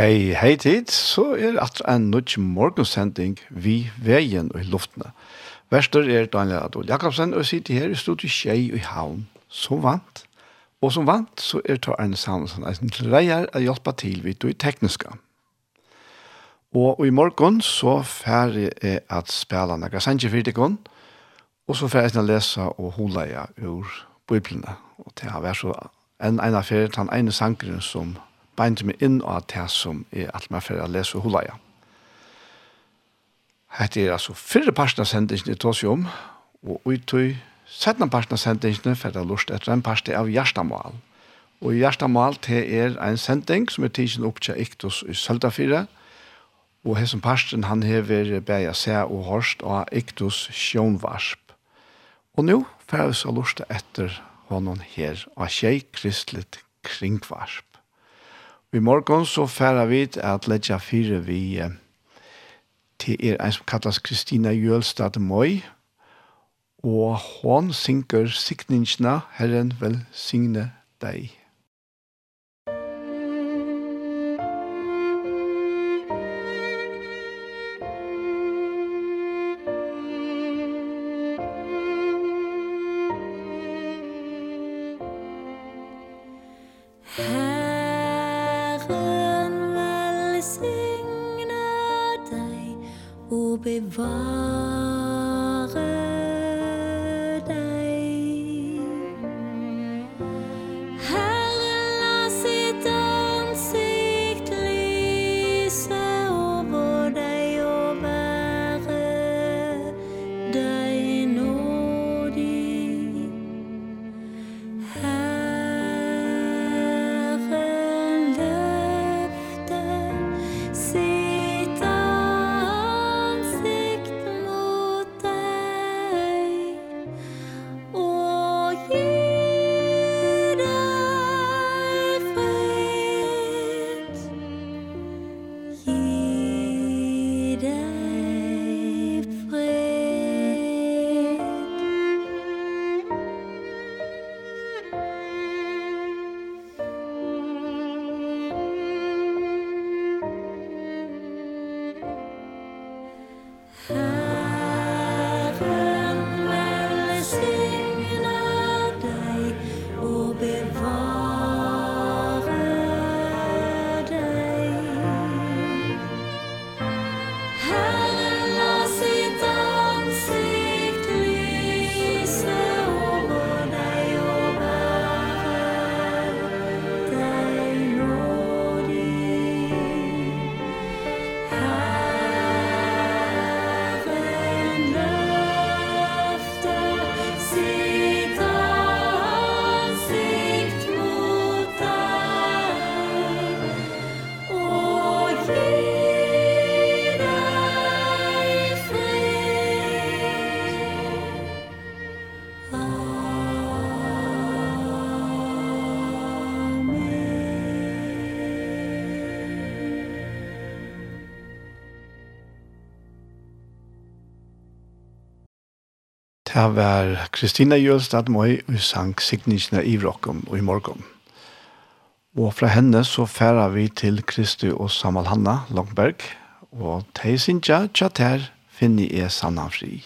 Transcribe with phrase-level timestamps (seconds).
[0.00, 5.10] Hei, hei tid, så er at en nødt morgensending vi veien og i luftene.
[5.68, 9.82] Vester er Daniel Adol Jakobsen, og sitter her i studiet Kjei og i havn, som
[9.84, 10.22] vant.
[10.80, 14.54] Og som vant, så er det Arne Samuelsen, en dreier å hjelpe til vidt og
[14.54, 15.12] i tekniske.
[16.72, 20.62] Og i morgen så ferdig er at spela noen sanger for deg,
[21.68, 23.92] og så ferdig er å lese og holde jeg ur
[24.32, 24.80] biblene.
[25.04, 25.76] Og det har vært så
[26.24, 28.16] en ene ferie, den ene sangeren som
[28.56, 31.58] beinte meg inn av det som er alt meg for å lese hula ja.
[33.78, 36.08] Hette er altså fyrre parten av sendingen i Tosium,
[36.66, 37.36] og uttøy
[37.70, 40.98] settene parten av sendingen for å lust etter en parten av Gjerstamal.
[41.60, 45.86] Og Gjerstamal det er en sending som er tidsen opp til Iktus i Søltafire,
[46.82, 51.54] og hessen parten han hever beie seg og hørst av Iktus Sjønvarsp.
[52.38, 54.16] Og nå får vi så lust etter
[54.50, 56.46] honom her av tjej kristelig
[56.86, 57.69] kringvarsp.
[58.72, 61.58] I morgon så færa vi at ledja fire vi
[63.02, 65.58] til er en som kallas Kristina Jølstad Møy,
[66.78, 70.68] og hon synker sikningsna Herren vel signe
[71.02, 71.39] deg.
[94.02, 94.29] 发。
[216.50, 221.04] Det var Kristina Jølstad Møy og sang Signisjene i Vrokken og i morgen.
[222.34, 226.26] Og fra henne så færer vi til Kristi og Samal Hanna Langberg,
[226.72, 230.02] og de synes tjater finner jeg sannan fri.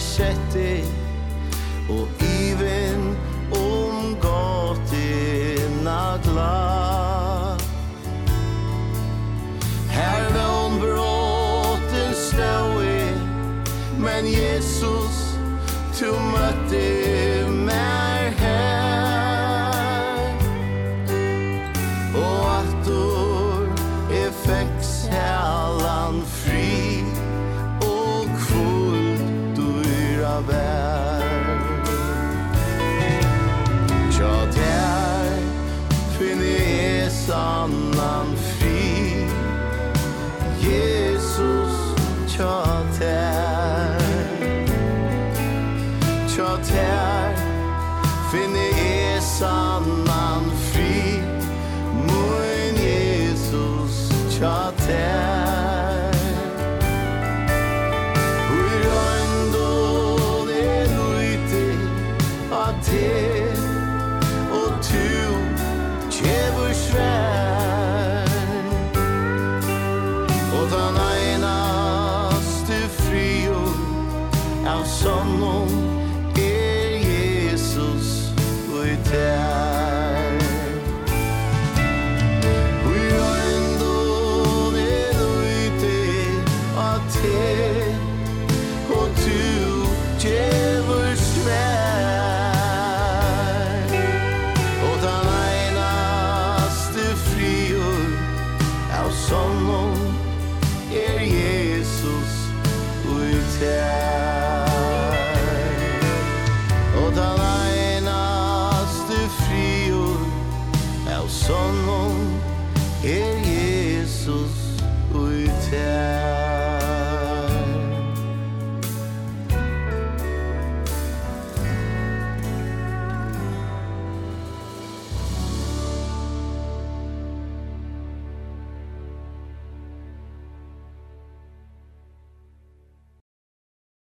[0.00, 0.84] setti
[1.90, 2.21] og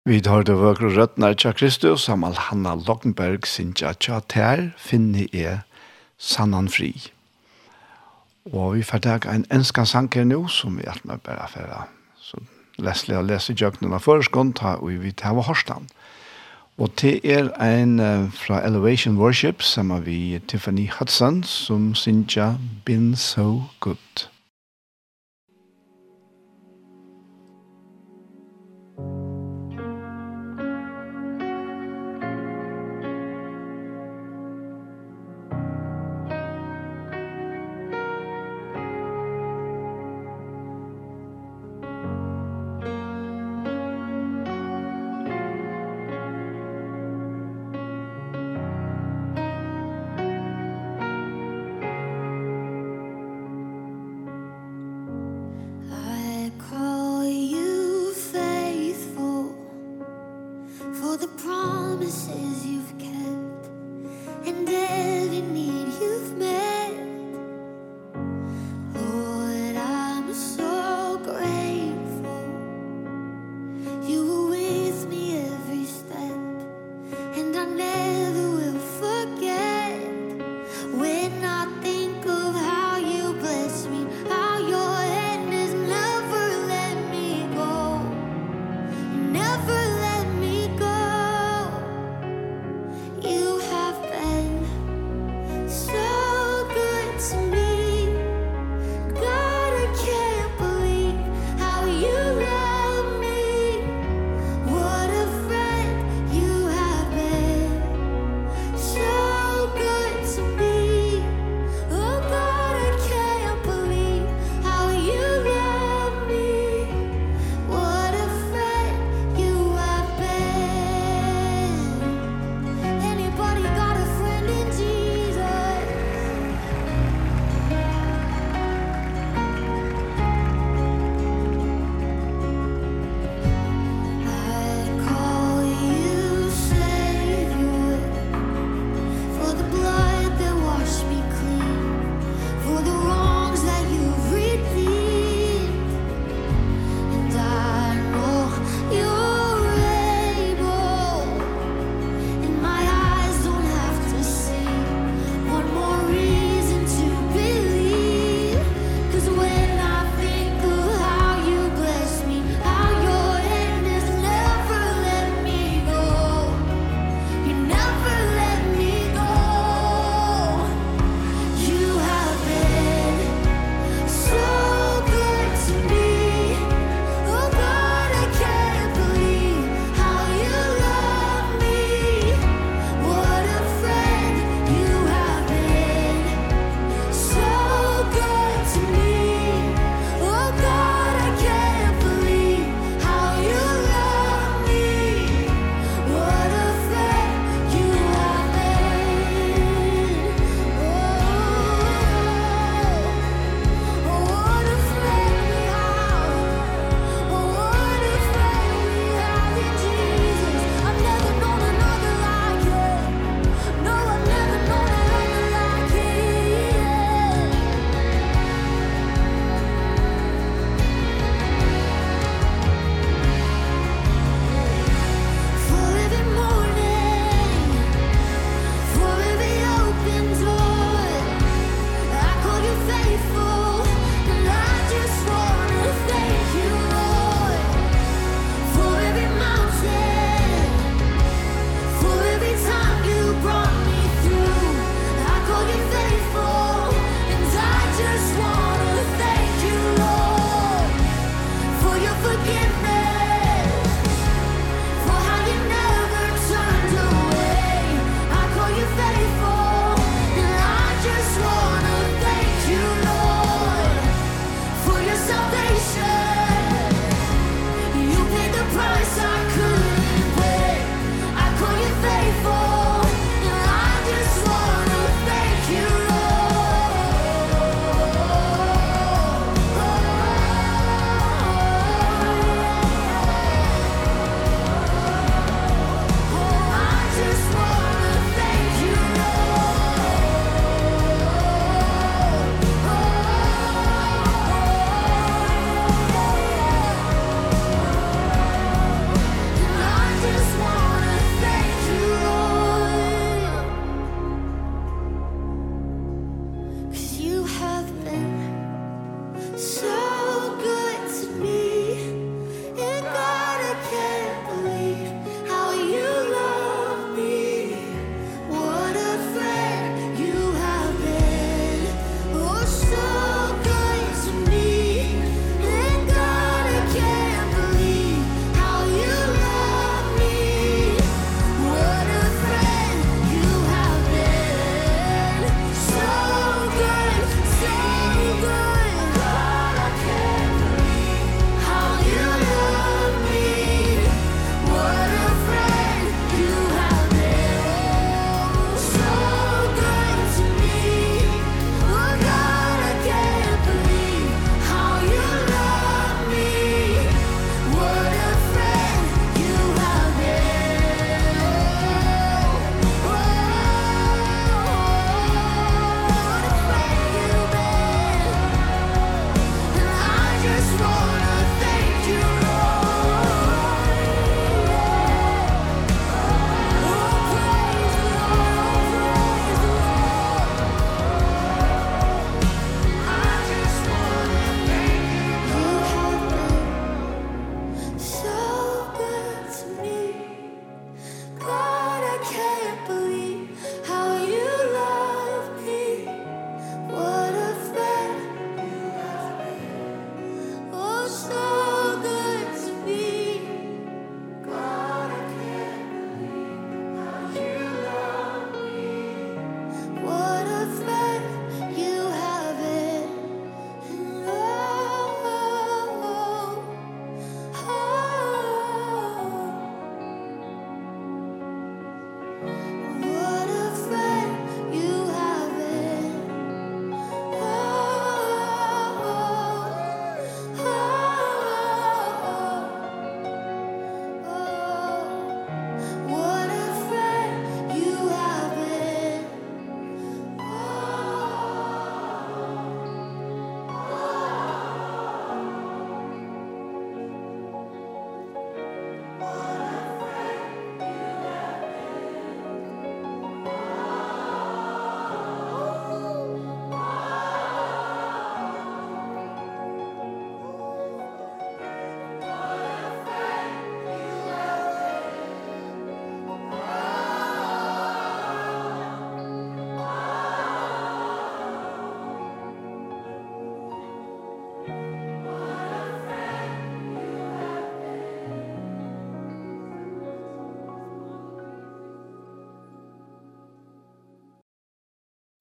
[0.09, 5.67] Vi tar det vøkre røttene tja Kristus, som Hanna Lokkenberg sinja tja ter, finne er
[6.17, 6.95] sannan fri.
[8.49, 11.85] Og vi får tak en enskan sanker nå, som vi alt med bare for
[12.17, 12.41] Så
[12.79, 15.93] Leslie har lest i jøkkenen av føreskånd, ta og vi tar av Horsland.
[16.79, 22.55] Og det er en uh, fra Elevation Worship, som er vi Tiffany Hudson, som sinja
[22.87, 24.31] Been So Good.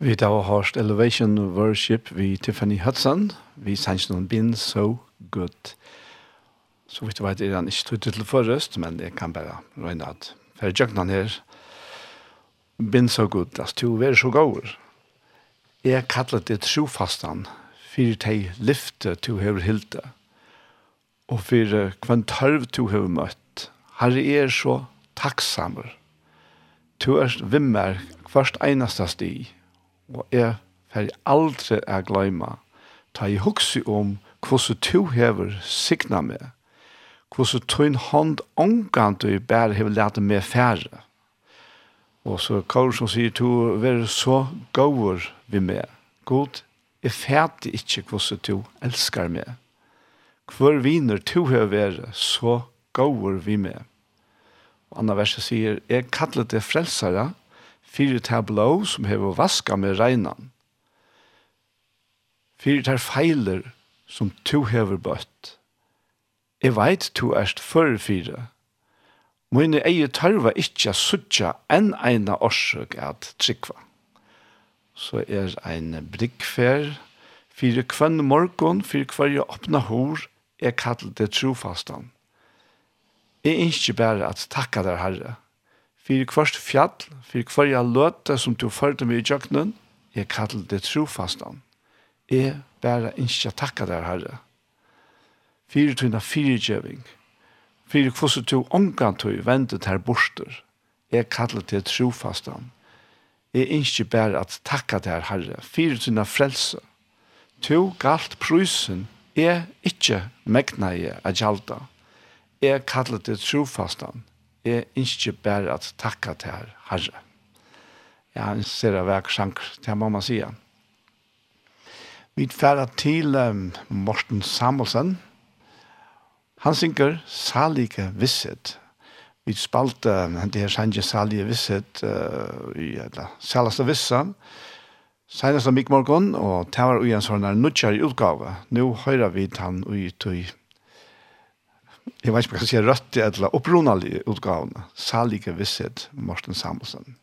[0.07, 3.31] Vi har hørt Elevation Worship vi Tiffany Hudson.
[3.55, 4.99] Vi sanns noen Been so
[5.31, 5.73] good.
[6.87, 10.07] Så vidt jeg vet er han ikke tog til forrest, men jeg kan bare røyne
[10.07, 11.35] at for jøkken her
[12.77, 14.77] Been so good, altså to være så gåur.
[15.83, 17.43] Jeg kallar det trofastan,
[17.91, 20.07] for de lyfte to hever hilde,
[21.27, 23.67] og fyrir kvann tørv to hever møtt.
[23.99, 24.85] Herre er så
[25.19, 25.91] takksamer.
[26.99, 27.99] Tu er vimmer
[28.31, 29.51] hverst einasta stig,
[30.13, 30.55] Og jeg
[30.93, 32.57] fer aldri er gløyma.
[33.13, 36.51] Ta i huksi om hvordan to hever signa meg.
[37.35, 41.03] Hvordan tøyn hånd ångan du bare hever lete meg færre.
[42.27, 45.85] Og så Karl som sier to, vær så gåur vi meg.
[46.27, 46.61] God,
[47.03, 49.55] jeg fæti ikkje hvordan to elskar meg.
[50.51, 52.61] Hvor viner to hever være, så
[52.93, 53.83] gåur vi meg.
[54.91, 57.31] Og andre verset sier, jeg kallet det frelsere,
[57.97, 60.51] fyrir tar blå som hever vaska med regnan.
[62.57, 63.61] fyrir tar feiler
[64.07, 65.57] som to hever bøtt.
[66.63, 68.47] Jeg veit tu erst fyrir fyre.
[69.53, 73.77] Mine eie tørva ikkje suttja enn eina orsøk at trikva.
[74.97, 76.97] Så er ein brikkfer,
[77.53, 80.25] fyrir kvann morgon, fyrir kvarje åpna hår,
[80.59, 82.09] er kallt det trofastan.
[83.45, 85.35] Jeg er ikke bare at takka der herre,
[86.07, 89.73] Fyrir kvart fjall, fyrir kvarja løte som du førte meg i jøknen,
[90.15, 91.59] jeg kallar det trofastan.
[92.31, 94.37] Jeg bare ikke takka der, Herre.
[95.67, 97.01] Fyrir tøyna fyrirgjøving,
[97.91, 100.61] fyrir kvosset du omgantøy vendet her borster,
[101.11, 102.71] jeg kallar det trofastan.
[103.51, 106.79] Jeg ikke bare at takka der, Herre, fyrir tøyna frelse.
[107.59, 111.83] Tu galt prysen, jeg ikkje megna jeg a gjalda.
[112.63, 114.23] Jeg kallar det trofastan
[114.67, 117.23] jeg ikke bare at takka til her, herre.
[118.37, 120.51] Ja, en ser av hver sjank, det må man sige.
[122.37, 125.15] Vi færa til um, Morten Samuelsen.
[126.61, 128.75] Han synker salige Visset.
[129.45, 132.93] Vi spalte um, det her sanje salige Visset uh, i
[133.39, 134.35] Salaste Vissan.
[135.27, 138.53] Senest av Mikk Morgon, og det var ui en sånn nutjar utgave.
[138.71, 140.53] Nå høyrer vi han ui tog
[142.23, 147.17] jeg vet ikke om jeg sier rødt eller opprunnelige utgavene, salige visshet Morten Samuelsen.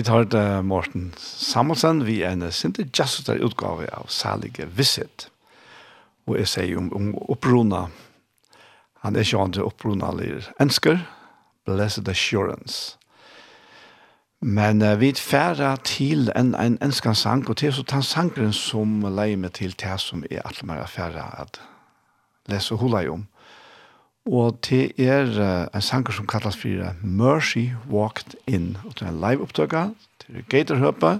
[0.00, 5.26] Vi tar det Morten Samuelsen, vi er en sinte jazzutare utgave av Salige Visit.
[6.24, 7.82] Og jeg sier om, om opprona.
[9.04, 11.02] Han er ikke andre opprona lir ensker,
[11.68, 12.96] Blessed Assurance.
[14.40, 19.02] Men uh, vi færre til en, en enskan sang, og til så tar sangren som
[19.04, 21.60] leier meg til det som er alt mer færre at
[22.48, 23.28] lese hula om.
[23.28, 23.39] Um.
[24.30, 28.76] Og det er uh, en sanger som kallas for Mercy Walked In.
[28.84, 29.88] Og det er en live opptøkka,
[30.20, 31.18] til er Gatorhøpa,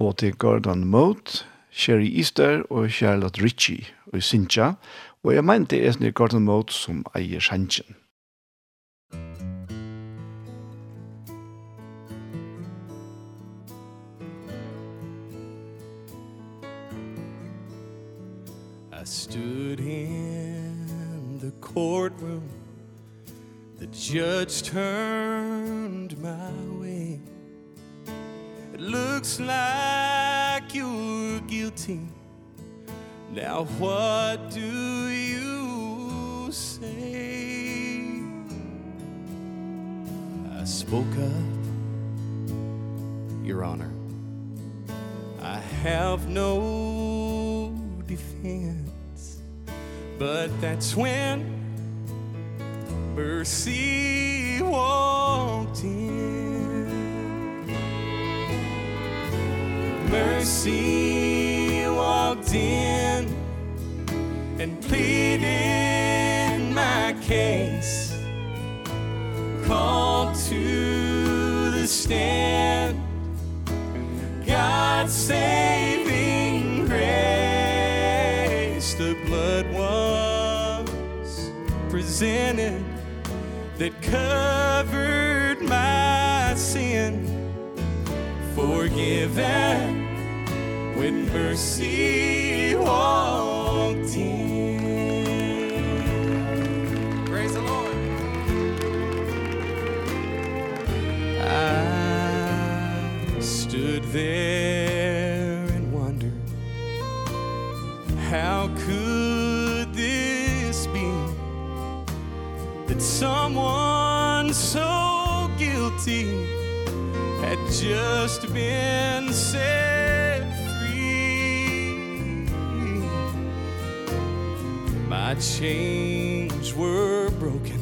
[0.00, 4.72] og det er Gordon Moat, Sherry Easter og Charlotte Ritchie og Sinja.
[5.24, 8.00] Og jeg mener det er sånn Gordon Moat som eier Sanjen.
[19.02, 20.21] I stood here
[21.74, 22.48] courtroom.
[23.78, 27.18] The judge turned my way.
[28.74, 32.00] It looks like you're guilty.
[33.32, 38.20] Now what do you say?
[40.58, 42.52] I spoke up,
[43.42, 43.90] Your Honor.
[45.40, 47.74] I have no
[48.06, 49.40] defense
[50.18, 51.61] But that's when
[53.14, 56.52] mercy walked in
[60.12, 63.26] mercy walked in
[64.58, 68.14] and pleaded my case.
[69.64, 73.00] Called to the stand.
[74.46, 77.02] God saving grace.
[78.94, 81.50] The blood was
[81.88, 82.91] presented
[83.82, 87.26] that covered my sin.
[88.54, 90.06] Forgiven
[90.96, 95.82] when mercy walked in
[97.26, 97.96] praise the lord.
[101.40, 106.32] I stood there and wondered
[108.30, 109.31] how could
[113.12, 116.24] someone so guilty
[117.42, 122.48] had just been set free.
[125.08, 127.80] My chains were broken.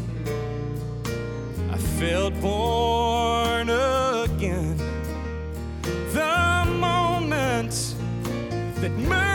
[1.70, 4.76] I felt born again.
[6.12, 7.94] The moment
[8.80, 9.29] that mercy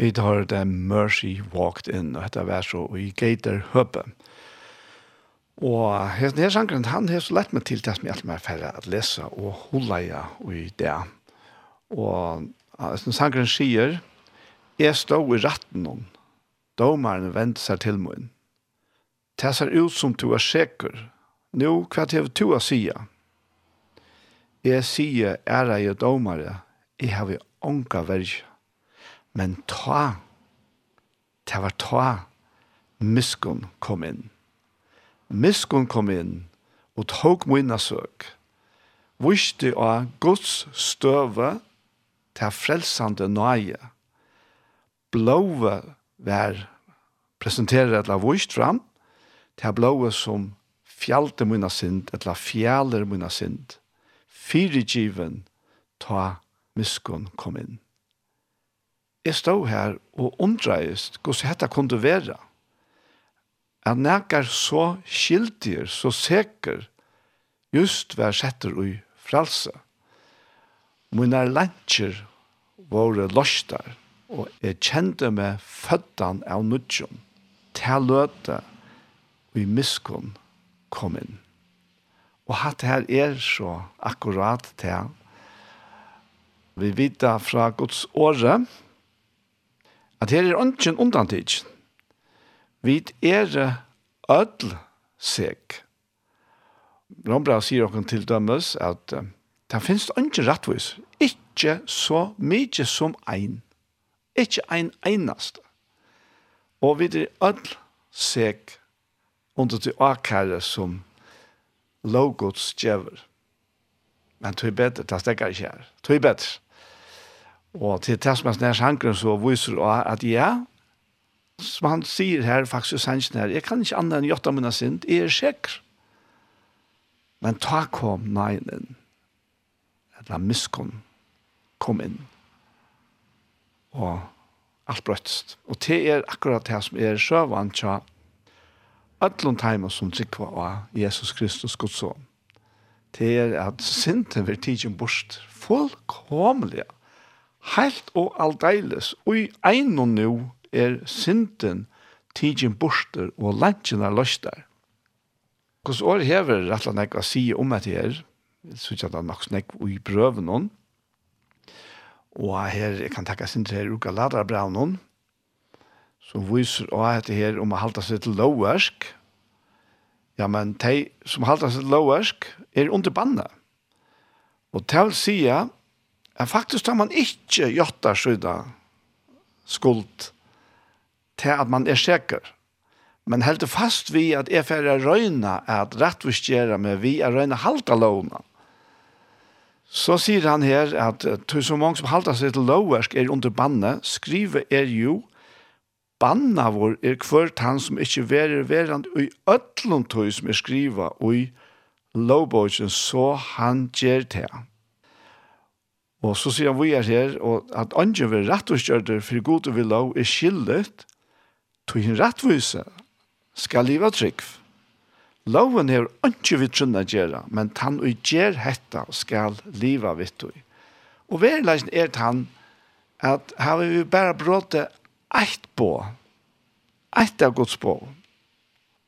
[0.00, 4.06] Vi tar det Mercy Walked In, og dette var så i Gator Høpe.
[5.60, 8.40] Og her nere sangren, han har så lett meg til det som jeg alltid mer
[8.40, 10.96] færre at lese og holde jeg i det.
[11.92, 12.48] Og
[13.02, 13.98] som sangren sier,
[14.80, 16.02] jeg stod i ratten om,
[16.80, 18.30] domaren vendte seg til min.
[19.36, 20.96] Det ser ut som du er sikker.
[21.52, 22.86] Nå, hva til du å si?
[24.64, 26.62] Jeg sier, er jeg domare,
[26.96, 28.46] jeg har vi ånka verger.
[29.32, 30.20] Men ta,
[31.46, 32.08] det var ta,
[32.98, 34.28] miskun kom inn.
[35.30, 36.34] Miskun kom inn
[36.98, 38.26] og tok minna søk.
[39.20, 41.58] Viste av Guds støve
[42.34, 43.78] til frelsande nøye.
[45.12, 45.80] Blåve
[46.18, 46.58] var
[47.40, 48.82] presenterer etla vist fram,
[49.56, 50.50] til blåve som
[50.84, 53.76] fjalte minna synd, etla fjaler minna synd.
[54.28, 55.44] Fyrigiven
[56.00, 56.40] ta
[56.76, 57.78] miskun kom inn
[59.24, 62.36] jeg stod her og undreist hvordan dette kunne være.
[63.86, 66.84] At nækker så skildir, så sikker,
[67.72, 69.72] just vær setter ui fralse.
[71.16, 72.18] Mine lantjer
[72.90, 73.96] våre løster,
[74.30, 77.22] og jeg kjente meg føddan av nudjon,
[77.74, 78.60] til løte
[79.50, 80.34] og i miskunn
[80.94, 81.38] kom inn.
[82.50, 85.10] Og hatt her er så akkurat til.
[86.78, 88.66] Vi vidar fra Guds året,
[90.20, 91.64] at her er ønsken undantid.
[92.82, 93.74] Vi er
[94.30, 94.76] ødel
[95.18, 95.80] seg.
[97.28, 99.24] Rombra sier okken til dømes at uh,
[99.70, 100.96] det finnes ikke rettvis.
[101.20, 103.62] Ikke så mye som ein.
[104.36, 105.60] Ikke ein eneste.
[106.80, 107.76] Og vi er ødel
[108.10, 108.78] seg
[109.56, 111.02] under til akkare som
[112.04, 113.26] logots djever.
[114.40, 115.84] Men tog bedre, det stekker ikke her.
[116.02, 116.60] Tog bedre.
[117.74, 120.64] Og til Tessmans nær sjankren så viser at ja,
[121.60, 125.04] som han sier her, faktisk sannsyn her, jeg kan ikke andre enn gjøtta mine synd,
[125.06, 125.78] jeg er sikker.
[127.40, 128.96] Men ta kom nein inn,
[130.18, 130.98] eller miskom,
[131.80, 132.18] kom inn.
[133.96, 134.20] Og
[134.90, 135.56] alt brøttst.
[135.70, 138.00] Og det er akkurat det som er sjøvann tja
[139.20, 142.26] öllum tæma som tryggva av Jesus Kristus Guds son.
[143.16, 146.86] Det er at synden vil tidsin bort fullkomlige
[147.76, 150.32] Helt og aldeiles, og i ein og nu
[150.72, 151.86] er synden
[152.34, 154.64] tidsin borster og lantjen er løstar.
[155.84, 158.20] Hvordan år hever rett og slett å si om at her,
[158.76, 160.68] så ikke at han nok snakk i brøven noen,
[162.38, 164.98] og her, jeg kan takke synder her uka ladra braun hon,
[166.30, 169.08] som viser å etter her om å halte seg til loversk,
[170.38, 172.46] ja, men de som halte seg til loversk
[172.78, 173.50] er under bandet.
[174.72, 175.16] Og til å
[176.40, 178.54] Men faktisk tar man ikke gjøtta skydda
[179.68, 180.30] skuld
[181.36, 182.40] til at man er sikker.
[183.28, 187.92] Men helt fast vi at er får røyne at rettvistgjere med vi er røyne halta
[187.92, 188.40] lovene.
[189.84, 193.52] Så sier han her at til så mange som halta seg til loversk er under
[193.52, 195.18] bannet, skrive er jo
[196.24, 200.56] banna vår er kvørt han som ikke verer verand og i øtlom tøy som er
[200.56, 201.46] skriva og i
[202.16, 204.69] lovbøysen så han gjer til han.
[206.20, 209.76] Og så sier han vi er her, og at andre vil rettviskjørte for god og
[209.76, 211.06] vil lov er skyldet,
[211.88, 212.84] tog en rettvise
[213.56, 214.42] skal liva trygg.
[215.50, 220.54] Loven er ikke vi trunna gjøre, men han og gjør hetta skal liva vitt og.
[221.30, 222.46] Og verileggen er han
[223.24, 224.86] at har vi bare bråte
[225.36, 226.04] eit på,
[227.16, 227.96] eit av Guds på,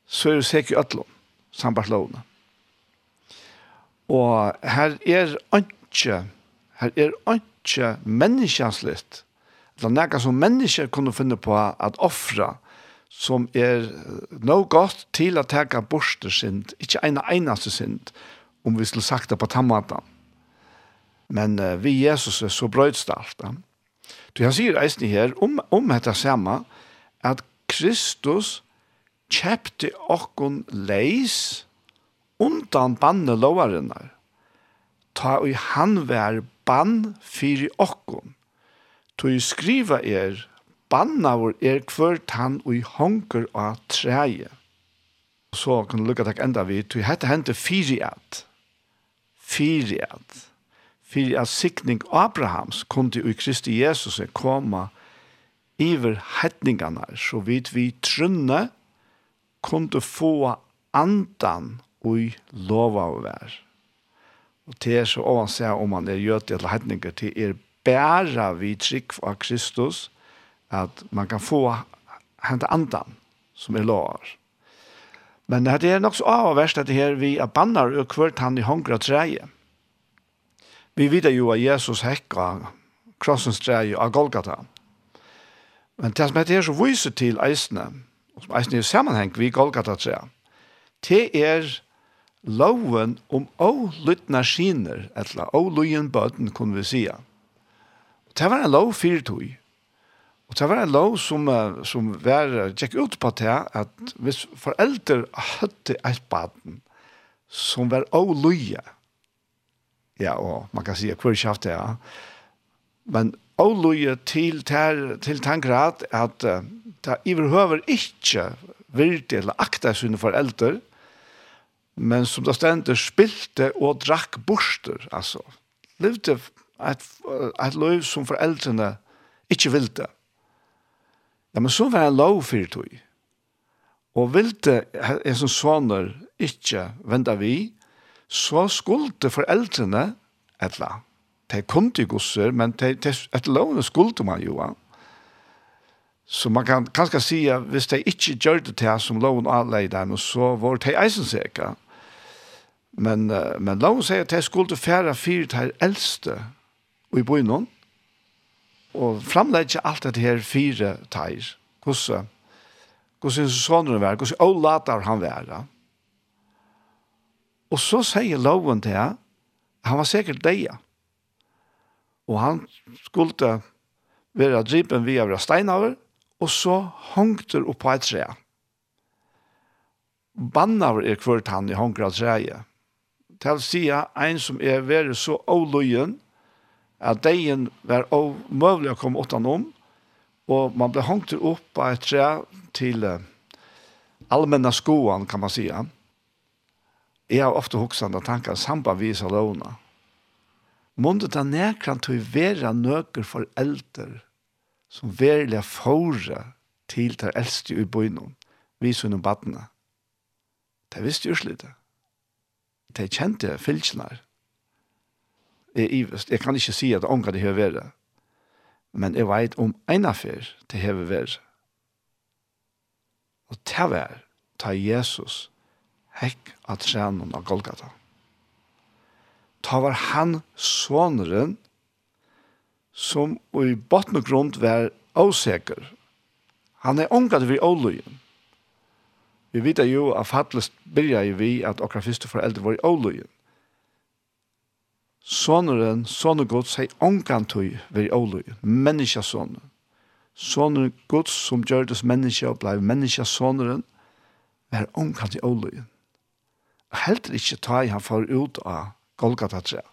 [0.07, 1.09] så er det sikkert øtlån,
[1.51, 2.21] sambart lovene.
[4.11, 6.23] Og her er ikke
[6.83, 9.23] Her er ikke menneskjanslitt.
[9.79, 12.57] Det er noe som mennesker kunne finne på at offra,
[13.09, 13.87] som er
[14.43, 18.11] noe godt til å teka borste synd, ikke en eneste synd,
[18.65, 20.03] om vi skulle sagt det på tammatan.
[21.33, 23.43] Men uh, vi Jesus er så brøydstalt.
[23.43, 23.53] Ja.
[24.33, 26.63] Du han sier eisen her, om, om dette samme,
[27.23, 28.61] at Kristus
[29.33, 31.65] kjepte okkon leis
[32.43, 34.11] undan banne lovarinnar.
[35.17, 38.33] Ta og han vær bann fyri okkum.
[39.17, 40.47] Tui skriva er,
[40.89, 44.49] banna vor er kvart han ui honker av treie.
[45.53, 48.43] Så kan du lukka takk enda vi, tui hette hente fyri at,
[49.37, 50.39] fyri at,
[51.05, 54.87] fyri at sikning Abrahams kundi ui Kristi Jesus koma
[55.77, 58.67] iver hetningarna, så vidt vi trunne
[59.63, 60.55] kundi få
[60.93, 63.62] andan ui lova og vær.
[64.67, 68.75] Og det er så ovansett om man er gjøt eller hetninger, til er bæra vi
[68.79, 70.09] trygg av Kristus,
[70.71, 71.65] at man kan få
[72.47, 73.17] hente andan
[73.55, 74.23] som er lovar.
[75.47, 78.57] Men det er nok så avverst at det her vi er bannar og kvart han
[78.57, 79.49] i hongra treie.
[80.95, 82.71] Vi vet jo at Jesus hekka
[83.19, 84.63] krossens treie av Golgata.
[85.97, 87.89] Men det som heter så viser til eisene,
[88.35, 90.23] og som eisene er sammenheng vi Golgata treie,
[91.07, 91.67] det er
[92.43, 97.03] loven om å ålytna skiner, eller å ålyen bøten, kunne vi si.
[97.07, 99.53] Og det var en lov fyrtøy.
[100.51, 101.47] Og det var en lov som,
[101.87, 106.81] som var, tjekk ut på det, at hvis foreldre hadde et bøten,
[107.47, 108.81] som var ålye,
[110.21, 111.95] ja, og man kan si at hver kjaft det, ja,
[113.13, 116.63] men ålye til, til, til den grad at uh,
[117.05, 118.53] det iverhøver ikke
[118.95, 120.77] virte eller akta sine foreldre,
[121.95, 125.43] men som det stendte, spilte og drakk borster, altså.
[126.01, 126.39] Levde
[126.81, 127.05] et,
[127.61, 128.95] et liv som foreldrene
[129.53, 130.07] ikke ville.
[131.53, 132.99] Ja, men så var jeg lov for tog.
[134.17, 134.81] Og ville
[135.25, 137.55] en som sånner ikke vende vi,
[138.27, 140.13] så skulle foreldrene
[140.61, 141.03] etla.
[141.53, 144.57] De kom til gosser, men de, de, et lovene skulle man jo.
[146.25, 149.97] Så man kan kanskje si at hvis de ikke gjør det til som loven anleide
[149.97, 151.75] dem, så var de eisen sikker.
[152.93, 156.37] Men, uh, men la oss si at jeg skulle fære fire til eldste
[157.13, 157.67] og i bøynen,
[158.93, 162.27] og framlegge alt dette her fire teir, hvordan,
[163.21, 165.49] hvordan sånne var, hvordan ålater han var.
[167.73, 169.17] Og så sier loven til han,
[169.83, 170.77] han var sikkert deia,
[172.29, 172.61] og han
[173.03, 173.57] skulle
[174.37, 175.97] være dripen via våre steinaver,
[176.41, 176.77] og så
[177.13, 178.27] hongter opp på et tre.
[180.33, 182.69] Bannaver er kvart han i hongre av treet,
[183.43, 186.15] til å si en som er vært så avløyen,
[187.03, 189.67] at degen var omøvelig å komme utenom,
[190.47, 192.27] og man ble hongt opp av et tre
[192.75, 193.19] til uh,
[194.27, 195.85] allmänna skoan kan man säga.
[197.27, 199.75] Jeg har ofta huxande tankar samband lovene.
[200.95, 204.21] Måndet den där til å vera nöker for eldre,
[204.89, 206.53] som verliga fåra
[206.87, 208.35] til där eldste i bojnum,
[208.79, 209.67] vi som badene.
[210.89, 211.82] Det visste ju slite
[212.97, 214.19] de kjente fylkene
[215.75, 217.93] Jeg, jeg kan ikke si at ånga det har vært,
[218.93, 221.39] men jeg vet om en affær det har vært.
[223.49, 224.21] Og det var
[224.61, 225.49] ta Jesus
[226.21, 227.89] hekk av trenen av Golgata.
[229.65, 231.57] Ta var han soneren
[232.93, 235.89] som i botten og grunn var avseker.
[236.85, 238.19] Han er ångat vid åløyen.
[239.53, 243.29] Vi vet jo at fattlest byrja vi at okra fyrste foreldre var i åløyen.
[245.23, 249.61] Sånneren, sånne gods, hei ongan tøy var i åløyen, menneska sånnen.
[250.33, 253.85] Sånne gods som gjørtes menneska og blei menneska sånneren,
[254.73, 255.87] var ongan til åløyen.
[257.05, 259.85] Helt ikke ta i han for ut av Golgata 3.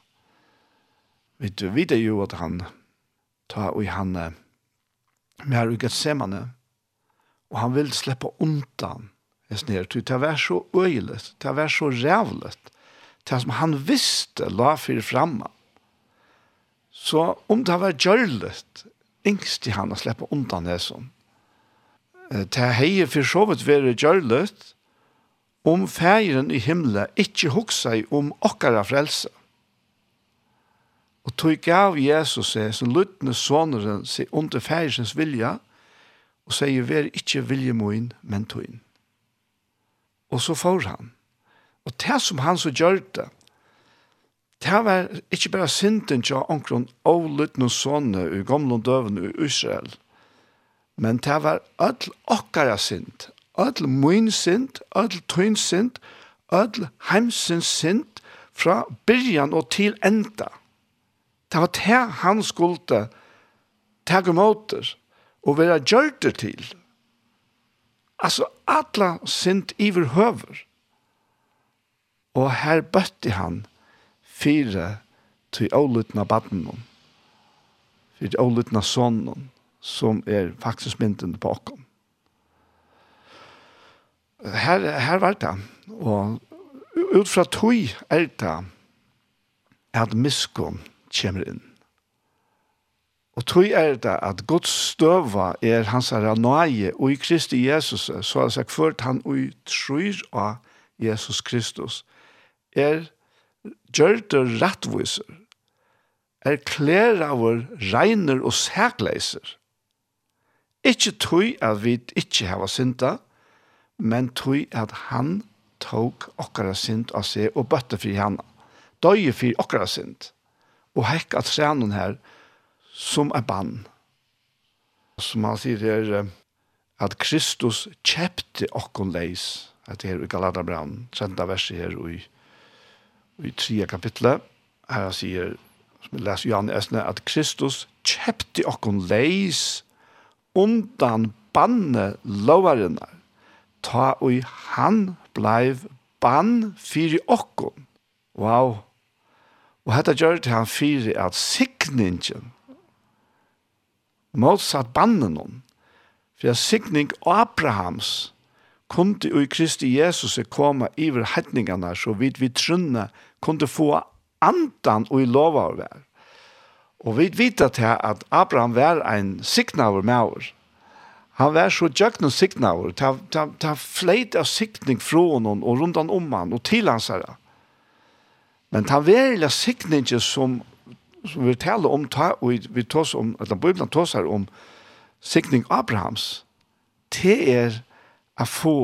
[1.40, 2.62] Vi vet jo at han
[3.48, 4.16] ta og han
[5.44, 6.50] mer uget semane,
[7.50, 9.10] og han vil slippe undan
[9.50, 12.58] es ner til det var så øylet, det var så rævlet.
[13.28, 15.50] det som han visste la fyrir framma.
[16.90, 18.84] Så om det var gjørlet,
[19.26, 21.10] yngst i han å slippe undan det som.
[22.50, 24.74] Ta hei for så vidt være gjørlet,
[25.64, 29.28] om feiren i himmelen ikke hoksa om okkara frelse.
[31.28, 35.58] Og tog gav Jesus seg, som luttende såneren seg under feirens vilja,
[36.48, 38.80] og sier, vær ikke vilje moin, men tog inn.
[40.30, 41.12] Og så får han.
[41.84, 43.28] Og det som han så gjør det,
[44.62, 49.88] det var ikke bare synden til omkron ålet noen sånne i gamle døven i Israel,
[51.00, 55.96] men det var all okkara synd, öll min synd, öll tøyn synd,
[56.52, 58.20] öll heimsens synd
[58.52, 60.50] fra byrjan og til enda.
[61.48, 63.08] Det var det han skulle
[64.04, 64.92] ta måter
[65.42, 66.74] og være gjørter til.
[68.20, 70.64] Altså, alla sint iver høver.
[72.34, 73.64] Og her bøtte han
[74.22, 74.98] fire
[75.52, 76.84] til ålutna badnen,
[78.18, 79.50] til ålutna sonen,
[79.80, 81.86] som er faktisk mynden på åkken.
[84.44, 85.56] Her, her var det,
[86.00, 86.38] og
[86.96, 88.56] ut fra tog er det
[89.92, 91.69] at miskunn kommer inn.
[93.38, 98.10] Og tro er det at Guds støva er hans herre nøye, og i Kristi Jesus,
[98.22, 100.56] så har jeg sagt han og tror av
[100.98, 102.04] Jesus Kristus,
[102.72, 103.06] er
[103.92, 105.28] gjør det rettviser,
[106.44, 107.42] er klær av
[107.92, 109.56] regner og sækleiser.
[110.84, 113.18] Ikke tog at vi ikke har synda,
[113.98, 115.42] men tog at han
[115.80, 118.44] tok okkara synd av seg og bøtte fri henne.
[119.04, 120.32] Døye fri okkara synd.
[120.96, 122.16] Og hekk at trenen her,
[123.00, 123.86] som er bann.
[125.20, 126.28] Som han sier her,
[127.00, 132.20] at Kristus kjepte okkon leis, at det her i Galaterbrann, senda verset her i,
[133.40, 134.44] i tre kapitlet,
[134.90, 135.54] her han sier,
[136.04, 139.82] som vi leser Johan Esne, at Kristus kjepte okkon leis
[140.58, 143.16] undan banne lovarinnar,
[143.82, 144.44] ta og
[144.76, 145.86] han bleiv
[146.20, 147.86] bann fyri okkon.
[148.36, 148.82] Wow!
[149.88, 152.52] Og hetta gjør til han fyri at sikningen
[154.32, 155.62] motsatt bannen hon.
[156.38, 158.32] For jeg sikning Abrahams
[158.90, 163.08] kunde i Kristi Jesus koma iver hettningarna så vidt vi trunne
[163.42, 164.00] kunde få
[164.40, 166.00] andan og i lova av vær.
[167.00, 170.50] Og vi vet at, at Abraham var en siknaver med oss.
[171.40, 172.90] Han var så djøkken og siknaver.
[172.92, 176.90] Ta, ta, ta fleit av sikning fra honom og rundt han om han og til
[176.90, 177.38] hans herre.
[178.70, 180.60] Men ta verilig sikningen som
[181.26, 184.48] som vi taler om, ta, og vi tås om, at Bibelen tås her om
[185.20, 186.44] sikning Abrahams,
[187.12, 187.82] det er
[188.40, 188.76] å få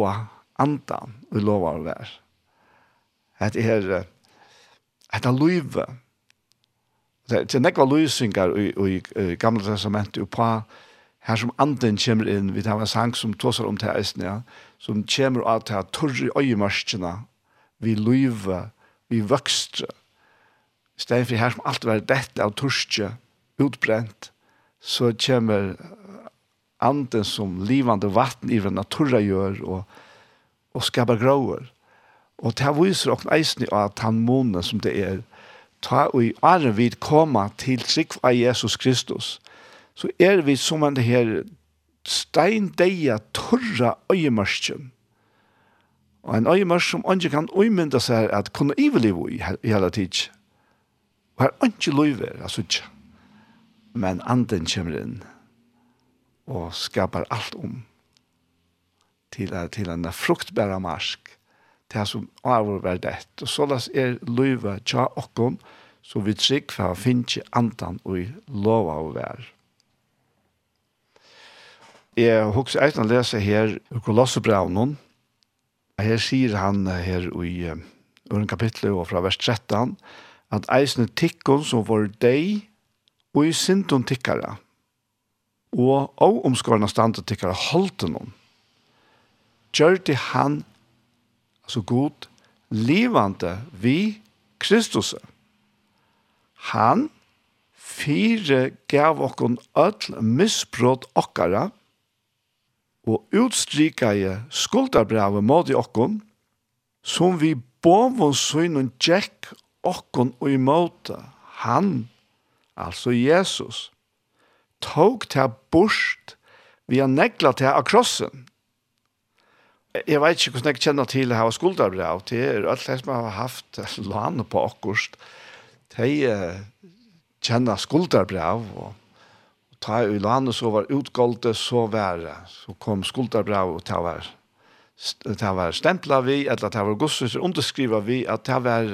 [0.61, 2.11] andan vi lovar å være.
[3.41, 4.07] At det er
[5.13, 5.87] at det er løyve.
[7.31, 10.49] Det er nekva løysingar i, i, i gamle testamentet og på
[11.27, 14.41] her som anden kommer inn, vi tar en sang som tåsar om til eisen, ja,
[14.79, 17.25] som kommer av til torri øyemarskene,
[17.83, 18.69] vi løyve,
[19.11, 19.91] vi vøkstre,
[20.97, 23.13] stedet for her som alt var dette av torske,
[23.61, 24.31] utbrent,
[24.81, 25.77] så kommer
[26.81, 29.83] anden som livande vatten i den naturra gjør, og,
[30.77, 31.65] og skapar gråer.
[32.39, 35.23] Og det viser oss eisen at han måne som det er,
[35.85, 39.37] ta og i ære vid koma til trygg av Jesus Kristus,
[39.97, 41.31] så er vi som en det her
[42.07, 44.93] steindeia torra øyemørsken,
[46.27, 50.31] og en øyemørsk som ikke kan øymynda seg at kunne iveliv i hele tids.
[51.37, 52.85] Og her er ikke løyver, altså ikke.
[53.95, 55.17] Men anden kommer inn
[56.47, 57.81] og skapar alt om
[59.35, 61.33] til, til en fruktbæra marsk
[61.91, 63.27] til han som avur var det.
[63.43, 65.59] Og så las er løyver tja okkon
[66.07, 69.49] så vi trygg for å finne andan og i lova å være.
[72.17, 74.95] Jeg husker eisen å lese her i Kolossebraunen.
[76.01, 77.83] Her sier han her i uh,
[78.31, 79.97] øren kapitlet og fra vers 13
[80.55, 82.67] at eisne tikkon som var deg,
[83.37, 84.57] og i sinton tikkara,
[85.77, 88.33] og av omskårene standa tikkara holdt noen,
[89.77, 90.63] gjør det han,
[91.67, 92.29] altså god,
[92.73, 94.23] livande vi
[94.63, 95.13] Kristus.
[96.73, 97.09] Han,
[97.77, 101.69] fire gav okkon öll misbrot okkara,
[103.07, 106.19] og utstrikaje skuldabravet mot i okkon,
[107.07, 107.53] som vi
[107.85, 109.53] bovon søgnun tjekk
[109.87, 111.21] okkon og imota,
[111.63, 112.09] han,
[112.77, 113.91] altså Jesus,
[114.85, 116.37] tog til bort
[116.87, 118.45] vi har negla til av krossen.
[120.07, 123.15] Jeg vet ikke hvordan jeg kjenner til å ha skuldarbrev, det er alt det som
[123.15, 123.81] har haft
[124.13, 125.17] lån på akkurst,
[125.97, 126.11] de
[127.43, 133.79] kjenner skuldarbrev, og, og ta i lån så var utgåldet så være, så kom skuldarbrev
[133.79, 134.29] og ta var
[134.97, 138.87] det var stemplet vi, eller det var gosset underskriva vi, at det var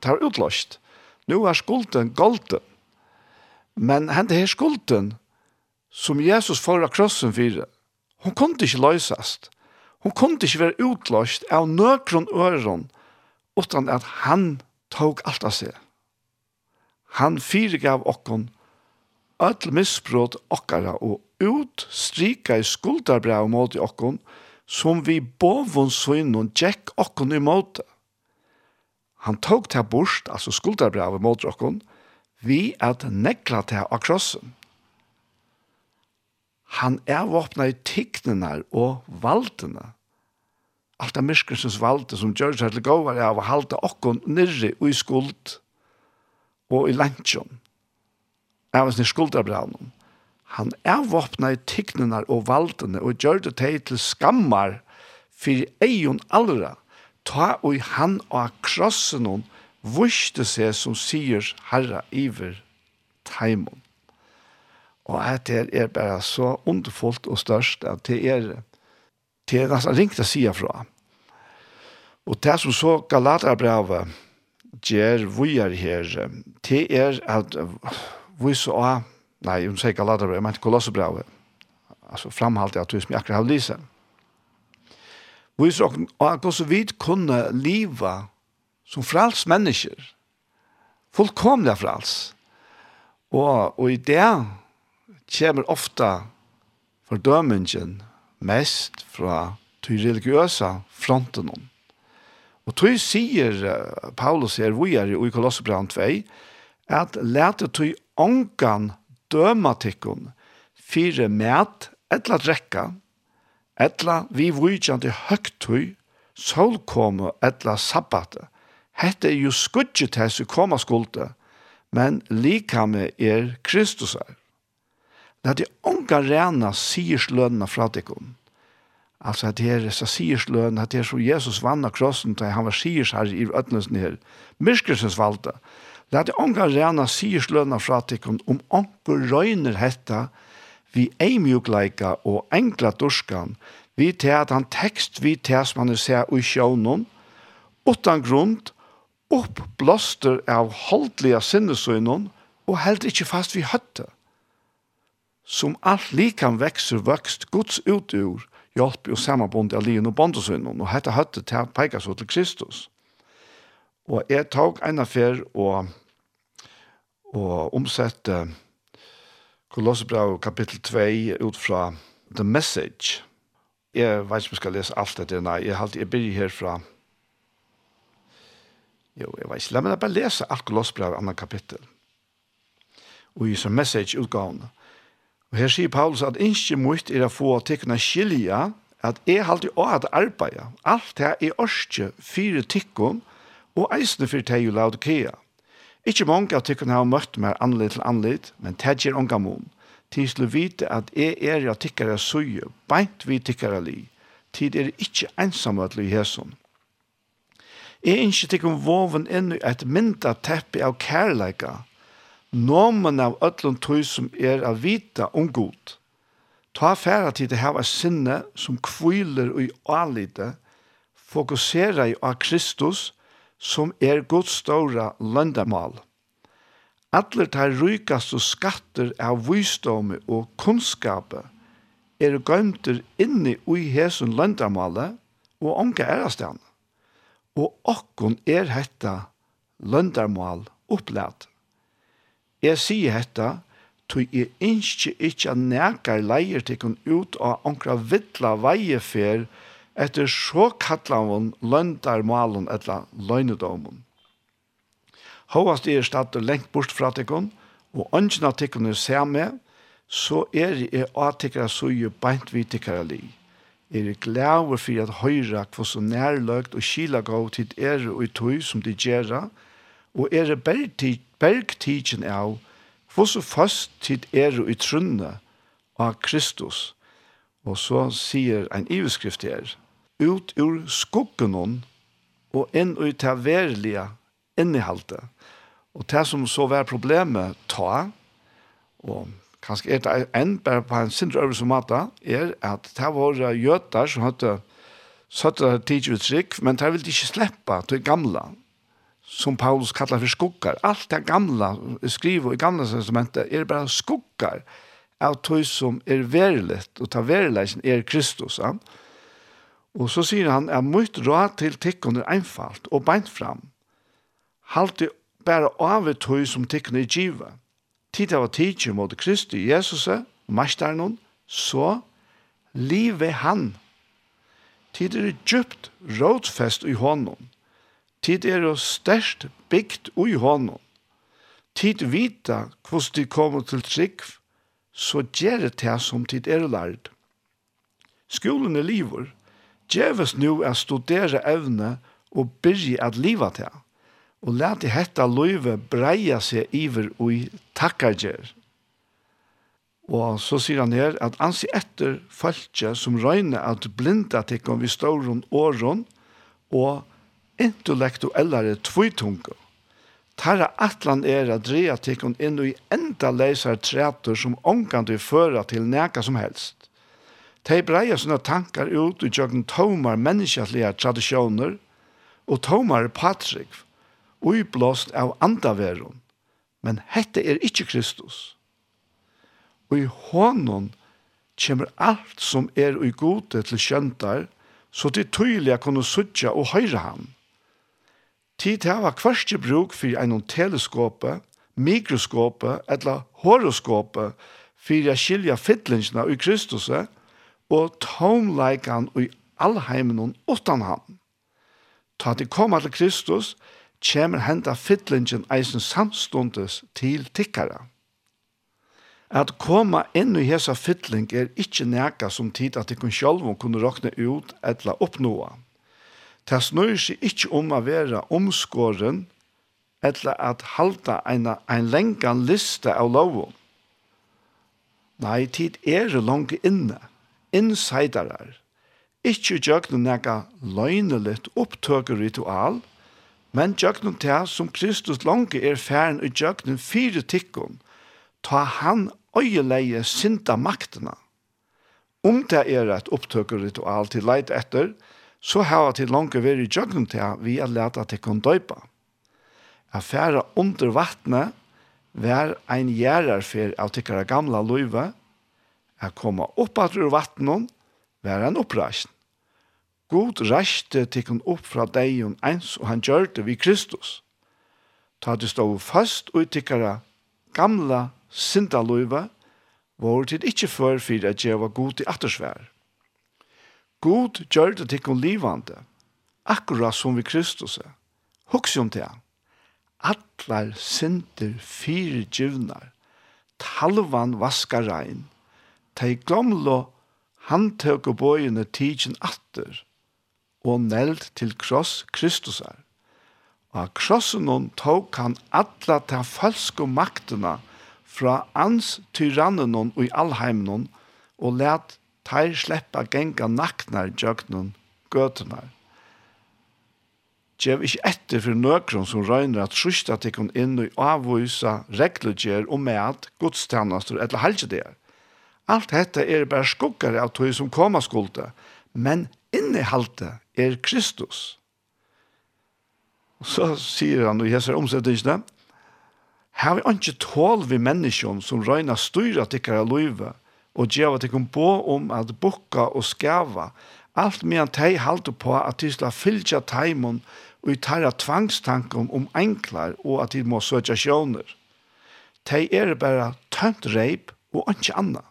[0.00, 0.78] det har utløst.
[1.28, 2.64] Nå er skulden golden.
[3.76, 5.14] Men henne her skulden,
[5.90, 7.64] som Jesus får av krossen for,
[8.24, 9.50] hun kunne ikke løsast.
[10.04, 12.88] Hun kunne ikke være utløst av nøkron øren,
[13.56, 15.74] utan at han tog alt av seg.
[17.20, 18.48] Han fyregav okkon
[19.40, 24.20] öll misbrot okkara og ut strika i skuldarbrev mot okkon,
[24.70, 27.80] som vi bovun søgnon tjekk okkon imot.
[29.26, 31.74] Han tog til bort, altså skulderbrevet mot dere,
[32.40, 34.54] vi at nekla til av krossen.
[36.80, 39.90] Han er våpna i tignene og valtene.
[41.00, 44.88] Alt av myskelsens valde som gjør seg til gåvar av å halte okkon nyrri og
[44.88, 45.56] i skuld
[46.70, 47.58] og i lantjon.
[48.72, 49.90] Er hans skulderbrevnen.
[50.56, 54.80] Han er våpna i tignene og valdene og gjør det til skammar
[55.30, 56.76] for eion allra
[57.30, 59.44] ta og han og krossen hon
[59.82, 62.58] vuste seg som sier herra iver
[63.28, 63.80] taimon.
[65.10, 68.50] Og at det er bare så underfullt og størst at det er
[69.50, 70.84] det er nesten ringt å si fra.
[72.30, 74.12] Og det som så Galaterbravet
[74.86, 76.12] gjør vi er her,
[76.68, 77.56] det er at
[78.40, 79.08] vi så av,
[79.42, 81.26] nei, hun sier Galaterbravet, men Kolossebravet,
[82.06, 83.89] altså framhalte at du som jeg akkurat har lyset,
[85.60, 88.14] viser okken at hvordan vi kunne liva
[88.88, 89.98] som frals mennesker,
[91.14, 92.14] fullkomlig frals.
[93.30, 94.26] Og, og i det
[95.30, 96.10] kommer ofta
[97.06, 98.00] fordømingen
[98.42, 99.56] mest fra
[99.86, 101.50] de religiøse fronten.
[102.66, 103.54] Og tog sier
[104.18, 106.10] Paulus her, vi er i Kolossebrand 2,
[106.90, 108.90] at lete tog ångan
[109.30, 110.32] døma tikkun
[110.90, 112.90] fire mæt etla drekka,
[113.80, 115.94] etla vi vujtjande høgtøy,
[116.36, 118.48] solkomme etla sabbate.
[119.00, 121.30] Hette er jo skudget til som koma skulde,
[121.92, 124.36] men likame er Kristus er.
[125.44, 128.34] La de unga rena sierslønna fra dekom.
[129.20, 132.76] Altså at det er siersløn, at her så Jesus vann av krossen til han var
[132.76, 134.16] siers her i ødnesen her.
[134.58, 140.28] Myskelsens Det er de unga rena sierslønna fra dekom om onker røyner hetta,
[140.92, 143.56] vi eimjukleika og enkla durskan,
[143.96, 147.06] vi til at han tekst vi til som han ser ui sjånum,
[147.86, 148.58] utan grunn,
[149.30, 152.28] opp blåster av holdliga sinnesøynum,
[152.66, 154.06] og held ikkje fast vi høtte.
[155.44, 158.46] Som alt likan vekser vøkst Guds utur,
[158.78, 162.30] hjelp og samanbund av livet og bondesøynum, og hette høtte til at pekas ut til
[162.30, 162.88] Kristus.
[164.10, 165.90] Og jeg tok en affær og,
[167.34, 168.46] og omsette
[169.70, 171.94] Kolosserbrev kapittel 2 ut fra
[172.36, 173.22] The Message.
[173.94, 175.60] Jeg vet ikke om jeg skal lese alt dette, nei.
[175.62, 176.80] Jeg, halte, jeg begynner herfra.
[179.20, 179.74] Jo, jeg vet ikke.
[179.76, 181.78] La meg bare lese alt Kolosserbrev annet kapittel.
[183.38, 184.72] Og i som message utgavene.
[185.52, 188.72] Og her sier Paulus at ikke mye er å få tikkene skilja
[189.06, 190.66] at jeg halte å at arbeide.
[190.82, 193.22] Alt det er orske fire tikkene
[193.78, 195.36] og eisene for teg og laudkea.
[196.08, 199.68] Ikke mange av tykkene har møtt meg anledd til anledd, men det gjør unga mån.
[200.10, 203.98] Tid skulle vite at jeg er av tykkere søye, beint vi tykkere li.
[204.52, 206.56] Tid er ikke ensamme til i hæsson.
[208.02, 211.82] Jeg ikke tykkene våven inn i et mindre teppe av kærleika,
[212.50, 215.98] nomen av ødlund tøy som er av vita om god.
[216.74, 220.54] Ta færa til det hava sinne som kviler og i alite,
[221.14, 223.10] fokusera i av Kristus,
[223.60, 226.00] som er Guds stora løndamal.
[227.12, 231.36] Atler tar rykast og skatter av visdom og kunnskap
[232.20, 235.10] er gøymter inni ui hesun løndamale
[235.60, 236.60] og onka erastan.
[237.58, 239.32] Og okkon er hetta
[239.82, 241.48] løndamal opplært.
[242.62, 243.60] Jeg sier hetta,
[244.10, 249.69] tog jeg innskje ikkje nekar leier tikkun ut av onkra vittla veiefer og
[250.00, 254.04] etter så kattlavun løndar malen etla løgnedomen.
[255.52, 257.50] Håast er stadt og lengt bort fra tikkun,
[257.92, 259.50] og ønsken av tikkun er samme,
[260.06, 263.20] så er jeg atikkara suje beint vi tikkara li.
[263.90, 268.22] Er jeg glæver for at høyra hva så nærløgt og kila gav til er og
[268.24, 269.48] i tøy som de gjerra,
[270.14, 272.58] og er bergtidgen av
[273.14, 275.36] hva så fast til er og i trunne
[275.98, 276.94] av Kristus.
[277.66, 279.74] Og så sier en iveskrift her,
[280.20, 281.56] ut ur skuggen
[282.52, 284.06] og inn ut til verlige
[284.58, 285.20] innehalte.
[285.94, 288.10] Og det som så var problemet ta,
[289.02, 289.28] og
[289.64, 294.06] kanskje er det enn bare på en sindre øvelse måte, er at det var jøter
[294.06, 294.58] som hadde
[295.30, 298.42] satt det tidsuttrykk, men det ville ikke slippe til gamle,
[299.22, 300.78] som Paulus kallar for skuggar.
[300.82, 304.64] Alt det gamla, skriver i gamla testamentet, er bare skuggar
[305.20, 308.58] av tog som er veriligt, og ta verileggen er Kristus.
[308.58, 308.74] Ja?
[309.98, 313.64] Og så sier han at mye råd til tikkene er einfalt og beint fram.
[314.74, 315.10] Halte
[315.44, 317.56] bare av et høy som tikkene er givet.
[318.14, 320.08] Tid av tidsje mot Kristi, Jesus,
[320.46, 322.00] masternen, så
[322.74, 323.74] livet han.
[324.94, 327.50] Tid er djupt rådfest i hånden.
[328.22, 330.78] Tid er størst bygd i hånden.
[331.74, 334.22] Tid vita hvordan de kommer til trygg,
[334.92, 337.10] så gjør det til som tid er lært.
[338.28, 339.30] Skolen er livet
[339.90, 341.96] Djeves nu er studere evne
[342.30, 343.70] og byrje at liva til.
[344.40, 347.40] Og lær til hetta løyve breia seg iver og i
[347.76, 348.54] takkarger.
[350.10, 354.90] Og så sier han her at ansi etter falskje som røyne at blinda tikkum vi
[354.90, 356.06] ståron åron
[356.74, 357.04] og
[357.62, 359.54] intellektuellare tvitungo.
[360.40, 365.66] Tarra atlan er at dreia tikkum inn i enda leisar træter som omkant vi føra
[365.68, 366.79] til neka som helst.
[367.68, 371.76] De breia sånne tankar ut i jøkken tomar menneskjallige tradisjoner
[372.50, 373.68] og tomar patrik,
[374.40, 376.20] uiblåst av andaveron.
[376.82, 378.38] Men hette er ikkje Kristus.
[379.90, 380.94] Og i hånden
[381.60, 384.48] kommer alt som er ui gode til kjøntar,
[384.90, 387.28] så til tydelig kunne suttja og høyre ham.
[388.58, 391.38] Tid til hava kvarste bruk for en teleskope,
[391.76, 394.32] mikroskope eller horoskope
[394.76, 397.08] for å skilja fiddlingsna i Kristus, og
[397.70, 401.18] og tomleikan i allheimen utan han.
[402.18, 403.56] Ta de koma til Kristus,
[404.00, 407.86] kjemer henda fytlingen eisen samstundes til tikkara.
[409.30, 413.78] At koma inn i hesa fytling er ikkje neka som tid at ikkun sjálfum kunne
[413.78, 415.52] råkne ut etla oppnåa.
[416.50, 419.28] Det snur seg ikkje om å være omskåren
[420.02, 423.52] etla at halda eina, ein lengan liste av lovom.
[425.20, 426.98] Nei, tid er langt inne–
[427.56, 428.56] insiderar,
[429.26, 432.80] ikkje gjøkne nega løgnelitt opptøker ritual,
[433.52, 437.80] men gjøkne til som Kristus lange er færen og gjøkne fire tikkun,
[438.46, 441.16] ta han øyeleie sinta maktena.
[442.24, 444.92] Om det er et opptøkeritual til leit etter,
[445.40, 448.82] så har til lange veri gjøkne til vi er leta tikkun døypa.
[449.96, 451.56] Affæra under vattnet
[452.12, 455.10] vær ein gjerarfer av tikkara gamla løyve,
[456.00, 457.68] at koma opp at ur vattnon,
[458.24, 459.10] være han oppreisen.
[460.10, 464.22] God reiste tikkun opp fra deion eins, og han gjør det vid Kristus.
[465.22, 466.98] Ta det stå fast og tikkara
[467.54, 469.28] gamla sindaløyve,
[470.00, 472.70] vår tid ikkje før fyrir at gjeva god i attersvær.
[474.00, 475.76] God gjør det tikkun livande,
[476.48, 477.92] akkurat som vi Kristus er.
[478.50, 479.06] Huxi om det.
[480.00, 482.90] Atlar synder fyrgivnar,
[483.60, 485.28] talvan vaskar rein,
[486.00, 486.90] de glomlo
[487.50, 489.82] handtøk og bøyene tidsin atter,
[490.64, 492.82] og neld til kross Kristusar.
[493.76, 497.58] Og krossen hon tok han atla ta falske maktene
[498.04, 500.86] fra ans tyrannen hon og i allheimen hon,
[501.38, 501.98] og let
[502.28, 504.74] teir sleppa genga naknar djøgnen
[505.14, 505.70] gøtenar.
[507.60, 512.80] Gjev ikkje etter for nøkron som røyner at sjusta tikkun inn og avvisa reglugjer og
[512.80, 514.94] med at eller halvgjør
[515.70, 518.50] Alt dette er bare skuggare av tog som koma skulde,
[518.92, 521.60] men innehalte er Kristus.
[523.40, 525.40] Og så sier han i ser omsettingene,
[526.60, 530.34] Her vi ikke tål vi menneskene som røyner styrer til dere løyve,
[530.74, 533.70] og gjør at de kan bo om at bukka og skava,
[534.14, 537.22] alt medan de halte på at de skal fylle teimen
[537.62, 541.46] og i tarra tvangstanken om enklar og at de må søke sjøner.
[542.50, 545.29] De er bare tømt reip og ikke annet.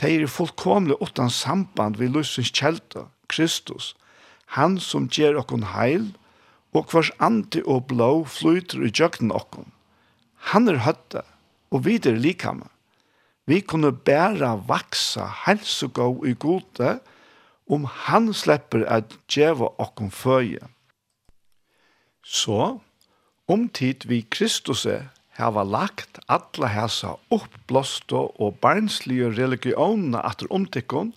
[0.00, 3.94] De er fullkomlig utan samband ved løsens kjelta, Kristus,
[4.58, 6.10] han som gjør okkon heil,
[6.74, 9.70] og hvers ante og blå flyter i djøgnen okkon.
[10.50, 11.22] Han er høtta,
[11.70, 12.66] og vi er likame.
[13.46, 16.98] Vi kunne bæra vaksa helsegå i gode,
[17.70, 20.66] om han slipper at djeva okkon føje.
[22.24, 22.78] Så,
[23.48, 31.12] om tid vi Kristus er, hava lagt alla hesa uppblåsta og barnslige religionene atter omtikkon,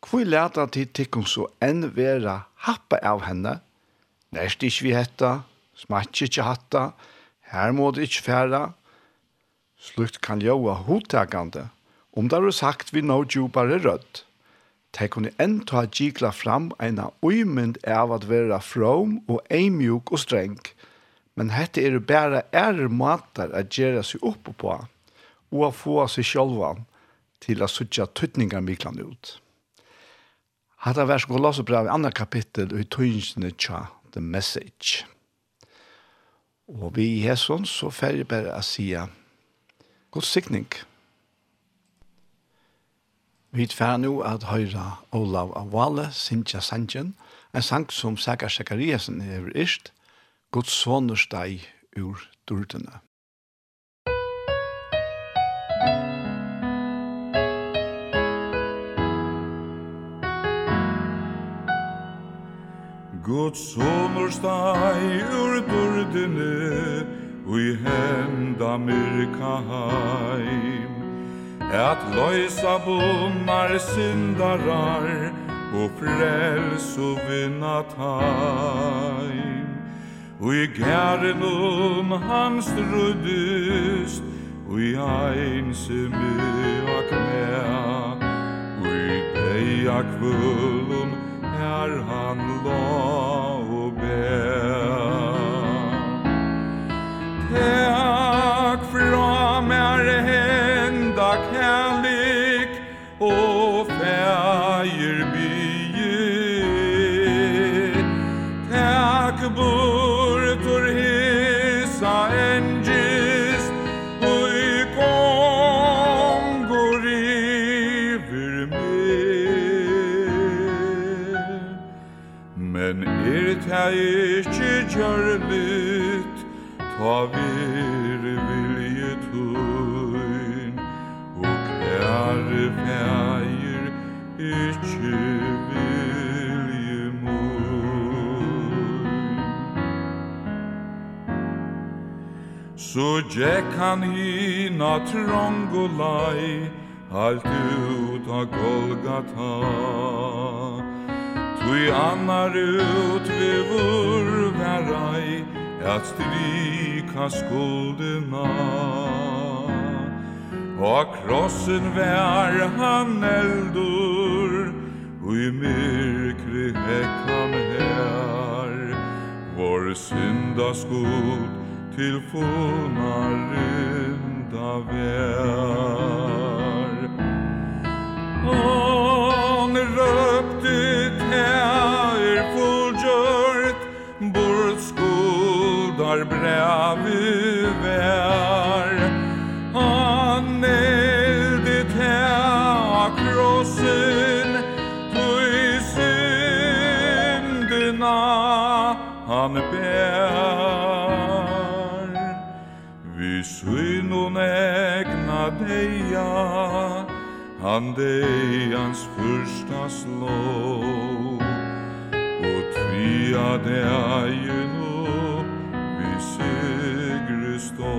[0.00, 3.58] hvor leta tid tikkon så enn vera happa av henne,
[4.32, 5.32] nærst ikkje vi hetta,
[5.76, 6.84] smatje ikkje hatta,
[7.52, 8.62] her må det ikkje færa,
[9.80, 11.68] slukt kan joa hotakande,
[12.16, 14.24] om det er sagt vi nå djupare rødt.
[14.96, 20.58] De kunne enda gikla fram eina uimynd av at vera from og eimjuk og streng–
[21.38, 24.74] Men hette er bare ære matar at gjøre seg oppe på,
[25.50, 26.74] og å få seg sjølva
[27.40, 29.38] til å suttja tøtningar miklan ut.
[30.84, 35.04] Hatta vers går loss opp i andre kapittel i tøynsene tja, The Message.
[36.70, 40.68] Og vi i Hesson så færre bare å si god sikning.
[43.50, 47.16] Vi tver nå at høyre Olav Avale, Sintja Sanjen,
[47.52, 49.90] en sang som Saga Shekariasen er ist,
[50.52, 51.60] Guds sonur steg
[51.96, 52.96] ur durdene.
[63.22, 67.06] Guds sonur steg ur durdene,
[67.46, 70.92] Ui henda myrka heim
[71.70, 75.30] At loisa bunnar syndarar
[75.78, 79.59] Og frels og vinna taim
[80.42, 84.22] Og gæren gærenum hans rødust
[84.70, 86.36] Og i einsemi
[86.94, 88.12] og knæa
[88.80, 91.10] Og i deia kvølum
[91.44, 92.80] Er han la
[93.80, 95.00] og bæa.
[97.50, 98.19] Tea
[127.34, 130.74] vir vilje tøyn
[131.42, 133.84] og kære fægir
[134.38, 135.22] ikkje
[135.70, 138.60] vilje møyn
[142.76, 146.70] Så gikk han hina trong og lei
[147.10, 149.54] ut av Golgata.
[151.60, 155.44] Tui annar ut vi vurvarai
[155.84, 158.50] at strik lika skuldina
[160.80, 164.72] Og krossen vær han eldur
[165.26, 168.94] Og i myrkri hekkan her
[169.56, 171.48] Vår synda skuld
[171.96, 173.16] til fona
[173.50, 175.90] rynda vær
[179.60, 180.39] Ångrød
[186.10, 188.94] var brevi vær.
[189.74, 194.50] Han er ditt her krossen
[195.12, 197.42] Tui syndina
[199.30, 200.50] han bær.
[203.16, 206.32] Vi synon egna deia
[207.62, 210.42] Han deians fyrsta slå.
[212.50, 213.14] Og tvi
[213.46, 213.64] ad
[216.20, 217.96] sigre stå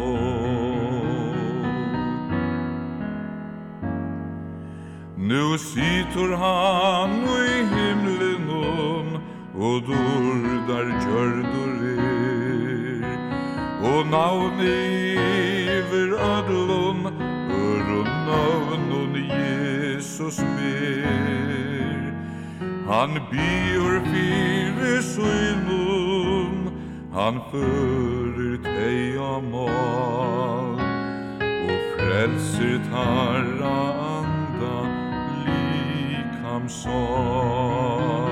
[5.18, 8.50] Nu sitter han i himlen
[9.56, 13.06] og dordar gjørdur er.
[13.92, 17.02] Og navn iver ödlun
[17.62, 22.02] ur og navn Jesus mer.
[22.92, 26.11] Han bior fire synun
[27.12, 30.80] Han fører teg av mal
[31.44, 34.78] Og frelser tarra anda
[35.44, 38.31] Likam sal.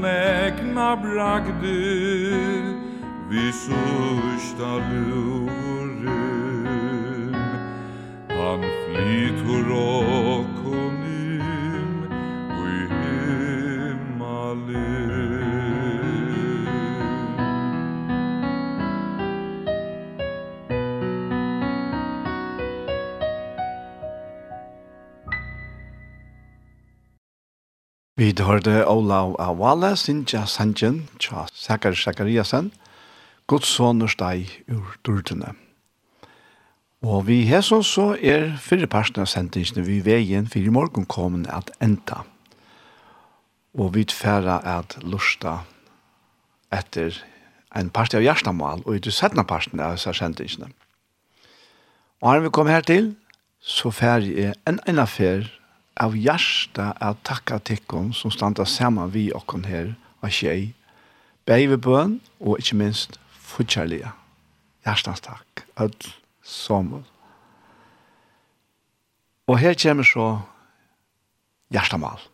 [0.00, 1.80] din egna bragdu
[3.30, 6.06] vi sørsta luren.
[8.28, 10.44] Han flytur og
[28.40, 32.70] Vi hørte Olav Awale, Sintja Sanjen, tja Sakar Sakariasen,
[33.52, 35.50] Guds soners steg ur durdene.
[37.04, 41.52] Og vi har så så er fyrre parten av sendingene vi veien i morgen kommer
[41.52, 42.22] at enda.
[43.76, 45.58] Og vi tfæra at lusta
[46.72, 47.20] etter
[47.76, 50.72] en parti av hjertemål og i det settende parten av sendingsene.
[52.24, 53.16] Og her vi kom her til,
[53.60, 55.59] så færre jeg en ene affær
[55.94, 60.74] av hjärsta av tacka tikkon som standa samman vi och her av och tjej.
[61.46, 64.12] og och inte minst fortkärliga.
[64.86, 65.60] Hjärtans tack.
[65.76, 66.08] Ödl
[66.42, 67.04] Samuel.
[69.46, 70.40] Og her kommer så
[71.70, 72.29] hjertemal.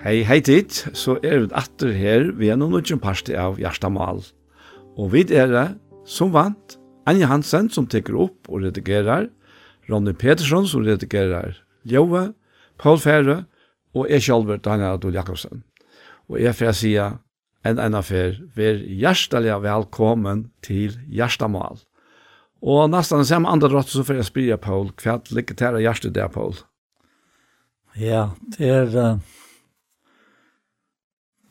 [0.00, 4.22] Hei, hei dit, så er vi atter her vi er noen utgjøn parste av Gjerstamal.
[4.96, 5.64] Og vi er det,
[6.08, 9.26] som vant, Anja Hansen som teker opp og redigerar,
[9.90, 12.30] Ronny Petersson som redigerar Ljøve,
[12.80, 13.42] Paul Fære
[13.92, 15.66] og jeg selv, Daniel Adol Jakobsen.
[16.32, 17.18] Og jeg får si en
[17.84, 21.76] en affær, vær hjertelig velkommen til Gjerstamal.
[22.64, 26.32] Og nesten samme andre rått så får jeg spyrre Paul, hva ligger til hjertet der,
[26.32, 26.56] Paul?
[28.00, 28.96] Ja, det er...
[28.96, 29.39] Uh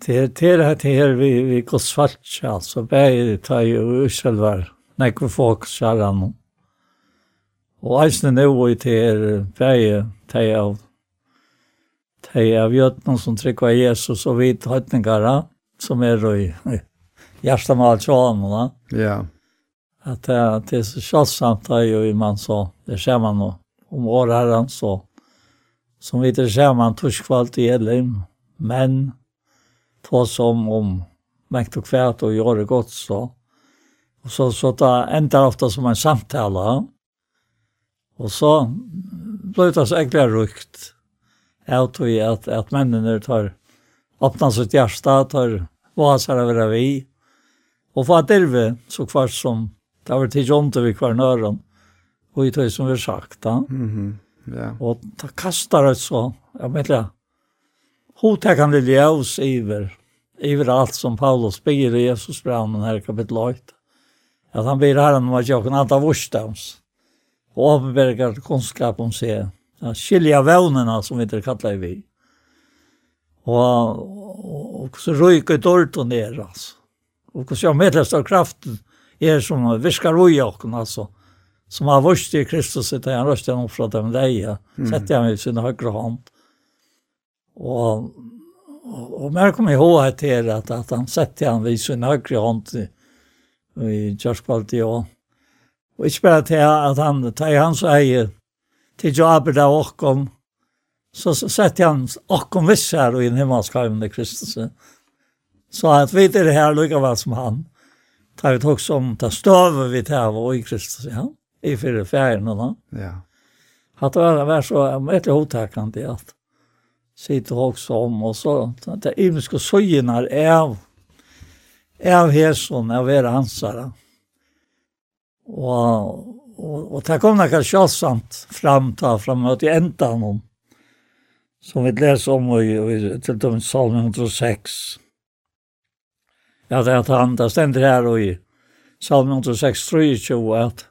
[0.06, 2.84] Det er det här till her vi, vi går svart, alltså.
[2.84, 6.18] Bär tar ju urselvar, när vi folk kärran.
[6.18, 6.34] Mm.
[7.82, 9.20] Og eisne nu i til er
[9.56, 10.78] bæge, teg av
[12.28, 15.45] teg av jøtnen som trykva Jesus og vidt høytningara,
[15.80, 16.50] som er i
[17.41, 18.66] hjertet med alt sjåene.
[18.91, 19.22] Ja.
[20.04, 23.39] At det, det er så kjølsamt det er jo i man så, det ser man
[23.39, 23.54] nå,
[23.91, 24.97] om året her så,
[26.00, 28.18] som vi det ser man torskvalt i Elim,
[28.58, 29.14] men
[30.02, 31.04] ta som om
[31.47, 33.36] mäkt och kvärt och gör det gott så.
[34.24, 36.88] Och så, så det ändrar ofta som en samtala.
[38.18, 38.66] Och så
[39.43, 40.93] blir det så äckliga rukt.
[41.66, 43.56] Jag tror ju att, att männen tar
[44.22, 47.08] öppna sitt hjärsta, tar vasar över vi.
[47.93, 51.60] Och för att det är så kvart som det har varit till jonte vid kvarnören.
[52.34, 53.39] Och i tog som vi har sagt.
[53.41, 53.66] Ja.
[53.70, 54.56] Mm -hmm.
[54.56, 54.82] yeah.
[54.82, 57.06] Och det kastar det så, jag vet inte,
[58.22, 59.99] hotäckande ljus iver
[60.39, 63.59] iver allt som Paulus ber i Jesus brann den här kapitel 8.
[64.51, 66.78] Att han ber här om att jag kan anta vårdstams
[67.53, 69.45] och avverkar kunskap om sig.
[69.80, 72.03] Att skilja vävnerna som vi inte kallar vi.
[73.43, 76.76] Och, och, och så röjka ett ord och ner alltså.
[77.34, 78.78] Och så jag medlemst av kraften
[79.20, 81.07] er som viskar ui okken, altså,
[81.67, 84.57] som har vurst i Kristus utan han røst gjennom fra dem där.
[84.76, 86.20] Sätter sette han i sin høyre hånd.
[86.20, 86.39] Mm
[87.60, 88.10] og,
[88.86, 92.68] og mer kom ihåg att til at, at han sette han vid sin högra hånd
[93.80, 95.05] i Charlesparty og
[95.99, 98.30] og ikke bare til at han tar hans eje
[98.97, 100.30] till jobbet där och kom
[101.14, 104.57] så sette han och kom vissar och i himmelskajmande Kristus.
[105.70, 107.66] Så at vi det her lukar som han
[108.36, 111.28] tar vi tog som tar stöver vi til og i Kristus, ja.
[111.62, 112.76] I fyra färgerna.
[112.89, 113.22] Ja.
[114.01, 116.39] at det var så, veldig vet at i
[117.20, 120.78] sitter också om och så att det är ska när är
[121.99, 123.93] är hästen är vara hansara.
[125.45, 130.41] Och och och ta kom några sjösamt fram ta framåt i ändan om
[131.61, 134.72] som vi läser om i till dem psalm 106.
[136.67, 138.39] Ja, det är att han, det ständer här och i
[139.01, 140.86] psalm 106, 23, att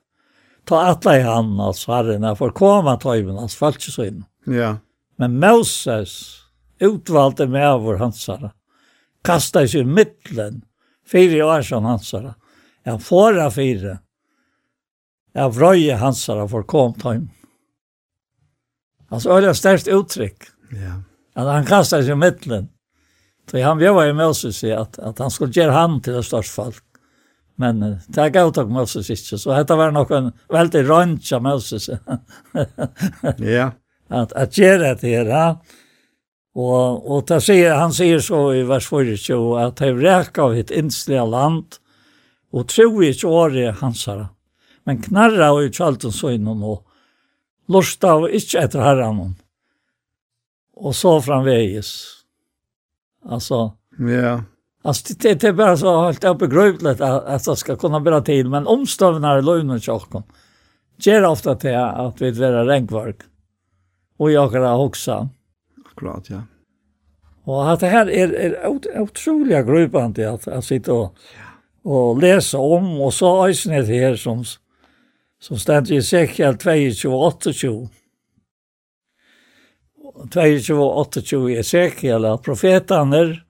[0.65, 4.25] ta alla i hand, alltså herren, jag får komma tajmen, alltså falsk så in.
[4.45, 4.77] Ja.
[5.19, 6.39] Men Moses,
[6.79, 8.53] utvalde med av vår hansara,
[9.25, 10.63] kastet sig i mittlen,
[11.13, 12.35] fyra år som hansara.
[12.83, 13.99] Jag fåra fyra.
[15.33, 17.31] Jag vröje hansara för komtøym.
[19.09, 20.43] Alltså öliga störst uttryck.
[20.71, 21.03] Ja.
[21.35, 22.69] Att han kastet sig i mittlen.
[23.51, 26.63] Så han var i Moses i att, att han skulle göra han till det största
[26.63, 26.85] folk.
[27.59, 31.89] Men det er gav takk Moses ikke, så dette var nok en veldig røntja Moses.
[33.43, 33.73] Ja
[34.09, 35.57] att att göra det här.
[36.55, 40.71] Och och där säger han säger så i vers 42 att det räkar av ett
[40.71, 41.67] insliga land
[42.51, 44.29] och tror i åre hansara.
[44.85, 46.87] Men knarra och utsalten så inom och
[47.69, 49.35] lusta och inte efter herran.
[50.77, 52.05] Och så framväges.
[53.25, 53.73] Alltså.
[53.99, 54.09] Ja.
[54.09, 54.41] Yeah.
[54.83, 58.49] Alltså det, det är bara så helt obegripligt att, att det ska kunna bli till.
[58.49, 60.23] Men omstövnar lögnen tjocken.
[60.97, 63.17] Ger ofta till att vi är renkvark.
[63.21, 63.38] Mm
[64.19, 65.29] och jag kan också.
[65.91, 66.43] Akkurat, ja.
[67.45, 71.17] Och att det här är, är ot, otroliga gripande att, att sitta och,
[71.83, 74.45] och läsa om och så ösnet här som
[75.41, 77.89] som ständer i Ezekiel 22-28.
[80.31, 83.45] 22-28 i Ezekiel att profetaner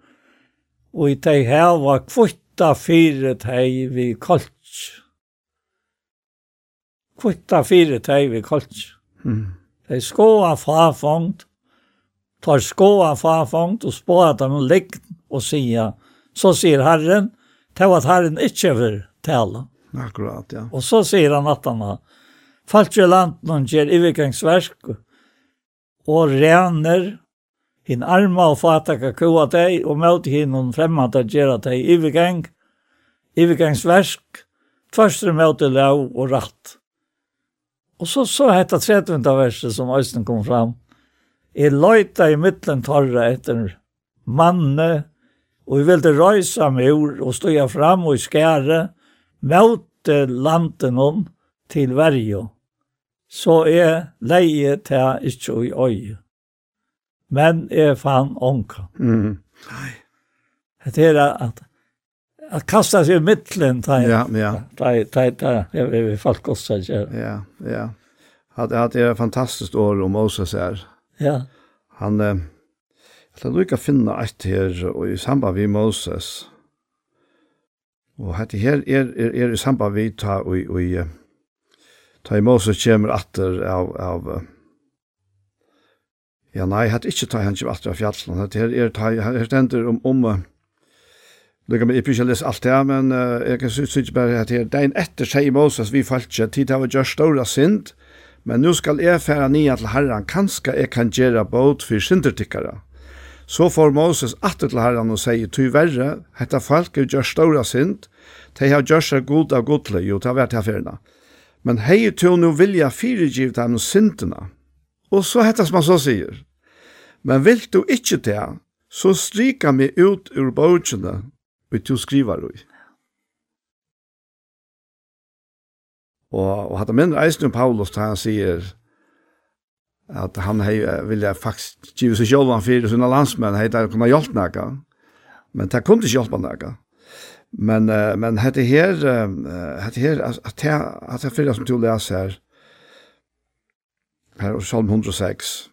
[0.93, 4.93] och i det här var kvitta fire här vi kolts.
[7.21, 8.87] Kvitta fire här vi kolts.
[9.25, 9.58] Mm.
[9.89, 11.47] De skoa frafångt,
[12.45, 15.01] tar skoa frafångt og spår dem han ligger
[15.33, 15.95] og sier,
[16.37, 17.33] så sier Herren,
[17.79, 19.67] til at Herren ikke vil tale.
[19.97, 20.67] Akkurat, ja.
[20.73, 22.01] Og så sier han at han har
[22.69, 24.91] falt i landen og gjør ivergangsverk
[26.09, 27.09] og rener
[27.89, 32.43] hin arma og fataka kua deg og møte hin og fremmata gjøre deg ivergang,
[33.39, 34.45] ivergangsverk,
[34.93, 36.78] tvørste møte lav og ratt.
[37.99, 40.77] Og så så hetta 30 verset som Øysten kom fram.
[41.55, 43.73] Jeg løyta i mittlen torra etter
[44.27, 45.09] manne,
[45.67, 48.89] og jeg ville røysa mur og støya fram og skære,
[49.43, 51.27] møte landen om
[51.69, 52.47] til verjo.
[53.29, 56.17] Så jeg leie til ikke i øye.
[57.31, 58.87] Men jeg fann ånka.
[58.99, 59.43] Mm.
[60.85, 61.61] Det er at
[62.51, 64.09] att kasta sig i mitten där.
[64.09, 64.63] Ja, ja.
[64.71, 67.09] Där där där jag vill fast kosta sig.
[67.13, 67.91] Ja, ja.
[68.55, 70.87] Hade hade ett fantastiskt år om Moses här.
[71.19, 71.43] Ja.
[71.99, 72.37] Han eh
[73.43, 76.47] Jag tror jag finna ett här och i samband med Moses.
[78.17, 81.05] Och hette här er, er, er i samband vi ta och och i
[82.23, 84.43] ta i Moses kommer åter av, av
[86.53, 89.45] ja nei, hette ikke ta han kommer atter av fjallene, hette her er ta, her
[89.45, 90.43] stender om, om
[91.69, 94.41] Lukka meg, jeg prøver ikke å lese alt det, men uh, jeg kan synes bare
[94.41, 96.89] at her, det er en etter seg i Moses vi falt ikke, tid av å
[96.89, 97.93] gjøre ståre synd,
[98.49, 102.79] men nå skal jeg fære nye til herren, kanskje jeg kan gjøre båt for syndertikkere.
[103.49, 107.65] Så får Moses atter til herren og sier, «Tu verre, hette folk er gjør ståre
[107.69, 108.09] synd,
[108.57, 110.99] de har gjør seg god av godle, jo, det har vært herferdene.
[111.69, 114.49] Men hei to nå vilja fyregiv dem og syndene.
[115.13, 116.45] Og så hette som han så sier,
[117.21, 118.45] «Men vil du ikke det,
[118.89, 121.29] så stryka meg ut ur båtene,
[121.73, 122.65] og du skriver i.
[126.33, 128.65] Og, og hatt minner eisen om Paulus, da han sier
[130.09, 134.09] at han hei, vilja faktisk give seg sjål han fyrir sina landsmenn, hei, det kunne
[134.09, 134.69] hjelpe noe.
[135.57, 136.75] Men det kunne ikke hjelpe noe.
[137.53, 142.17] Men, uh, men hette her, uh, hette her, at det er fyrir som du leser
[142.19, 142.37] her,
[144.39, 145.71] her og Salm 106,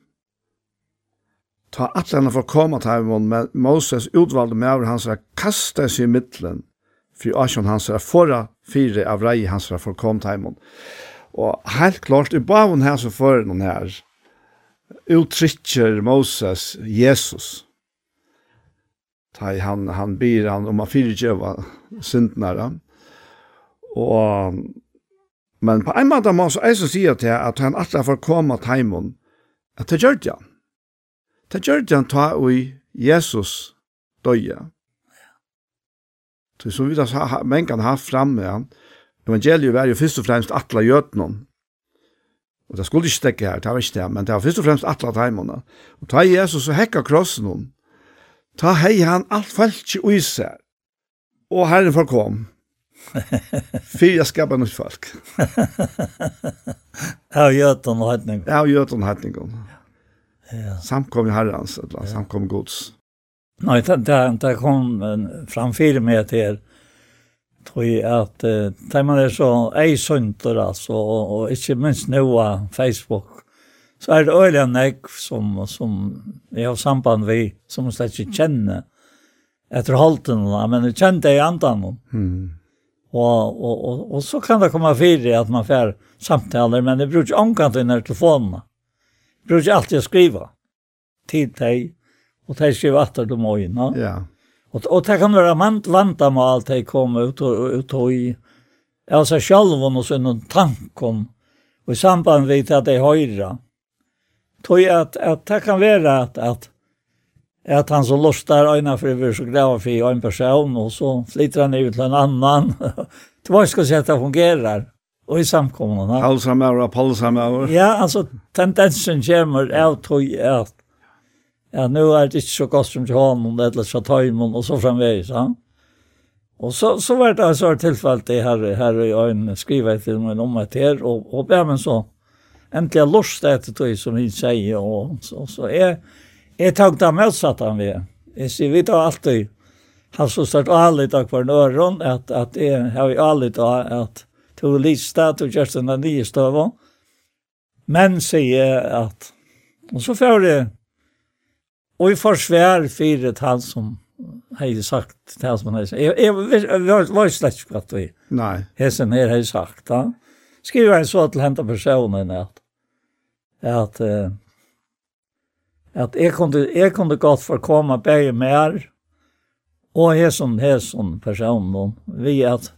[1.76, 6.14] ta atlarna for koma til ham, men Moses utvalde med over hans kasta seg i
[6.14, 6.64] middelen,
[7.16, 10.56] for Asjon hans er forra fire av rei hans er for kom til ham.
[11.36, 14.00] Og helt klart, i bavon her så for noen her,
[15.12, 17.66] uttrykker Moses Jesus.
[19.36, 21.58] Tai han, han byr han om han fyrirgjøva
[22.00, 22.70] syndnare.
[24.00, 24.64] Og,
[25.60, 28.78] men på en måte må jeg så si til at han atler får komme til
[28.78, 29.16] heimon,
[29.76, 30.52] at det gjør det han
[31.56, 33.76] Det gjør det han ta i Jesus
[34.28, 34.58] døye.
[36.60, 37.06] Så som vi da
[37.48, 38.56] menn kan ha framme, ja.
[39.28, 41.46] evangeliet var jo først og fremst atla gjøtene,
[42.70, 44.66] Og det skulle ikke stekke her, det var ikke det, men det var først og
[44.66, 45.62] fremst atla teimene.
[46.02, 47.72] Og ta Jesus og hekka krossen om.
[48.58, 50.58] Ta hei han alt falt i seg.
[51.52, 52.48] Og herren får kom.
[54.00, 55.08] Fyra skapar nytt folk.
[57.36, 58.50] Av gjøtun og hattningon.
[58.50, 59.54] Av gjøtun og.
[60.52, 60.78] Ja.
[60.78, 62.08] Samkom i herrans, eller ja.
[62.08, 62.92] samkom gods.
[63.62, 66.34] Nej, det, det, det kom framför mig att
[67.74, 72.08] tror jag att eh, där man är så ej sönder alltså och, och inte minst
[72.08, 72.20] nu
[72.72, 73.26] Facebook
[74.00, 78.84] så är det öliga nek som, som jag har samband vi som jag inte känner
[79.72, 82.00] efter halten, men jag kände det i andan.
[82.14, 82.50] Mm.
[83.12, 87.08] Och, och, och, og, så kan det komma fyra att man får samtaler, men det
[87.08, 88.62] brukar omkant i den här telefonerna
[89.48, 90.50] brukar alltid skriva
[91.28, 91.96] till dig
[92.48, 93.94] och dig skriva efter de ojna.
[93.98, 94.24] Ja.
[94.72, 98.36] Och och det kan vara man vanta med allt det kommer ut och ut i
[99.12, 101.28] alltså själv och så en tanke om
[101.88, 103.58] och i samband med att det höjra.
[104.68, 106.70] Tror jag att det kan vara att att
[107.68, 111.62] at han så lostar øyna för vi så grava for en person och så flyttar
[111.62, 112.74] han ut til en annan.
[113.48, 114.86] det var ska säga at det fungerar
[115.28, 116.22] och i samkommunen.
[116.22, 117.68] Halsamauer och palsamauer.
[117.68, 120.74] Ja, alltså tendensen kommer av tog at
[121.72, 124.66] ja, nu er det ikke så gott som til honom eller så tar honom och
[124.66, 125.30] så framvägs.
[125.30, 125.56] Ja.
[126.58, 130.40] Och så, så var det alltså det her, her i øynene, jag jeg til meg
[130.40, 132.06] om att här och, och ja, men så
[132.72, 135.98] äntligen lust det tog, som vi säger och så, så är
[136.58, 137.94] jeg tok det motsatt han vi.
[138.38, 139.48] Jeg sier, vi tar alltid
[140.16, 144.25] har så stort allt for en øron, att att det har vi allt att
[144.60, 146.70] tog litt stat og kjørte den nye.
[147.86, 149.32] Men sier at,
[149.94, 150.58] og så får det,
[152.02, 153.96] og i forsvær fyret han som
[154.60, 156.02] har sagt det som han sagt.
[156.02, 158.66] Jeg, jeg, jeg var slett ikke at vi Nei.
[158.80, 159.86] hesen her har sagt.
[159.90, 160.02] Da.
[160.66, 162.62] Skriver jeg så til hente personen at,
[163.62, 164.02] at,
[165.94, 168.80] at jeg, kunne, jeg kunne godt forkomme begge mer
[169.96, 172.74] og hesen, hesen personen vi at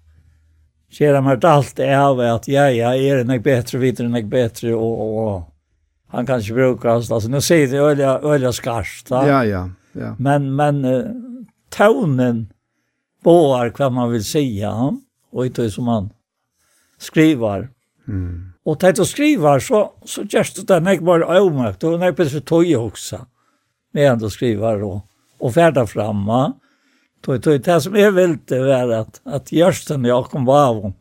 [0.92, 4.24] ser han hört allt av at ja, ja, är det något bättre, er det bedre,
[4.24, 5.44] bättre och, og
[6.08, 7.12] han kanske brukar oss.
[7.12, 9.10] Alltså nu säger det öliga, öliga skarst.
[9.10, 10.16] Ja, ja, ja.
[10.20, 11.06] Men, men uh,
[11.70, 12.48] tonen
[13.24, 14.98] båar hva man vill säga
[15.32, 16.10] och inte som man
[16.98, 17.70] skriver.
[18.08, 18.54] Mm.
[18.64, 22.16] Och til å skriver så, så gjør det där när bare omökt og när jag
[22.16, 23.26] bedre tog också.
[23.94, 25.02] Med ändå skriver og,
[25.40, 26.54] och färda framma.
[27.28, 30.94] Tog, tog, det som jeg vil det være, at, at Gjørsten jeg kom av om,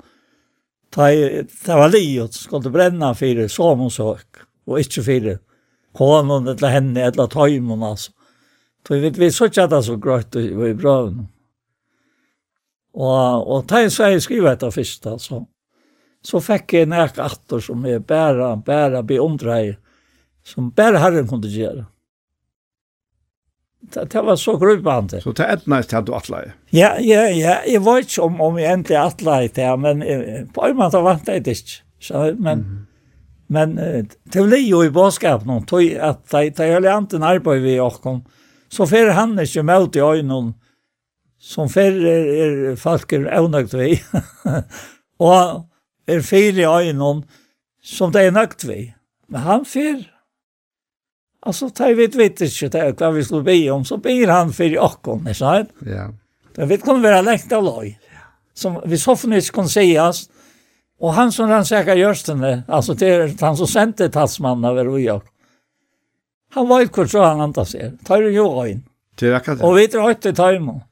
[0.97, 5.37] det var livet, skulle brenne for det, som hun søk, og ikke for det.
[5.95, 8.11] hånden eller henne eller tøymen, altså.
[8.83, 11.29] Tog, vi, vi så ikke at det så grøyt i, i brøven.
[12.97, 15.45] Og, og det så jeg skriver etter først, altså.
[16.27, 19.77] Så fikk jeg en ek atter som er bare, bare beundrer,
[20.43, 21.87] som bare herren kunne gjøre.
[23.81, 25.21] Det, det var så grubbande.
[25.21, 26.55] Så det er næst til at du atleie?
[26.73, 27.59] Ja, ja, ja.
[27.69, 31.29] Jeg vet ikke om, om jeg endelig atleie det, men jeg, på en måte vant
[31.29, 31.83] jeg det ikke.
[32.03, 32.81] Så, men, mm.
[33.49, 33.77] men
[34.33, 38.25] det ble jo i bådskapen om tog at de, de hele anten arbeid vi åkken,
[38.73, 40.57] så fer han ikke med i øynene,
[41.39, 43.95] som fer er, er folk er avnøgt vi,
[45.31, 45.67] og
[46.09, 47.27] er fire i øynene
[47.87, 48.91] som de er nøgt vi.
[49.31, 50.03] Men han fer,
[51.47, 54.53] Alltså tar vi ett vitt så där kan vi skulle be om så ber han
[54.53, 56.13] för åkon, är så Ja.
[56.55, 58.01] Det vet kommer vara lätt av loj.
[58.55, 60.31] Som vi så förnis kan sägas
[60.99, 64.89] och han som han säkert görst den alltså det är han som sände tasman över
[64.89, 65.23] och jag.
[66.51, 67.93] Han var ju kort så han antas er.
[68.05, 68.85] Tar ju jag in.
[69.15, 69.65] Det verkar det.
[69.65, 70.83] Och vi drar det tajmo.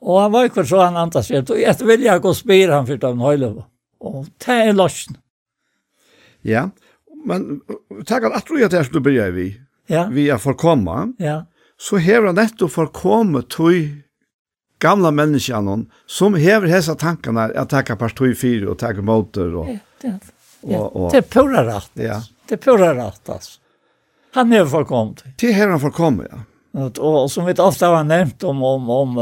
[0.00, 1.50] Och han var ju kort så han antas er.
[1.50, 3.64] Och jag vill jag gå spyr han för den höjlöva.
[3.98, 5.18] Och det är lösning.
[6.40, 6.70] Ja.
[7.28, 7.60] Men
[8.08, 9.48] takk at atro jeg til at du byrja vi,
[9.92, 10.06] ja.
[10.12, 11.42] vi er forkomma, ja.
[11.80, 13.76] så hever han nettopp forkomme tog
[14.80, 19.72] gamla menneskene som hever hessa tankene at takka partoi 4 og takka motor og...
[20.02, 20.14] Ja,
[20.68, 20.84] ja.
[21.12, 21.90] Det er pura rett.
[21.98, 22.20] Ja.
[22.48, 23.58] Det er pura rett, altså.
[24.34, 25.22] Han er forkommet.
[25.40, 26.44] Det hever han forkommet, ja.
[26.78, 29.16] Og som vi ofte har nevnt om, om, om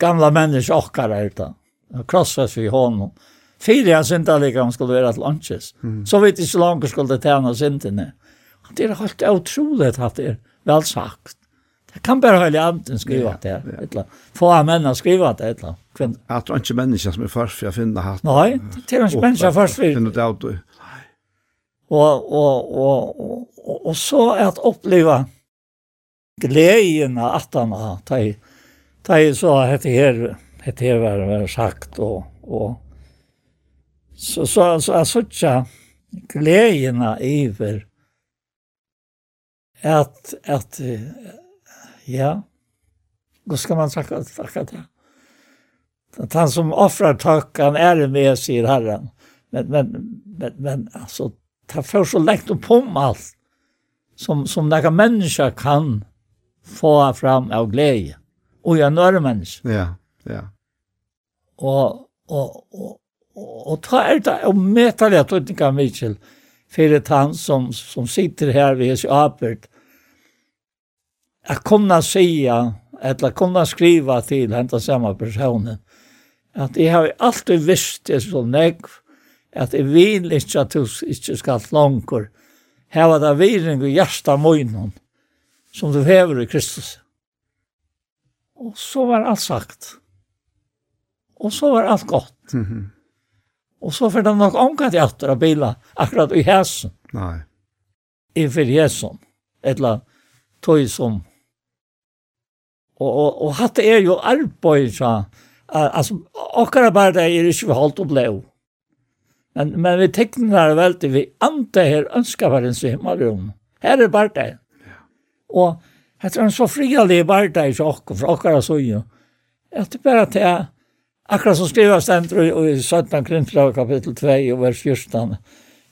[0.00, 1.50] gamla mennesker okkar er det.
[2.10, 3.12] Krossfest vi honom.
[3.62, 5.74] Fyra jag synda lika om skulle vara till lunches.
[5.82, 6.06] Mm.
[6.06, 8.02] Så vet inte så långt skulle tjäna synden.
[8.76, 11.36] Det är helt otroligt att det är väl sagt.
[11.92, 13.48] Det kan bara hela anden skriva det.
[13.48, 13.82] Ja, ja.
[13.82, 14.04] Etla.
[14.32, 15.48] Få män att skriva det.
[15.48, 15.76] Etla.
[15.94, 16.18] Kvinn.
[16.26, 18.22] Att det är inte människa som är först för att finna hatt.
[18.22, 20.24] Nej, det är inte människa först för att finna det.
[21.88, 23.20] Och, och, och,
[23.66, 25.24] och, och så att uppleva
[26.40, 32.80] glädjen att han har tagit så att det här, det här var sagt och, och
[34.20, 35.54] så, så, så jeg sørte
[36.28, 37.80] gledene iver
[39.80, 40.80] at, at
[42.04, 42.34] ja,
[43.48, 44.82] hva skal man takke, takke det?
[46.20, 49.08] At han som offrar takk, han er med, sier Herren.
[49.54, 49.92] Men, men,
[50.26, 51.30] men, men altså,
[51.70, 53.32] det får så lekt opp om alt
[54.20, 56.04] som, som några människa kan
[56.66, 58.18] få fram av glädje.
[58.62, 59.68] Och jag är människa.
[59.68, 60.48] Ja, ja.
[61.56, 62.99] Och, och, och,
[63.36, 66.16] Og ta er det å møte det, tror jeg ikke, Mitchell,
[66.70, 69.68] for det han som, som sitter her ved hans apert,
[71.50, 75.78] at kunne säga, eller kunne skriva til henne samme personen,
[76.54, 78.90] at jeg har alltid visst det så negv,
[79.52, 82.28] at jeg vil ikke at du ikke skal langer,
[82.90, 84.92] heva det viring og hjärsta møgnen,
[85.72, 86.98] som du hever i Kristus.
[88.60, 89.94] Og så var alt sagt.
[91.40, 92.52] Og så var alt godt.
[92.52, 92.99] Mm -hmm.
[93.80, 96.92] Og så får de nok omkant i atter av bilen, akkurat i hæsen.
[97.16, 97.40] Nei.
[98.36, 99.18] I for hæsen.
[99.62, 100.02] Eller
[100.62, 101.20] tog som.
[103.00, 105.22] Og, og, og hatt er jo arbeid, så...
[105.70, 106.16] Altså,
[106.58, 108.26] akkurat bare det er ikke vi holdt og blei.
[109.54, 113.52] Men, men vi tekner det veldig, vi ante her ønsker hver en så himmelrom.
[113.82, 114.48] Her er bare det.
[114.86, 114.98] Ja.
[115.50, 115.78] Og
[116.22, 119.02] etter en så frialig bare det er ikke akkurat, for akkurat så jo.
[119.70, 120.66] At det bare til
[121.30, 125.36] Akkurat som skriver stendt i, i 17 Krimslag kapittel 2 og vers 14.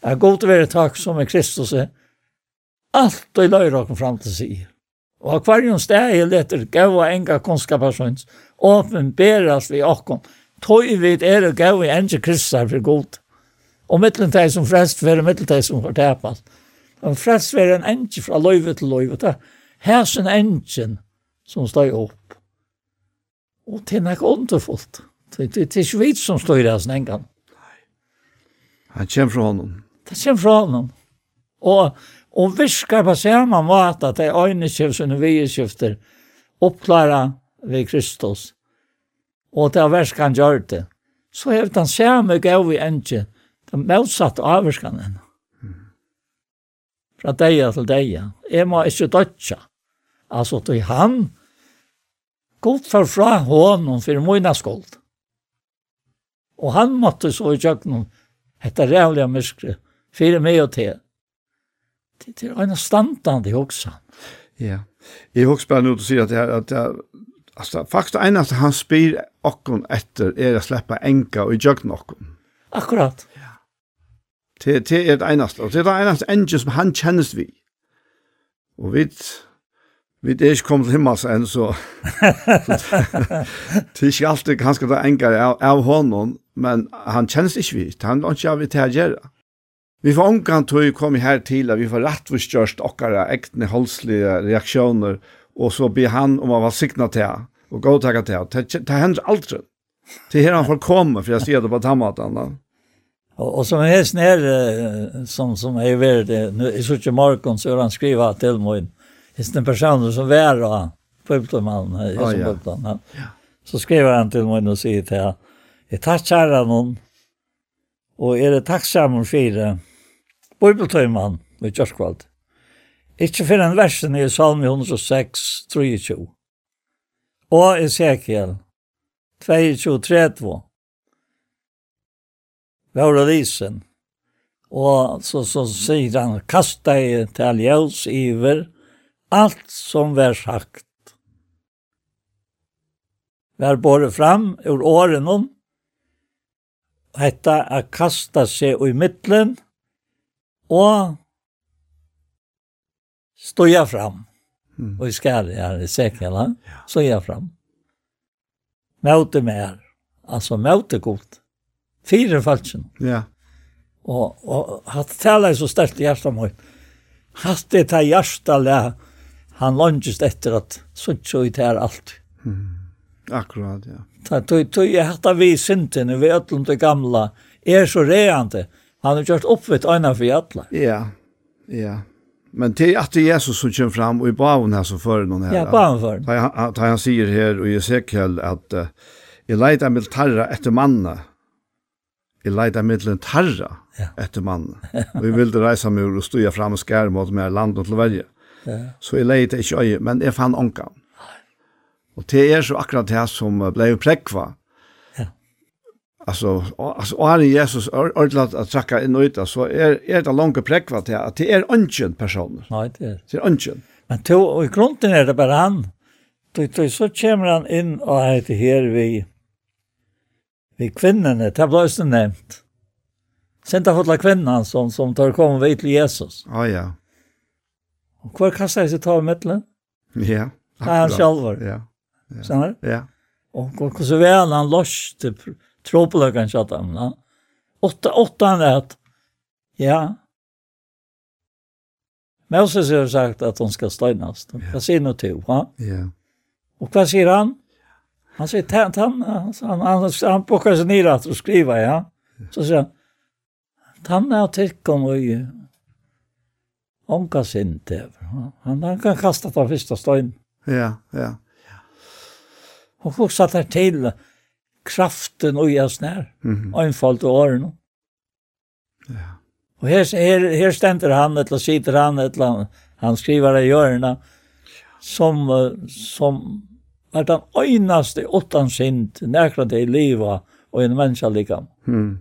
[0.03, 1.93] Jeg er god til å være takk som er Kristus er
[2.99, 4.57] alt og løyre okken fram til sig.
[5.23, 8.27] Og hver jo sted er leter og enga kunnskaparsøns
[8.59, 10.19] åpenberes vi okken
[10.67, 13.21] tøy vi er og gav gaua enge Kristus for god.
[13.89, 16.43] Og mittelteg som frelst være mittelteg som har tapast.
[17.03, 19.17] Men frelst være en enge fra løyve til løyve.
[19.23, 19.39] Det er
[19.87, 20.99] hæsen engen
[21.47, 22.35] som steg opp.
[23.71, 25.05] Og det er nek underfullt.
[25.37, 27.25] Det er ikke vi som står i det här enkan.
[28.89, 29.83] Han kommer fra honom.
[30.09, 30.93] Det kommer fra honom.
[31.61, 31.97] Og,
[32.31, 35.83] och viskar på samma mat at det är ögneskift och vieskift
[36.61, 37.33] uppklara
[37.63, 38.55] ved Kristus.
[39.53, 40.87] Og det er värst han gör det.
[41.33, 43.27] Så er det han samma gav i inte.
[43.71, 45.21] Det är motsatt avvärskan henne.
[47.19, 48.13] Fra deg til deg.
[48.51, 49.59] Jeg må ikke dødja.
[50.31, 51.33] Altså, til han,
[52.61, 54.98] god for fra honom for mine skuld.
[56.59, 58.09] Og han måtte så i tjøkkenen,
[58.65, 59.77] hette rævliga myskre,
[60.15, 60.99] fyrir meg og til.
[62.25, 64.01] Det det er en standande hoksan.
[64.61, 64.81] Ja.
[65.35, 66.95] Jeg hoksan bare nå til å si at jeg, at jeg,
[67.57, 71.95] altså, faktisk faktiskt en att han spyr okkon etter er å slippe enka och jögna
[71.95, 72.37] okkon.
[72.71, 73.27] Akkurat.
[73.37, 73.55] Ja.
[74.65, 77.47] Det det er det eneste, og det er det eneste enge som han kjennes vi.
[78.79, 79.48] Och vet
[80.27, 81.69] Vi er ikke kommet til himmels enn, så,
[82.19, 88.03] det er ikke alltid ganske det engere av, av honom, men han kjennes ikke vidt,
[88.03, 89.31] han er ikke av til å gjøre.
[90.03, 93.29] Vi får omgang til å komme her til at vi får rett og størst okkara
[93.31, 95.19] egne holdslige reaksjoner,
[95.59, 98.99] og så blir han om å være sikna til og gå til til Det, det
[98.99, 99.59] hender aldri.
[100.31, 102.39] Til her han får komme, for jeg sier det på tammaten.
[103.39, 104.43] Og, og som er snær,
[105.27, 108.89] som, som er verdt, i Suttje Markon, så har han skrivet til meg,
[109.39, 110.91] Hvis den personen som var då,
[111.29, 112.53] Bibelman, här, oh, som ja.
[112.53, 112.99] Bibelman.
[113.13, 113.23] Ja.
[113.65, 115.35] Så skriver han till og och säger till jeg
[115.89, 116.99] jag tackar noen,
[118.17, 119.79] och är det tacksam om fyra,
[120.61, 122.27] Bibelman, med Kjørskvald.
[123.19, 125.41] Ikke for en versen i Salmi 106,
[125.73, 126.17] 23.
[127.51, 128.57] Og Ezekiel
[129.41, 130.63] 22, 32.
[132.93, 133.83] Våra lisen.
[134.71, 138.67] Og så, så sier han, kasta deg til ljøs iver,
[139.29, 140.85] Alt som var sagt
[143.59, 145.49] Vær båret fram ur åren om.
[147.19, 149.57] Hetta a kasta seg i mittlen
[150.71, 151.17] og
[153.35, 154.23] stoja fram.
[154.79, 154.95] Mm.
[155.01, 156.85] Og i skade her i sekela, ja.
[156.87, 157.51] støya fram.
[159.03, 159.81] Møte mer,
[160.23, 161.41] altså møte godt.
[162.07, 162.87] Fire falsen.
[163.03, 163.25] Ja.
[164.07, 166.55] Og, og hatt taler så sterkt i hjertet mot.
[167.43, 168.95] Hatt det til hjertet lær
[169.59, 172.13] han långest efter att så så ut här allt.
[172.45, 172.69] Mm.
[173.31, 174.05] Akkurat, ja.
[174.29, 177.31] Ta tog tog jag hade vi synden vi öllum det gamla
[177.65, 178.67] är så reande.
[179.03, 180.67] Han har gjort upp vid ena för alla.
[180.71, 181.09] Ja.
[181.67, 182.01] Ja.
[182.51, 185.43] Men det är att Jesus som kommer fram och i baven här så för någon
[185.43, 185.57] här.
[185.57, 186.33] Ja, baven för.
[186.39, 188.87] Han han, han säger här och Ezekiel att uh,
[189.47, 191.19] jag med tarra efter manna.
[192.45, 194.05] Jeg leita med tarra ja.
[194.17, 194.61] etter Och
[195.15, 197.97] Og jeg ville reisa meg og stå fram og skær mot mer land og til
[197.97, 198.25] verje.
[199.01, 200.95] Så jeg leide ikke øye, men jeg fann ångan.
[202.19, 204.53] Og det er så akkurat det som ble prekva.
[205.19, 205.27] Ja.
[206.27, 210.59] Altså, altså og Jesus ordentlig at trakka inn og ut, så er, er det langt
[210.65, 212.67] prekva til at det er ønsken personer.
[212.71, 213.21] Nej det är.
[213.31, 213.83] Det er ønsken.
[214.09, 215.85] Men to, og i grunden er det bara han.
[216.55, 219.25] To, to, så kommer han inn og heter her vi,
[220.79, 222.63] vi kvinnerne, det ble også nevnt.
[223.69, 226.47] Senta hodla kvinnan som, som tar kom vid til Jesus.
[226.49, 226.85] Ja, ja.
[228.29, 229.65] Og hver kastar jeg seg ta i midtelen?
[230.15, 231.63] Ja, Det er Han sjalvar.
[231.65, 231.81] Ja.
[232.37, 232.43] ja.
[232.47, 232.75] Sannar?
[232.83, 233.03] Ja.
[233.57, 235.25] Og hvordan vel han lost
[235.89, 237.15] tropeløkken kjatt han.
[237.83, 238.97] Åtta, åtta han rett.
[239.79, 240.01] Ja.
[242.49, 244.55] Moses har sagt at hon skal støynast.
[244.71, 245.65] Hva sier noe til, ha?
[245.83, 246.05] Ja.
[246.81, 247.57] Og hva sier han?
[248.39, 251.99] Han sier, han, han, han, han, han bukker seg ned at du skriver, ja.
[252.55, 252.93] Så sier han,
[254.09, 255.25] han er tilkom og
[257.09, 257.91] Onka sint
[258.63, 260.35] Han, han kan kasta den första stein.
[260.65, 261.37] Ja, ja.
[263.01, 264.13] Och folk satt här till
[264.85, 266.35] kraften och jag snär.
[266.45, 266.81] Mm -hmm.
[266.81, 267.73] Einfalt och åren.
[269.09, 269.15] Ja.
[269.81, 272.67] Och här, här, här ständer han, eller sitter han, eller
[272.97, 274.17] han skriver i hjörna,
[275.01, 275.49] som,
[275.89, 276.63] som
[277.11, 281.67] var den öjnaste åttan sint, närkade i livet och en människa likam.
[281.87, 282.19] Mm.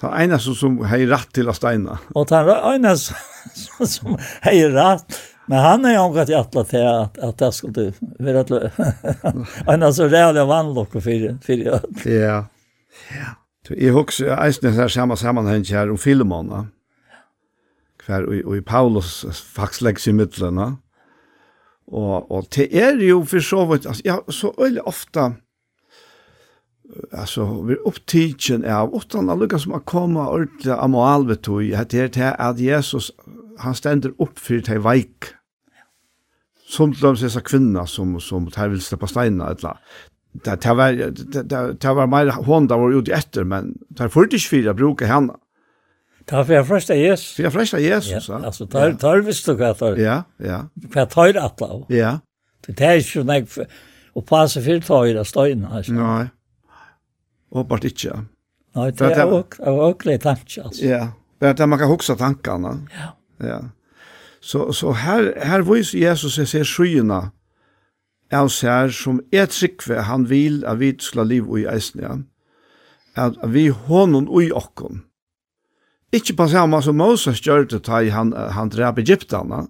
[0.00, 1.96] Ta ena som, som har rett til å steina.
[2.12, 2.42] Og ta
[2.74, 3.16] ena som,
[3.54, 5.16] som, som hei ratt,
[5.48, 7.88] men han er jo omgått i atla til at, at det skulle
[8.20, 8.68] være til
[9.72, 11.80] ena så reale vannlokk og fyrir, fyrir.
[12.04, 12.44] Ja,
[13.14, 13.34] ja.
[13.66, 16.68] Jeg husker eisen i denne samme sammenheng her om filmene.
[18.06, 19.24] hver og, og i Paulus
[19.54, 20.76] faktisk leggs i midtlene,
[21.86, 25.32] og, og det er jo for så vidt, altså, ja, så øyelig ofte,
[27.12, 32.16] alltså vi upptigen av utan att lyckas man komma av amal vet du att det
[32.16, 33.12] är att Jesus
[33.58, 35.24] han ständer upp för det veik
[36.68, 39.78] som de dessa kvinna som som tar vill släppa steina eller
[40.32, 44.32] det det var det det var mer hon där var ute efter men tar fullt
[44.32, 45.30] inte fyra brukar han
[46.26, 47.36] Ta för första Jesus.
[47.36, 48.28] För första Jesus.
[48.28, 49.96] Ja, alltså tar tar visst du vad tar.
[49.96, 50.68] Ja, ja.
[50.92, 51.84] För tar alla.
[51.88, 52.18] Ja.
[52.66, 53.48] Det är ju näck
[54.12, 55.92] och passa för tar det stenar alltså.
[55.92, 56.28] Nej.
[57.56, 58.24] Åpenbart inte.
[58.74, 60.84] Nej, det er åkelig tanke, alltså.
[60.84, 61.08] Ja,
[61.38, 62.78] det är att man kan huxa tankarna.
[62.92, 63.46] Ja.
[63.46, 63.60] Ja.
[64.40, 67.30] Så, så här här viser Jesus seg ser skyarna.
[68.28, 72.18] Jag ser som ett trikve han vill att vi ska liv i eisen, ja.
[73.22, 75.02] At vi hånden i okkom.
[76.12, 79.66] Ikke på samme som Moses gjør det da han, han drep Egyptarna.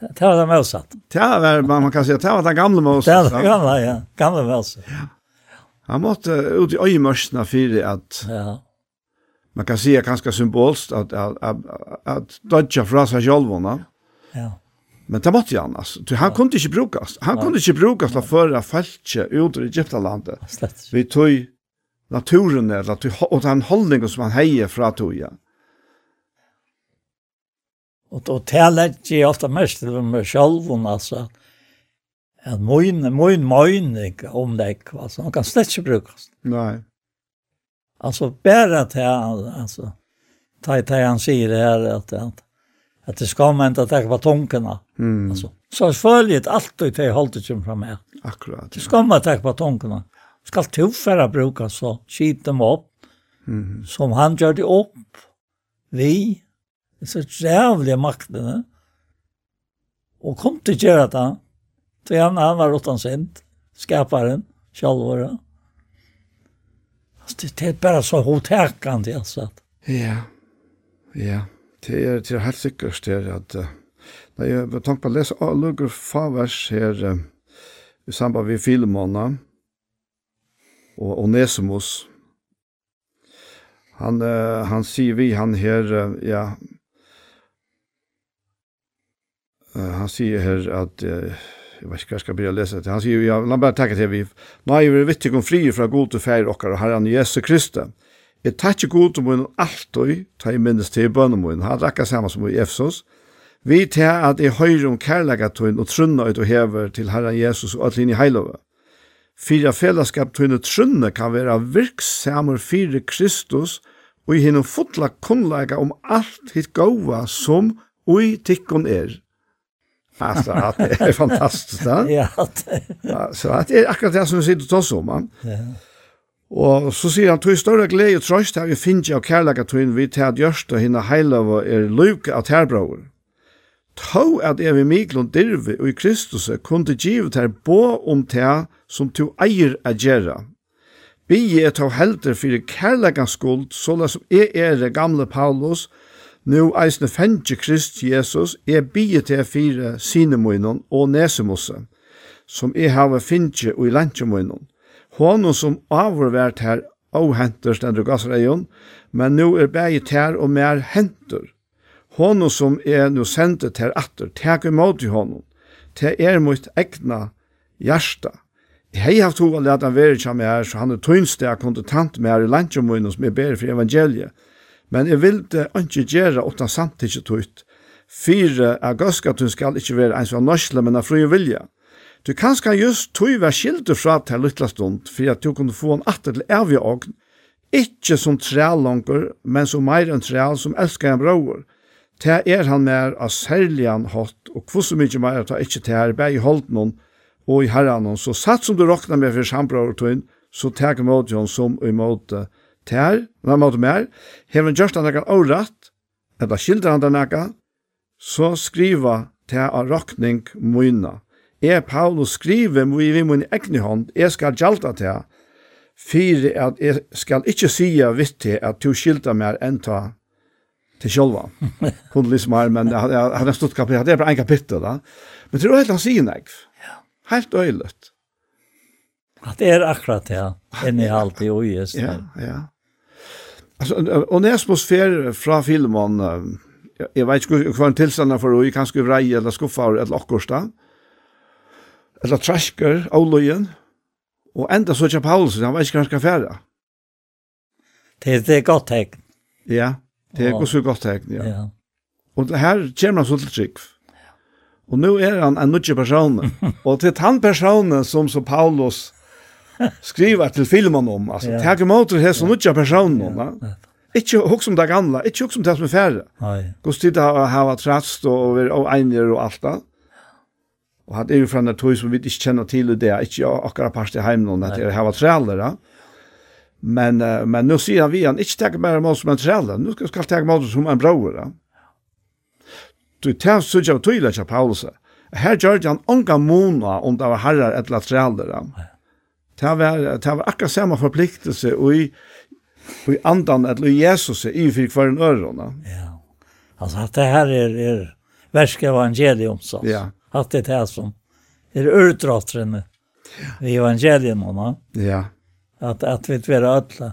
[0.00, 0.82] Det var det Moses.
[1.08, 3.04] Det var, man kan säga, det var den gamla Moses.
[3.04, 4.02] Det var den gamla, ja.
[4.16, 4.84] Gamla Moses.
[4.86, 5.08] Ja.
[5.90, 8.56] Han måtte ut i øyemørsene for at ja.
[9.54, 11.56] man kan si ganske symbolst at, at, at,
[12.06, 13.80] at dødja fra seg sjølvene.
[14.36, 14.50] Ja.
[15.10, 16.04] Men det måtte han, altså.
[16.14, 16.34] Han ja.
[16.36, 17.18] kunne ikke brukes.
[17.22, 17.42] Han ja.
[17.42, 20.38] kunne ikke brukes til å føre feltje ut i Egyptalandet.
[20.48, 20.86] Slett.
[20.92, 21.42] Vi tog
[22.12, 25.16] naturen eller tog, og den holdningen som han heier fra tog.
[25.18, 25.34] Ja.
[28.12, 31.26] Og, og det lærte jeg ofte mest til meg selv, altså.
[31.26, 31.41] Mm
[32.44, 36.30] en moin, moin, moin, om det alltså man kan slett brukas.
[36.42, 36.72] Nej.
[36.72, 36.82] Nei.
[37.98, 39.92] Altså, bare alltså
[40.66, 42.42] han, ta han säger det här att att
[43.04, 44.80] att det ska man inte ta på tonkarna.
[44.98, 45.30] Mm.
[45.30, 47.98] Alltså, så följet allt och det hållet som fram här.
[48.22, 48.72] Akkurat.
[48.72, 50.04] Det ska man ta på tonkarna.
[50.44, 52.86] Ska tuffare bruka så, skit dem upp.
[53.46, 53.84] Mm.
[53.86, 55.16] Som han gör det upp.
[55.90, 56.42] Vi.
[56.98, 58.64] Det är så jävla makten.
[60.20, 61.36] Och kom till göra det.
[62.08, 63.40] Så han, han var utan synd,
[63.76, 65.38] skaparen, självare.
[67.20, 69.50] Alltså det, det är bara så hotäkande alltså.
[69.84, 70.16] Ja,
[71.14, 71.40] ja.
[71.86, 73.56] Det är, det är helt sikkert det är att
[74.38, 77.02] Nei, jeg har tenkt på å lese Luger Favers her
[78.08, 79.26] i samband med Filemona
[80.98, 82.06] og Onesimus.
[84.00, 86.42] Han, uh, han sier vi, han her, uh, ja,
[89.76, 91.44] uh, han sier her at uh,
[91.82, 92.90] jeg vet ikke hva jeg skal begynne å lese det.
[92.92, 94.22] Han sier, ja, la meg bare takke til vi.
[94.70, 97.88] Nej, vi vittig om fri fra god och färg och herran Jesu Kristi.
[98.44, 102.30] Jeg takkje god til min alltid, ta i minnes til bønnen min, han rakka saman
[102.30, 103.04] som i Efsos.
[103.64, 107.74] Vi til at jeg høyre om kærlegatøyen og trunna ut og hever til Herren Jesus
[107.74, 108.58] og atlinn i heilove.
[109.38, 113.80] Fyra fellesskap tøyne trunne kan være virksamer fyre Kristus
[114.26, 117.76] og i henne fotla kunnlega om alt hitt gåva som
[118.06, 119.21] ui tikkun er.
[120.22, 121.82] Alltså att det är fantastiskt.
[122.08, 122.28] ja.
[123.32, 125.30] Så att det är akkurat det som vi sitter och tar så man.
[125.42, 125.58] Ja.
[126.52, 129.70] Og så sier han, «Tog større glede og trøst har vi finner av og kærlighet
[129.72, 133.06] tog vi til at gjørst og henne heile og er lyk av tærbrauer.
[133.96, 138.26] Tå at jeg ved Mikkel og Dirve og i Kristus kunne givet her bo om
[138.28, 140.42] tær som to eier er gjerra.
[141.28, 145.88] Vi er tog helter for kærlighetens skuld, så som jeg er gamle Paulus,
[146.44, 151.84] nu eisne fengje Krist Jesus, er bie til fire sinemunnen og nesemosse,
[152.46, 154.68] som er hava finnje og i lantjemunnen.
[155.18, 156.82] Hånden som avvært her
[157.12, 158.66] og henter stendru gassreion,
[159.12, 161.44] men nu er bægi ter og mer henter.
[162.16, 165.44] Hånden som er nu sendet ter atter, teg imot i hånden,
[165.94, 167.28] til er mot egna
[167.80, 168.32] hjärsta.
[168.92, 172.18] Jeg har haft hova leta han være kja her, så han er tøynste jeg kontentant
[172.18, 174.32] med her i lantjemunnen som er bedre for evangeliet,
[174.92, 177.64] men jeg vilde ikke gjøre utan samtidig tøyt.
[178.12, 181.64] Fyre er gøska du skal ikke være ens av norsle, men av fri vilja.
[182.26, 185.74] Du kan skal just tøy være skilder fra til lytla stund, for at du kunne
[185.74, 187.16] få en atter til evig ogn,
[187.72, 191.64] ikke som trælanger, men som meir enn træl som elskar en bror.
[192.22, 195.96] Det er han mer av særligan hatt, og hvor så mykje at han ikke til
[195.96, 196.92] her, bare i holden
[197.48, 201.00] og i herran, så satt som du råkna med for sambror og tøyn, så tek
[201.00, 202.44] mot hon som imot det,
[202.88, 204.08] Tær, na mot mer,
[204.50, 205.28] hevur just anna kan
[206.42, 207.42] eller skildrer han den naka,
[208.18, 211.20] så skriva tær av rokning moina.
[211.62, 215.28] Er Paulus skriver mo vi mun egni hand, er skal gjalta tær.
[215.94, 220.16] Fyre at er skal ikkje sia vitt til at to skilta mer enn ta
[220.98, 221.44] til sjølva.
[222.14, 224.96] Hun liksom her, men jeg hadde stått kapittel, det er bare en kapittel da.
[225.52, 226.50] Men tror du helt han sier nek?
[227.30, 228.10] Helt øylet.
[229.46, 230.42] At det er akkurat det,
[230.82, 231.94] enn i alt i ojes.
[231.94, 232.58] Ja, ja.
[233.82, 236.20] Alltså och när atmosfär från filmen
[237.12, 240.68] jag vet inte hur kvar tillstånd för och kanske vrej eller skuffa eller lockorsta.
[242.24, 243.68] Eller trasker Olojen.
[244.54, 246.58] Och ända så tjap Paulus han vet inte kanske färra.
[248.18, 249.20] Det det är gott tecken.
[249.64, 249.94] Ja,
[250.32, 251.44] det är också gott tecken, ja.
[251.44, 251.70] ja.
[252.34, 253.76] Och det här kommer han så till trick.
[254.86, 256.50] Och nu är han en nutje person.
[256.82, 259.14] och till han personen som så Paulus
[260.10, 261.62] skriva til filmen om, altså, ja.
[261.62, 263.76] teg imot det her som utja personen, ja.
[264.12, 266.24] Ikke hokk som det gamle, ikke hokk som det som er færre.
[266.84, 269.78] Gås tid til å ha trast og, og einir og alt det.
[271.08, 273.48] Og han er jo fra en tog som vi ikke kjenner til i det, ikke
[273.68, 275.72] akkurat parst i heimen, at jeg har træler, ja.
[276.82, 279.80] Men, uh, men nå sier han vi, han ikke tek mer imot som en træler,
[279.80, 281.48] nå skal han tek imot som en bror, ja.
[283.22, 284.82] Du tar sutja og tøyla ikke Paulus.
[285.32, 288.88] Her gjør han onga mona om det var herrar etla træler, ja.
[289.60, 292.06] Det var, det var akkurat samme forpliktelse og i,
[293.12, 295.68] i andan, eller i Jesus, i for en ørene.
[295.86, 296.08] Ja.
[296.80, 298.00] Altså, at det her er, er
[298.52, 299.80] verske evangelium, så.
[299.86, 300.08] Ja.
[300.34, 301.12] At det er det som
[301.74, 302.82] er urdratrende
[303.60, 304.74] i evangelium, no?
[304.96, 305.24] Ja.
[305.80, 307.12] At, at vi er ødla,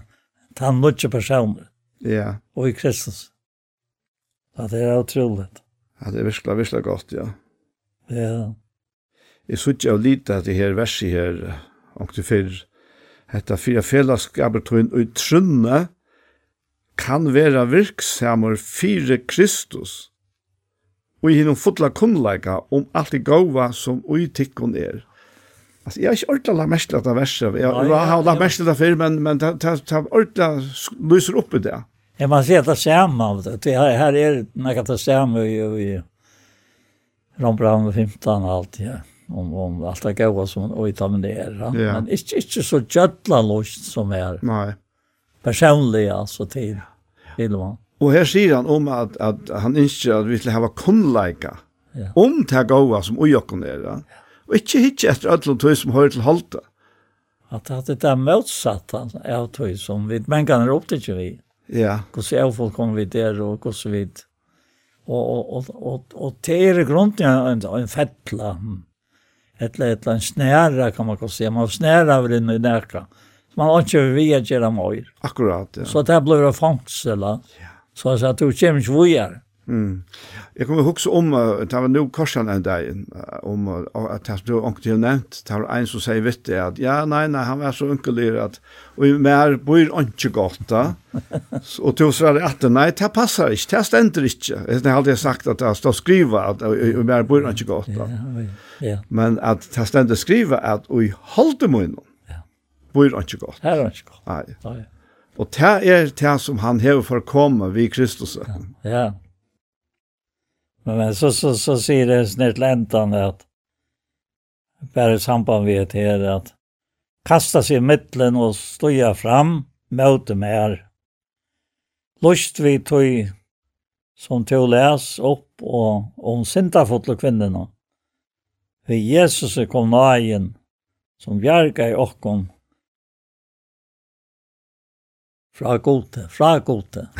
[0.58, 1.68] han nødje personer.
[2.04, 2.34] Ja.
[2.56, 3.30] Og i Kristus.
[4.58, 5.46] Ja, det er utrolig.
[6.00, 7.28] Ja, det er virkelig, virkelig godt, ja.
[8.10, 8.52] Ja.
[9.48, 11.38] Jeg synes av lite at det her verset her,
[12.00, 12.60] og til fyrr,
[13.30, 15.88] hetta fyra fellesskaper inn, og trunne
[17.00, 20.10] kan vera virksamur fyre Kristus
[21.20, 25.02] og i hinnom fotla kunnleika om alt det gåva som ui tikkun er.
[25.84, 27.54] Altså, jeg har ikke ordentlig la mest av verset.
[27.56, 30.70] jeg ja, har la mest av för men men det har ordentlig
[31.10, 31.82] lyser opp i det.
[32.16, 33.62] Ja man ser det samme, av det.
[33.62, 36.02] Det här är något det samme i i
[37.36, 39.00] Rombrand 15 og alt, ja
[39.32, 41.70] om om allt det goda som och i tamen det är ja.
[41.92, 44.74] men inte inte så jättla lust som är nej
[45.42, 46.80] personliga alltså till
[47.36, 50.68] till man och här säger han om att att han inte att vi skulle ha
[50.68, 51.56] konlika
[51.92, 52.12] ja.
[52.14, 54.02] om det goda som och jag kan det
[54.46, 56.58] och inte hitch efter alla tog som hör till halta
[57.48, 58.94] att att det är motsatt
[59.24, 61.40] är tog som vi men kan det upp vi.
[61.66, 62.00] Ja.
[62.14, 64.18] Hur så folk kommer vi där och hur så vid
[65.04, 67.96] och och och och, och, och, och, och, och, och, och, och, och, och, och,
[67.96, 68.89] och, och, och, och,
[69.60, 71.50] eller ett land snära kan man kan säga.
[71.50, 73.06] Man snära över i näka.
[73.54, 75.12] Man har inte vi att göra mer.
[75.20, 75.84] Akkurat ja.
[75.84, 77.40] så det blir det fångsel ja.
[77.94, 79.40] så att du kommer inte vidare.
[79.70, 80.02] Mm.
[80.58, 81.30] Jeg kommer huske om,
[81.62, 82.88] det var nå korsan en dag,
[83.46, 86.80] om at det var onkel til nevnt, det var en som sier vitt det, at
[86.82, 88.58] ja, nei, nei, han var så unkelig at,
[88.98, 90.82] og mer bor ikke godt da,
[91.86, 94.60] og til å svare at nei, det passer ikke, det stender ikke.
[94.66, 98.10] Jeg har alltid sagt at det står skriva at og mer bor ikke godt da.
[99.08, 101.98] Men at det stender skriva at og holde munnen,
[102.94, 103.62] bor ikke godt.
[103.62, 104.56] Her er ikke godt.
[104.66, 104.80] Nei.
[105.38, 108.36] Og det er det som han hever for å komme vid Kristus.
[108.36, 109.04] Ja, ja.
[110.96, 113.46] Men så, så, så sier det snirtläntan att
[114.94, 116.54] bara i samband med det här att
[117.24, 120.86] kasta sig i mittlen och støya fram møte mer.
[122.22, 123.30] Lust vi tog
[124.18, 127.66] som tog läs upp och om sintafotle kvinnerne.
[128.86, 128.96] kvinnorna.
[128.96, 130.56] Jesus er kom nagen
[131.18, 132.48] som bjerga i okkon
[135.54, 137.08] fra gode, fra gode.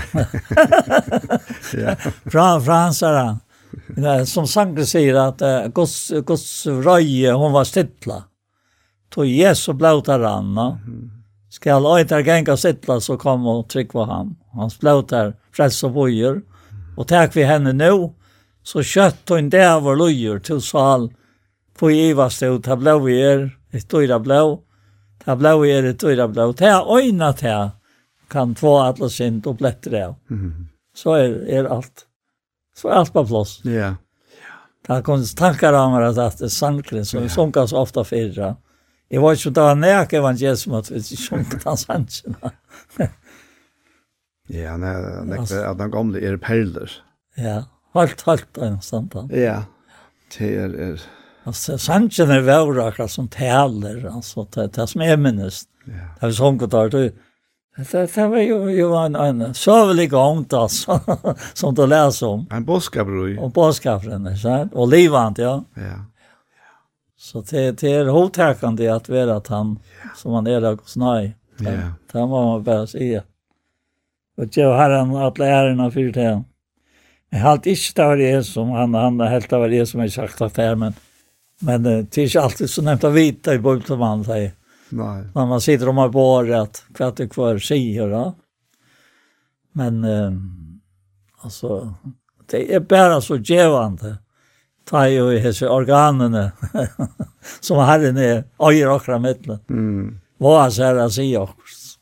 [2.33, 3.41] fra fransaren.
[3.97, 8.25] Nej, som Sankre säger att uh, Guds, Guds röje, hon var stittla.
[9.11, 10.81] Tog Jesu han, ranna.
[10.87, 11.11] Mm.
[11.51, 14.37] Skall ojtar gänga stittla så kom och tryck på han.
[14.53, 16.43] Han blåtar fräls och bojer.
[16.97, 18.11] Och tack vi henne nu
[18.63, 21.13] så kött och där var lojer till sal
[21.79, 24.61] på Iva stod ta blå i er, ett dyra blå.
[25.25, 26.53] Ta blå i er, ett dyra blå.
[26.53, 27.71] Ta ojna ta
[28.29, 30.15] kan två atlas in och blättra.
[30.31, 30.69] Mm.
[30.95, 32.07] Så är, är allt
[32.81, 33.61] så är allt på plats.
[33.65, 33.71] Ja.
[33.71, 33.95] Yeah.
[34.87, 37.31] Det kom tankar om att att det sankren som yeah.
[37.31, 38.57] sjunker så ofta förra.
[39.09, 42.37] Jag var ju så där nära evangelism att vi sjunker den hansen.
[44.49, 44.95] Ja, nei,
[45.25, 46.91] nej, at den gamle er perler.
[47.37, 49.29] Ja, halt halt en samtal.
[49.33, 49.63] Ja.
[50.39, 50.75] Det er...
[50.75, 51.03] er.
[51.45, 55.69] Alltså sanchen är väl akkurat som taler, alltså det, det som är minst.
[55.85, 55.93] Ja.
[56.21, 57.13] Det är sånt där
[57.93, 61.01] Det, det var ju, ju en, en sövlig ångt alltså,
[61.55, 62.47] som du läser om.
[62.51, 63.39] En boskabroj.
[63.39, 64.75] Och boskabren, sant?
[64.75, 65.65] Och livant, ja.
[65.75, 66.05] Ja.
[67.19, 70.11] Så det, det är hotäckande att vara att han, ja.
[70.17, 71.37] som han är där hos nej.
[71.59, 71.71] Ja.
[72.13, 73.23] Det var man bara se.
[74.37, 76.45] Och jag har han att lära ärerna för det här.
[77.31, 79.87] Jag har alltid inte det var det som han, han har helt det var det
[79.87, 80.93] som jag sagt att det men,
[81.59, 84.53] men det är inte alltid så nämnt att vita i Bibeln, säger.
[84.91, 85.25] Nej.
[85.35, 88.11] Men man sitter om man borrat för att det kvar säger.
[88.11, 88.35] då.
[89.73, 90.33] Men eh,
[91.39, 91.95] alltså
[92.47, 94.17] det är bara så gevande.
[94.85, 96.51] Ta ju i hese organen
[97.61, 99.59] som Herren är öjer och mittlen.
[99.71, 100.21] Mm.
[100.39, 101.49] Vad han säger att säga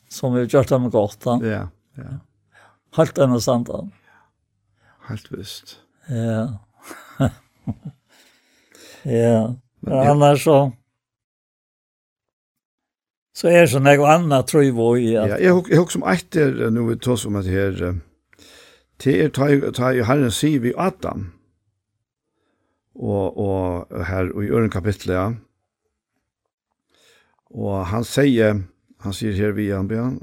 [0.08, 1.22] som vi gjort dem gott.
[1.24, 1.68] Ja, ja.
[2.90, 3.68] Halt den och sant.
[5.00, 5.76] Halt visst.
[6.08, 6.58] Ja.
[9.02, 9.54] ja.
[9.80, 10.72] Men annars så
[13.38, 15.12] så är er så något annat tror jag ju.
[15.12, 18.00] Ja, jag jag också som efter nu vi tar som att här
[18.98, 21.32] till er ta tar Herren säger vi Adam.
[22.94, 25.34] Och och här och i øren kapitel ja.
[27.50, 28.62] Och han säger
[28.98, 30.20] han säger här vi han bön.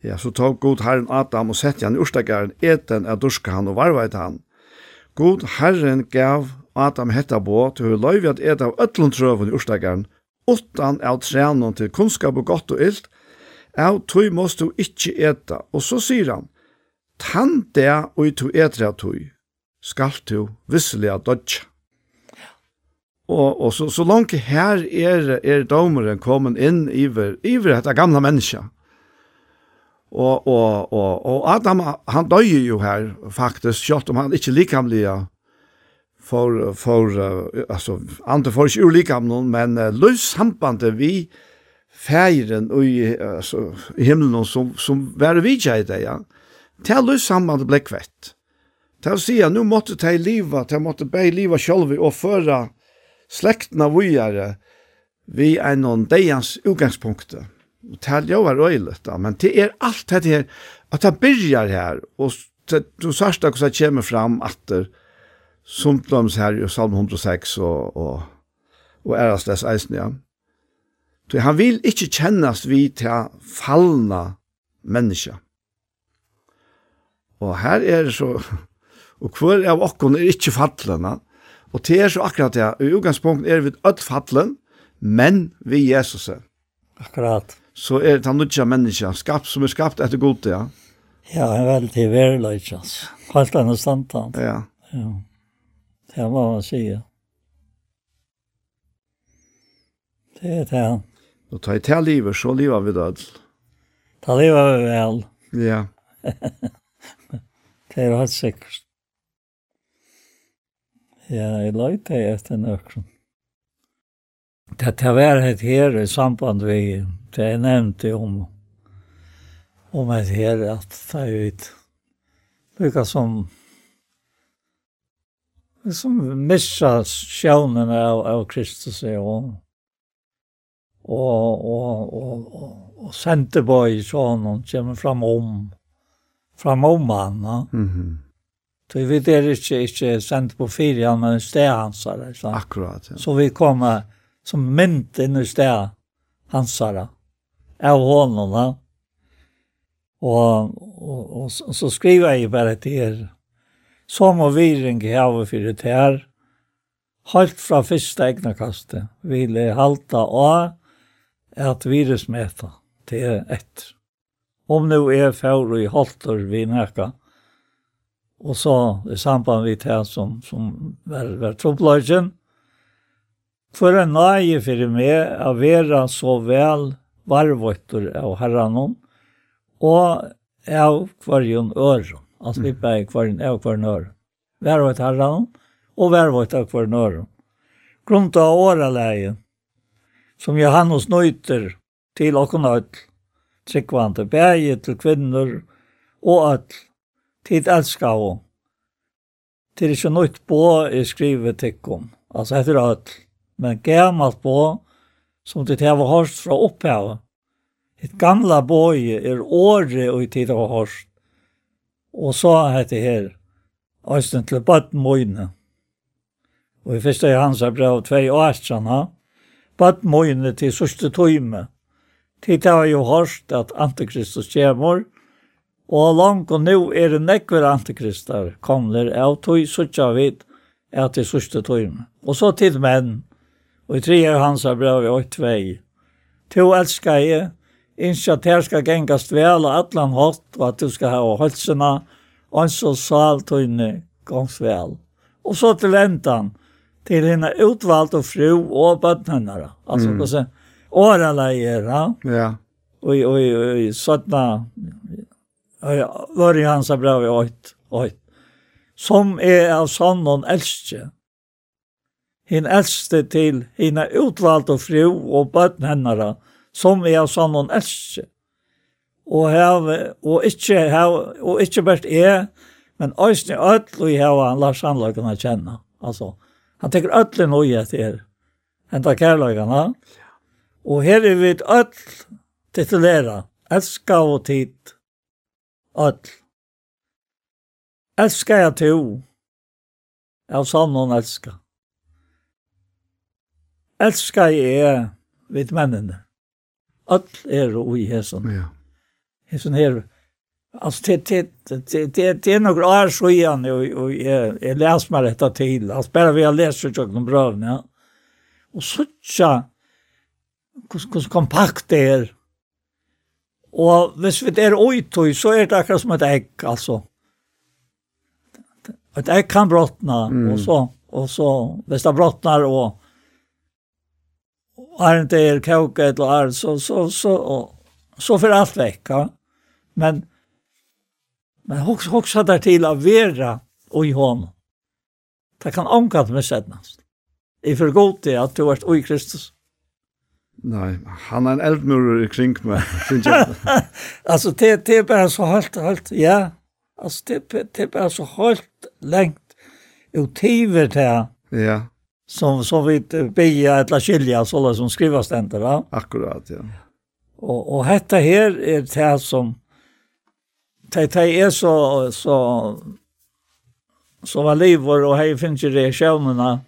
[0.00, 3.68] Ja, så tog god Herren Adam och sette han i urstagaren, eten är durska han
[3.68, 4.42] och varvajt han.
[5.14, 9.52] God Herren gav Adam hetta bo til hur løyvi at eta av öllum trøven i
[9.52, 10.06] urstagaren,
[10.50, 13.08] utan av trænon til kunnskap og godt og illt,
[13.78, 15.62] av tøy måst du ikkje eta.
[15.72, 16.48] Og så sier han,
[17.20, 19.30] tann det og tu etra tøy,
[19.80, 21.66] skal tu visselig av dodja.
[23.30, 28.18] Og, og så, så langt her er, er domeren kommet inn iver, iver dette gamla
[28.24, 28.64] menneska.
[30.10, 35.14] Og, og, og, og Adam, han døy jo her faktisk, selv om han ikke likamlige
[36.30, 37.98] for, for uh, altså,
[38.30, 41.12] andre får ikke ulike av noen, men uh, løs sambandet vi
[42.00, 46.20] feiren i, altså, i himmelen som, som var vi ikke i det, ja.
[46.86, 48.34] Til løs sambandet ble kvett.
[49.04, 52.12] Til å si at nå måtte de i til måtte be liva livet selv og
[52.14, 52.66] føre
[53.30, 54.54] slektene våre
[55.30, 57.46] vi er noen deians utgangspunkter.
[58.02, 60.46] Til jeg var øyelig, da, men det er alt dette her,
[60.92, 62.34] at det begynner her, og
[62.70, 64.88] du sørste hvordan det kommer fram at det
[65.70, 68.22] sumtloms her i Salm 106 og, og,
[69.06, 70.08] og æres dess eisen, ja.
[71.30, 74.32] Så han vil ikke kjennes vi til fallna
[74.82, 75.38] mennesker.
[77.40, 78.32] Og her er det så,
[79.22, 81.20] og hver av okkon er ikke fallena,
[81.70, 84.56] og det er så akkurat det, i utgangspunkt er vi ødt fallen,
[85.00, 86.42] men vi Jesus er.
[86.98, 87.54] Akkurat.
[87.74, 90.64] Så er det han nutja menneska, skapt som er skapt etter god, ja.
[91.30, 93.06] Ja, en veldig verleik, altså.
[93.30, 94.36] Helt annet standtant.
[94.36, 94.64] Ja.
[94.90, 95.12] Ja.
[96.14, 97.02] Det må man han säger.
[100.40, 101.02] Det er det.
[101.50, 103.22] Og ta i til livet så livet vi død.
[104.22, 105.24] Ta lever vi vel.
[105.66, 105.86] Ja.
[107.94, 108.86] det är helt sikkert.
[111.26, 113.04] Ja, jag lade etter nøkken.
[114.78, 118.46] Det er vært ett här i samband vi det är nämnt om
[119.90, 121.72] om et her, at det er jo ut.
[122.78, 123.48] Lyckas som
[125.92, 129.54] som missa sjånen av, av Kristus og
[131.04, 135.70] og og og og, og sente boy sån kommer fram om
[136.56, 137.66] fram om han ja.
[137.72, 137.86] Mhm.
[137.86, 138.18] Mm
[138.92, 142.48] så vi det är ikke inte sent på fyra men stä hans så.
[142.48, 143.08] Akkurat.
[143.10, 143.16] Ja.
[143.16, 144.02] Så vi kommer
[144.44, 145.90] som mynt inn i stä
[146.48, 147.08] hans er
[147.82, 148.76] Av honom va.
[150.20, 153.28] og, Och och, så, så skriver jeg bara til er
[154.10, 156.20] som og viring for fyrir her,
[157.30, 160.72] Halt fra fyrsta egna kastet vil jeg halta av
[161.60, 162.72] at virusmeta
[163.06, 163.84] til ett.
[164.70, 167.10] Om nu er fjord i halter vi nekka,
[168.40, 168.74] og så
[169.12, 172.32] i samband vi til som, som var, var troblagen,
[173.76, 176.88] for en nøye for meg å være så vel
[177.30, 178.96] varvøtter av herranon,
[179.78, 180.32] og
[180.66, 182.29] av kvarjon øron.
[182.40, 184.06] Han slipper jeg hver en av hver nør.
[184.64, 185.46] Hver var et herran,
[186.00, 187.16] og hver var av hver nør.
[188.08, 189.36] Grunnt av åreleien,
[190.40, 191.74] som Johannes nøyter
[192.16, 193.02] til åkken øtl,
[193.68, 195.58] tryggvante, bæge til kvinner
[196.24, 196.78] og øtl,
[197.44, 198.40] tid elskar henne.
[199.76, 200.62] Det er ikke nøyt på
[200.92, 203.12] i skrivet tikkum, altså etter øtl,
[203.60, 204.80] men gammalt på,
[205.44, 207.20] som det har hørt fra opphavet.
[208.00, 211.09] Et gamla bøye er året og i tid av hørt
[212.14, 213.28] Og så heter det her,
[214.16, 215.50] Øystein til Badmøyne.
[216.84, 219.10] Og i første hans er brev 2 og
[219.80, 221.66] bøtten møyne til sørste tøyme.
[222.44, 225.04] Tid har jo hørt at Antikristus kommer,
[225.88, 230.44] og langt og nå er det nekver Antikrister kommer av tøy, sørste vidt,
[230.92, 232.06] er til sørste tøyme.
[232.22, 233.22] Og så til menn,
[233.88, 235.48] og i tre hans er brev 8 2.
[236.50, 237.50] To elsker jeg,
[238.00, 241.90] Innskje at her skal gengast vel og atlan hatt, og at du skal ha holdsena,
[242.50, 243.90] og en så sal tøyne
[244.28, 244.96] gongs vel.
[245.44, 246.54] Og så til endan,
[247.08, 249.68] til henne utvalgt og fru og bøtnene.
[249.86, 250.16] Altså, mm.
[250.16, 250.50] hvordan
[250.90, 252.02] åraleier, ja.
[252.24, 252.48] Ja.
[253.02, 254.42] Og, og, og, og sånne,
[256.36, 258.16] var i hans bra vi åt, åt.
[259.00, 261.06] Som er av sånn noen elskje.
[262.50, 266.34] Hinn elskte til henne utvalgt og fru og bøtten bøtnene,
[266.76, 268.28] som vi har sånn noen elsker.
[269.30, 269.90] Og, hev,
[270.26, 272.38] og ikke, hev, og ikke bare er,
[272.98, 275.78] men øyne ødel og hev han lar sannløkene kjenne.
[276.02, 276.32] Altså,
[276.82, 278.20] han tenker ødel noe etter
[278.92, 279.84] enda kærløkene.
[280.84, 282.36] Og her er vi et ødel
[282.74, 284.94] titulera, elska og tid,
[285.98, 286.36] ødel.
[288.20, 288.96] Elska jeg to,
[290.52, 291.54] av sånn noen elska.
[294.00, 294.98] Elska jeg er
[295.48, 296.24] vidt mennene.
[297.10, 298.46] Öll er og i hesen.
[298.54, 298.68] Ja.
[299.50, 300.02] Hesen her,
[300.78, 304.78] altså det, det, det, det, det er noen år så igjen, og, og jeg, jeg
[304.78, 307.80] leser meg dette til, altså bare vi har lest ut noen brøvene, ja.
[308.70, 309.64] Og sånn,
[310.86, 312.28] hvordan kompakt det er.
[313.74, 317.00] Og hvis vi er oitøy, så er det akkurat som et egg, altså.
[319.18, 320.48] Et egg kan brottna, mm.
[320.52, 320.78] og så,
[321.18, 321.50] og så,
[321.90, 322.99] hvis det brottnar og
[325.00, 327.86] Arne det er koka eller och så, så, så, och,
[328.18, 329.28] så för allt vecka.
[329.94, 330.26] Men,
[331.64, 333.60] men också, också där till å være
[333.90, 334.50] och i honom.
[335.62, 337.00] Det kan omkatt med sednast.
[337.62, 339.52] I för god det att du vart oj Kristus.
[340.62, 342.82] Nej, han är en eldmur i kring mig.
[344.24, 346.50] alltså det, det är bara så halt, halt, ja.
[347.02, 348.62] Alltså det, det är bara så halt
[349.00, 349.38] längt.
[350.16, 351.26] Och tiver det.
[351.48, 351.86] Ja
[352.30, 353.00] som som vi
[353.34, 355.84] beja ett skilja så där som skrivas den va?
[355.90, 356.56] Akkurat ja.
[357.36, 359.54] Och och detta här är det som
[360.82, 362.78] det det är så så
[364.22, 366.60] så var liv och här finns ju reaktionerna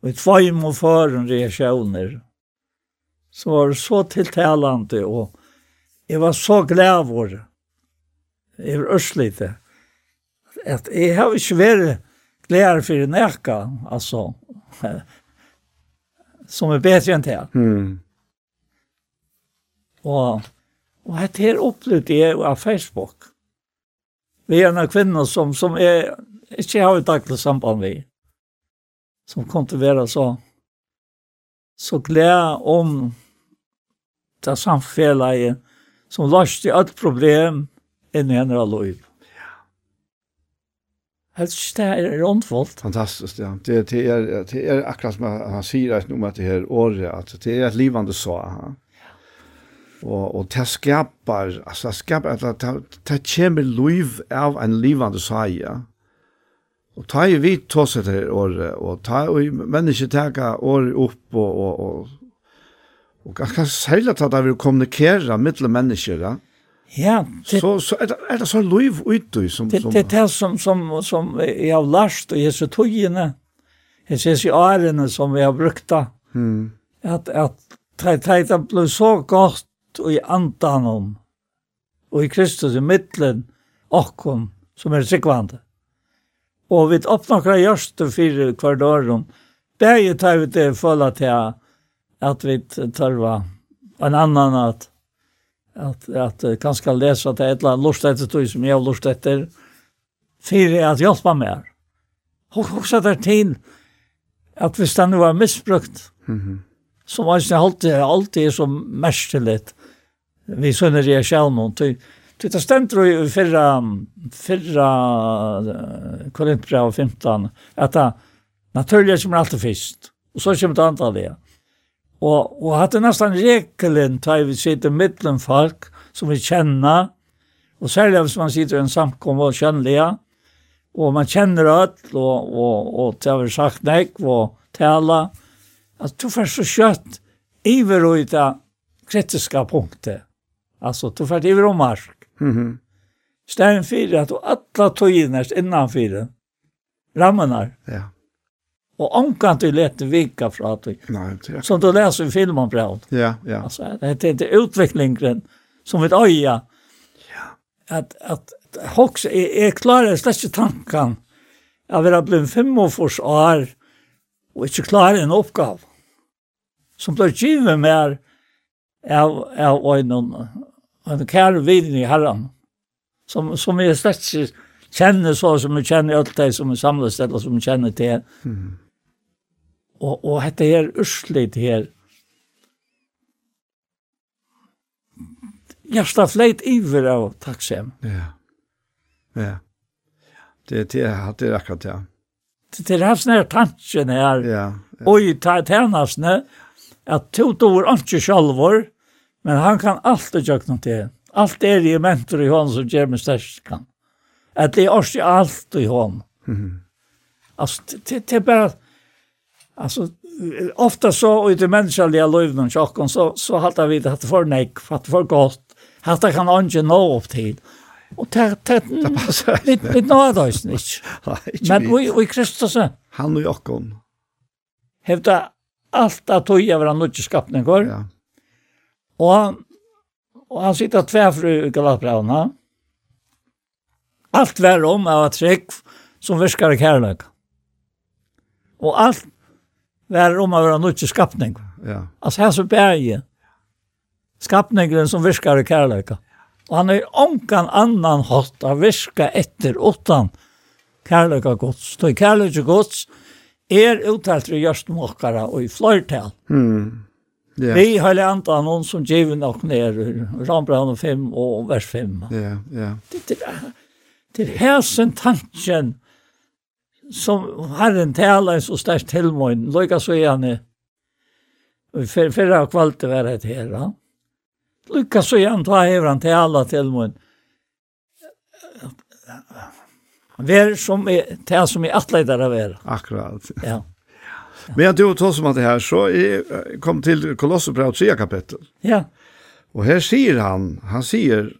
[0.00, 2.20] och ett fem och för reaktioner
[3.30, 5.36] så var det så tilltalande och
[6.06, 7.44] jag var så glad över
[8.58, 9.54] över öslite
[10.66, 11.98] att jag har ju svär
[12.48, 14.34] glädje för näka alltså
[16.46, 17.48] som är bättre än det.
[17.54, 18.00] Mm.
[20.02, 20.40] Og,
[21.04, 23.16] og det här upplevt är av Facebook.
[24.46, 26.14] Vi er en kvinner som, som er,
[26.58, 28.02] ikke har et daglig samband med.
[29.30, 30.24] Som kom til å være så,
[31.78, 33.12] så glad om
[34.44, 35.62] det samfunnet
[36.12, 37.66] som løste alt problem
[38.12, 38.98] inn i henne har lov.
[41.36, 42.80] Helt det er ondfullt.
[42.80, 43.54] Fantastiskt, ja.
[43.64, 47.14] Det, det, är, det är akkurat som han säger att nu att det här året,
[47.14, 48.30] att det är ett livande så.
[48.30, 48.74] Ja.
[50.02, 55.20] Og, og det skapar, altså det skapar, att det, det kommer liv av en livande
[55.20, 55.80] så, ja.
[56.96, 61.34] Och ta ju vi tås det här året, og ta ju människor täcka året upp
[61.34, 62.08] og, og, og
[63.24, 66.38] och, och, och, och, och, och, och, och, och, och,
[66.96, 70.10] Ja, det, så så er det, er det så liv ute som det, som Det
[70.10, 73.34] det som som som jag har lärt och Jesu togene.
[74.08, 76.06] Jeg ser i årene som vi har brukt då.
[76.34, 76.72] Mm.
[77.04, 77.58] Att att
[77.96, 81.18] tajta ble så godt och i andan om
[82.10, 83.46] och i Kristus i mitten
[83.88, 85.58] och kom som är sikvande.
[86.68, 89.24] Och vi öppnar några görster för kvar dagen.
[89.78, 91.52] Bäge tar vi det fulla til
[92.20, 92.60] att vi
[92.92, 93.44] tarva
[93.98, 94.91] en annan at
[95.74, 99.48] att att kanske läsa det ett land lust etter tog som jag lust efter
[100.42, 101.62] för att hjälpa mer.
[102.54, 103.54] Och också där till
[104.56, 106.12] att det stannar var misbrukt.
[106.26, 106.40] Mhm.
[106.40, 106.62] Mm
[107.04, 109.74] som man inte alltid alltid som mästerligt.
[110.46, 111.96] Vi sönder det själv någon til
[112.42, 113.82] Det stendur i fyrra,
[114.32, 114.88] fyrra
[116.32, 118.12] Korinthbrev 15, at det
[118.74, 121.36] naturlig kommer alltid fyrst, og så kommer det andre det.
[122.22, 127.10] Og, og hatt er nesten rekelen til vi sitter mittlen folk som vi kjenner,
[127.82, 130.06] og særlig hvis man sitter i en samkommer og kjennelige,
[130.92, 135.24] og man kjenner alt, og, og, og til vi sagt nek, og tala,
[136.02, 137.18] at du får så kjøtt
[137.66, 138.60] iver og ut av
[139.10, 140.22] kritiske punktet.
[140.82, 142.28] Altså, du får iver og mark.
[142.40, 143.82] Mm -hmm.
[143.82, 146.28] Fyrir at du atla tøyene innanfyrir,
[147.16, 147.76] rammenar.
[147.86, 148.11] Ja.
[148.96, 151.00] Och onkan till lätt vika fra dig.
[151.08, 151.60] Nei, det er.
[151.60, 152.98] Som du leser i filmen brev.
[153.08, 153.62] Ja, ja.
[153.62, 155.42] Alltså det är inte utvecklingen
[155.84, 156.60] som vi öja.
[157.34, 157.96] Ja.
[157.96, 158.52] Att att
[158.84, 161.16] Hawks är, är klara släcka tanken
[161.88, 163.68] Jag vill ha blivit fem år fors år
[164.54, 165.78] och inte klara en uppgave.
[166.96, 168.18] Som blir givet mer
[169.10, 170.12] av, av en,
[171.06, 172.48] en kär vidin i herran.
[173.26, 174.52] Som, som är släcka
[174.92, 178.20] känner så som jag känner allt det som är samles til, som jag känner till.
[178.44, 178.78] Mm.
[180.02, 181.84] Og, og dette her urslit her,
[185.92, 187.92] hjertet fleit iver av takksem.
[188.02, 188.32] Ja,
[189.38, 189.52] ja.
[190.68, 191.04] Det, det,
[191.38, 191.94] det er akkurat ja.
[192.72, 194.64] Det, det er hans nær tanken her, ja,
[194.98, 195.06] ja.
[195.06, 196.42] og i tennasene,
[197.06, 198.82] at to dår ikke sjalvor,
[199.46, 201.08] men han kan alltid det gjøre noe til.
[201.32, 203.86] Alt er i mentor i hånden som gjør meg størst kan.
[204.56, 206.22] At det er også alt i hånd.
[206.46, 206.80] Mm.
[207.58, 208.70] Alltså det, det er bara
[209.76, 210.08] alltså
[210.74, 214.96] ofta så i det menneskelige livet och så så hade vi det för nej för
[214.96, 215.60] att för gott.
[216.00, 217.60] Hade kan ikke nå opp til.
[218.16, 219.60] Och det det det passar.
[219.64, 221.68] vi det nå då är ikke.
[221.68, 222.76] Men vi vi Kristus
[223.10, 223.68] han och
[225.06, 225.52] alt at
[225.90, 228.04] allt att han våra skapninger, Ja.
[229.16, 229.54] Och og
[230.48, 232.50] och han sitter tvärfru i Galatbrevna.
[234.32, 235.68] Allt var om av at trygg
[236.22, 237.26] som virkar i kærløk.
[238.82, 239.26] Og allt
[240.12, 241.56] var om av en nødvendig skapning.
[241.86, 242.06] Ja.
[242.20, 243.26] Altså her så berget.
[244.42, 246.14] Skapningen som virkar i kærløk.
[246.70, 250.32] Og han er onkan annan hatt av virka etter åttan
[251.08, 251.94] kærløk av gods.
[251.98, 253.06] Så kærløk av gods
[253.72, 256.32] er uttalt i gjørsten okkara og i flørtel.
[256.52, 257.04] Mm.
[257.60, 257.76] Yeah.
[257.76, 259.98] Vi har lært av noen som giver nok ned,
[260.48, 262.14] Rambrand 5 og vers 5.
[262.30, 262.78] Ja, yeah, ja.
[262.80, 262.94] Yeah.
[263.12, 263.38] Det, det,
[264.36, 265.94] til hæsen tanken
[267.12, 267.44] som
[267.76, 270.60] Herren taler så størst til meg, lykka så gjerne.
[271.92, 273.90] Før, før av kvalitet var det her, ja.
[274.92, 277.18] Lykka så gjerne, ta hever han taler til meg,
[280.42, 282.76] Vær som er, ta som er atleider av er.
[282.88, 283.50] Akkurat.
[283.62, 283.82] Ja.
[284.76, 288.58] Men jeg tror også om att det her, så jeg kom til Kolosserbrev 3 kapittel.
[288.82, 289.04] Ja.
[289.74, 291.50] Og her sier han, han sier,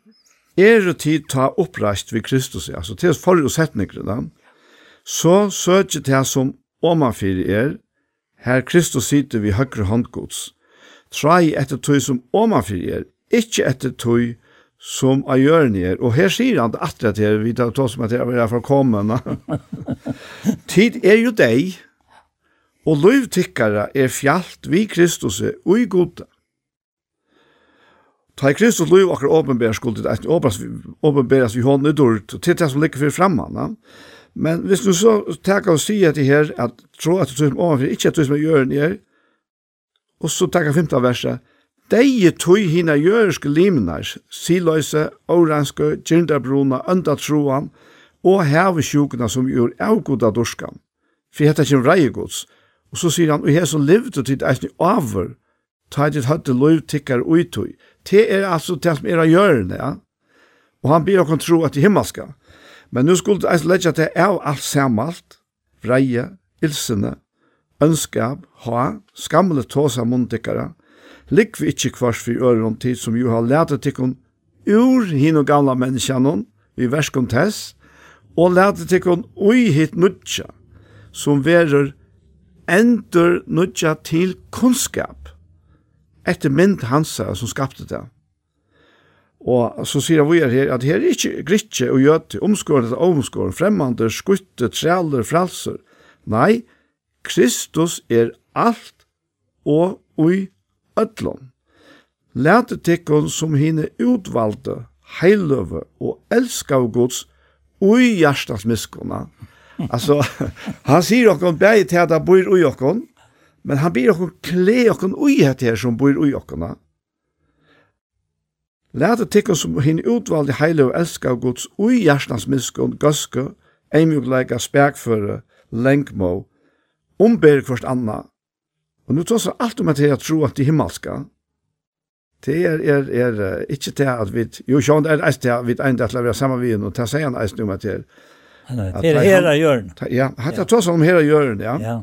[0.62, 4.20] er tid ta oppreist vid Kristus, altså til forrige setninger da,
[5.05, 7.76] så søker det som omanfyr er,
[8.43, 10.55] her Kristus sitter vi høyre håndgods,
[11.10, 14.34] trai etter tøy som omanfyr er, ikke etter tøy
[14.82, 18.02] som av gjørni er, og her sier han at det er vi tar tog som
[18.02, 19.20] at jeg er fall kommende.
[20.72, 21.76] tid er jo deg,
[22.82, 26.26] og lovtikkere er fjalt vi Kristus og i gode.
[28.37, 30.27] Ta i Kristus liv akkur åpenbæra skuldet, et
[31.03, 33.55] åpenbæra vi hånd udort, til det som ligger fyrir framman.
[33.55, 33.69] Ja?
[34.35, 37.59] Men hvis du så tenker å si at det her, at tro at du tog
[37.59, 38.95] overfor, ikke at du som er gjøren er,
[40.21, 41.43] og så tenker femta verset,
[41.93, 47.69] Deie tog hina jøreske limnar, siløyse, oranske, gyndabruna, øndatroan,
[48.25, 50.79] og hevesjukna som gjør avgoda dorskan.
[51.35, 52.47] For hetta kjem reiegods.
[52.93, 55.35] Og så sier han, og her som levde tid eisne over,
[55.93, 57.75] ta ditt høtte lov tikkar uitøy,
[58.11, 59.91] Det er altså det som er av hjørne, ja.
[60.83, 62.33] Og han blir okkur tro at det himmelska.
[62.91, 65.39] Men nu skulle jeg legge til av alt samalt,
[65.83, 66.27] vreie,
[66.62, 67.16] ilsene,
[67.83, 70.73] ønskap, ha, skamle tåsa mundikkara,
[71.31, 74.16] ligg vi ikkje kvars for øren tid som jo har lært tikkun
[74.69, 76.45] ur hin og gamla menneskjanon,
[76.77, 77.74] vi verskom tess,
[78.37, 80.47] og lært tikkun ui hit nutja,
[81.12, 81.93] som verer
[82.69, 85.32] endur nutja til kunnskap
[86.28, 88.03] etter mynd hansa som skapte det.
[89.43, 93.55] Og så sier vi her at her er ikke gritje og gjøte, omskåren eller omskåren,
[93.55, 95.81] fremmande, skutte, trealer, fralser.
[96.31, 96.62] Nei,
[97.27, 99.07] Kristus er alt
[99.66, 100.47] og ui
[100.99, 101.51] ødlom.
[102.35, 104.85] Læte tikkun som hine utvalde,
[105.20, 107.24] heiløve og elska av Guds
[107.82, 109.27] ui hjertas miskona.
[109.90, 110.20] Altså,
[110.86, 113.01] han sier okkon bæg til at han bor ui okkon,
[113.64, 116.74] Men han ber okkur kle okkur ui hette her som bor ui okkurna.
[118.93, 123.52] Læta tikkun som hinn utvalde heile og elska av Guds ui hjertans miskun, gøske,
[123.94, 125.40] eimugleika, spekføre,
[125.72, 126.48] lengmo,
[127.18, 128.24] omber kvart anna.
[129.09, 131.22] Og nu tås alt om at jeg tro at de himmelska,
[132.47, 135.66] Det er, er, er uh, ikke til at vi, jo, sjån, er eist til at
[135.66, 138.02] vi enda til å være sammen med henne, og ta seg en eist nummer til.
[138.72, 140.02] Nei, det er hera av.
[140.10, 141.76] Ja, hatt jeg tås om her av ja.
[141.82, 141.94] Ja.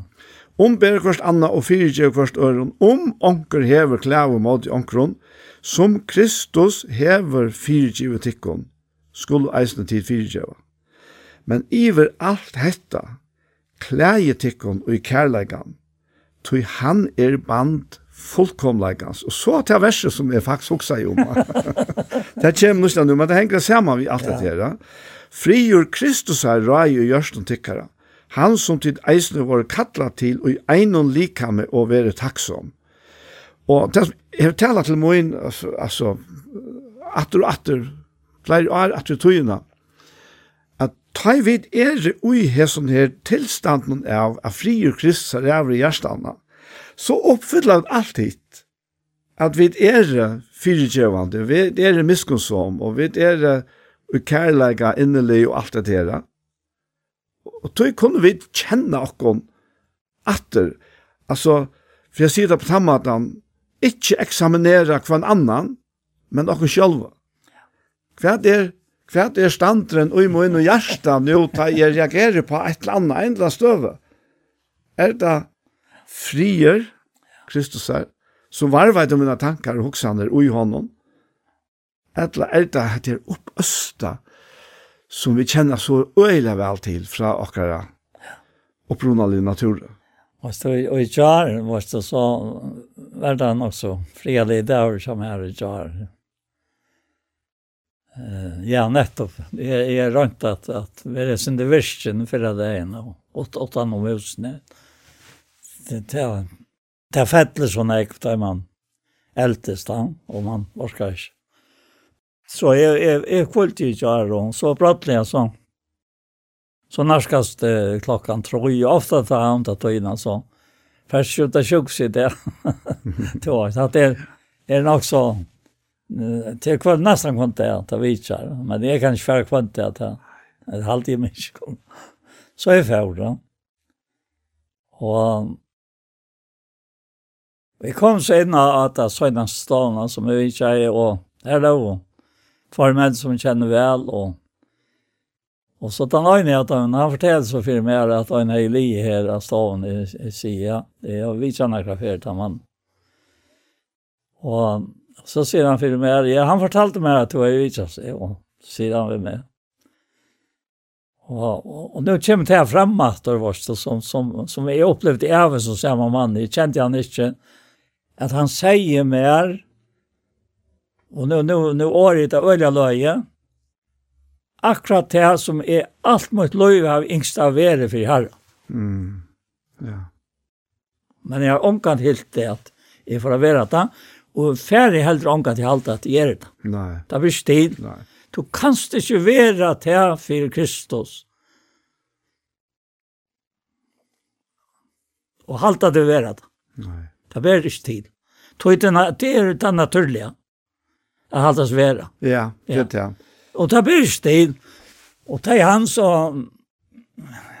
[0.60, 5.14] Omber kvart anna og fyrirgjev kvart øren, om onker hever klæv og mat i onkron,
[5.62, 8.66] som Kristus hever fyrirgjev tikkon,
[9.12, 10.58] skulle eisne tid fyrirgjev.
[11.48, 13.00] Men iver alt hetta,
[13.80, 15.78] klæje tikkon og i kærleikan,
[16.44, 19.22] tog han er band fullkomleikans.
[19.22, 21.16] Og så til verset som jeg faktisk også i om.
[22.36, 24.76] det kommer nøstan nu, men det henger sammen vi alt det her.
[25.30, 27.88] Frigjør Kristus her, rei og gjørsten tikkara
[28.36, 32.70] han som tid eisne var kattla til og i einon likame og være takksom.
[33.70, 36.14] Og det som jeg taler til moin, altså,
[37.16, 37.82] atter og atter,
[38.46, 39.60] flere år atter tøyene,
[40.80, 46.36] at ta vid er ui hesson her tilstanden av av fri krist er av hjertene,
[46.96, 48.64] så oppfyller han alt hit.
[49.40, 53.62] At vi er fyrirgjøvande, vi er miskunnsom, og vi er
[54.26, 56.22] kærleika innelig og alt det her.
[57.64, 59.44] Og tog kunne vi kjenne okkon
[60.28, 60.74] atter,
[61.28, 61.66] altså,
[62.10, 63.30] for jeg sier det på samme at han
[63.84, 65.74] ikke eksaminera hver annan,
[66.30, 67.10] men okkon sjølva.
[68.20, 68.70] Hva er,
[69.12, 72.98] hva er standren og imo inn og hjersta nå ta jeg reagerer på et eller
[72.98, 73.92] annet, en eller annet støve?
[75.00, 75.36] Er det
[76.10, 76.84] frier,
[77.50, 78.08] Kristus er,
[78.52, 80.90] som varvet om mine tankar og hoksaner og i hånden?
[82.16, 84.16] eller er det at det er oppøsta
[85.10, 87.90] som vi kjenner så øyelig vel til fra akkurat
[88.90, 89.82] opprunnalig natur.
[90.40, 92.22] Og så i jar var det så
[93.20, 95.90] var det også fredelig der som er i jar.
[98.20, 99.36] Uh, ja, nettopp.
[99.54, 104.16] Jeg, jeg rønt at, at vi er sin divisjon for det ene, og åtta noen
[104.16, 104.56] husene.
[105.88, 106.24] Det, det,
[107.14, 108.64] det er fettelig sånn jeg, da man
[109.38, 111.30] eldest da, og man orker ikke.
[112.50, 115.50] Så jeg, jeg, jeg kvult i kjær, og så brattelig jeg sånn.
[116.90, 120.42] Så norskast eh, klockan tror jag ofta tar han att ta innan så.
[121.06, 122.32] Först skjuta tjoks i det.
[123.46, 124.28] var så att det är,
[124.66, 125.36] är nog så.
[126.54, 128.64] Det är kvar nästan det att ta vidare.
[128.64, 130.18] Men det är kanske för det att ta.
[130.72, 131.76] Ett halvtid människor.
[132.56, 133.38] Så är för då.
[134.90, 135.48] Och
[137.82, 139.12] Vi kom så inn av at det er
[139.48, 141.94] sånne som vi ikke er, og her er det
[142.74, 144.36] for menn som kjenner vel, og,
[145.80, 148.70] og så den øyne at han, han forteller så for meg at han er i
[148.70, 149.94] li her av staven i,
[150.28, 152.58] i Sia, det er vi kjenner hva fyrt av mann.
[154.40, 154.88] Og
[155.28, 158.38] så sier han for meg, ja, han fortalte meg at du er i vitsen, og
[158.64, 159.46] sier han ved meg.
[161.30, 164.90] Och och, och nu kommer det här framåt då vars då som som som jag
[164.90, 166.36] upplevde även som samma man.
[166.36, 167.34] Jag kände han inte
[168.16, 169.64] att han säger mer
[171.10, 173.16] Og nu, nu, nu året er øyla løye.
[174.62, 178.30] Akkurat det som er alt mot løye av yngsta vere for herre.
[178.68, 179.22] Mm.
[179.82, 179.98] Ja.
[181.26, 182.70] Men jeg har omkant helt det at
[183.08, 183.86] jeg får være det,
[184.38, 186.50] og færre heller omkant til alt at jeg er det.
[186.70, 187.00] Nei.
[187.10, 187.74] Det blir stil.
[187.82, 187.98] Nei.
[188.30, 191.14] Du kanst ikke være til for Kristus.
[195.50, 196.46] Og halta det være det.
[196.84, 197.02] Nei.
[197.30, 198.04] Det blir ikke til.
[198.60, 200.30] Det er det naturlige
[201.30, 202.06] att hålla svär.
[202.18, 203.12] Ja, det ja.
[203.54, 204.54] Och där blir stil
[205.26, 206.34] och där han så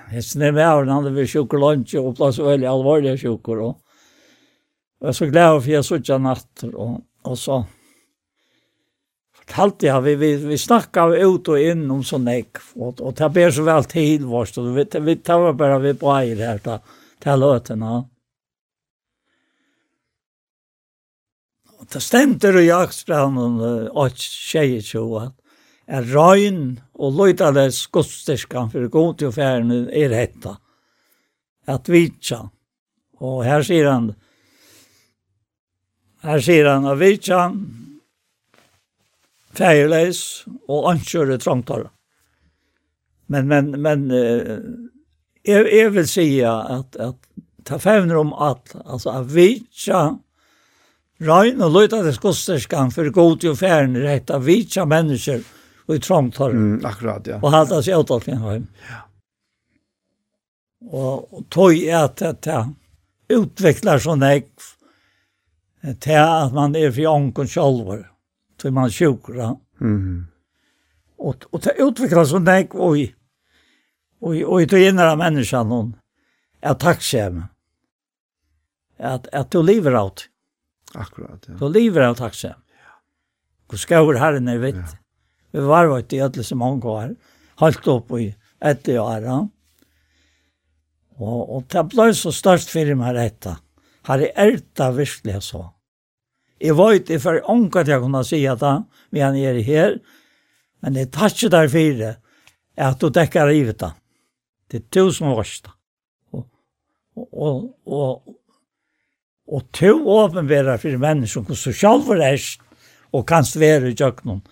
[0.06, 3.60] hästne med och han hade choklad och veldig alvorlige sjukker.
[3.60, 3.76] Og
[5.00, 7.62] jeg er så glad for jeg såg en natt og, og så
[9.32, 13.30] fortalte jeg, vi vi, vi snakket ut og inn om sånn ek og, og det
[13.32, 16.78] ber så vel till vårt, og vi vi tar bare vi på här där ta
[17.20, 17.86] til løtene.
[17.86, 18.04] ja.
[21.90, 23.58] det stemter i jakstranen
[23.90, 25.32] og tjeje tjoan,
[25.90, 30.54] er røyn og løydales godsterskan for god til færene er hetta,
[31.66, 32.44] at vitsa.
[33.20, 34.12] Og her sier han,
[36.22, 37.40] her sier han at vitsa,
[39.58, 40.22] færleis
[40.70, 41.88] og ansjøre trangtar.
[43.30, 44.06] Men, men, men,
[45.46, 47.18] jeg, jeg vil si at, at
[47.66, 50.06] ta fevner om at, altså at vitsa,
[51.20, 55.42] Røyn og løyta det skosterskan for god til færen rett av vitsa mennesker
[55.86, 56.54] og i tromtar.
[56.56, 57.38] Mm, akkurat, ja.
[57.42, 58.66] Og halda seg ut av Klinghøym.
[58.88, 59.00] Ja.
[60.90, 62.60] Og tog er at det
[63.36, 64.46] utvikler sånn jeg
[66.00, 68.06] til at man er fri ånken sjolver
[68.60, 69.52] til man sjukra.
[69.80, 70.26] Mm.
[71.20, 73.10] Og, og det utvikler sånn jeg og i
[74.20, 75.94] og i tøy innere mennesker noen
[76.60, 77.38] er skjem
[79.00, 80.26] at, at du lever av det
[80.94, 81.54] Akkurat, ja.
[81.54, 82.48] Då lever av taxa.
[82.48, 82.92] Ja.
[83.70, 84.76] Hvor skauer herren er vitt.
[84.76, 84.98] Ja.
[85.54, 87.16] Vi var jo ikke i alle som han går.
[87.62, 88.30] Halt opp i
[88.60, 89.26] etter år.
[89.26, 89.40] Ja.
[91.20, 93.60] Og, og det ble så størst firma her etter.
[94.08, 95.66] Her er det virkelig så.
[96.60, 99.96] Jeg var ikke for ångat til jeg kunne si at han, vi han er her,
[100.84, 102.10] men jeg tar ikke der fire,
[102.76, 103.92] at du dekker livet det.
[104.70, 105.72] Det er tusen varsta.
[106.32, 106.46] Og,
[107.16, 108.39] og, og, og
[109.50, 112.38] Og to åpenbærer for mennesker som så selv er
[113.12, 114.42] og kan svære i kjøkkenen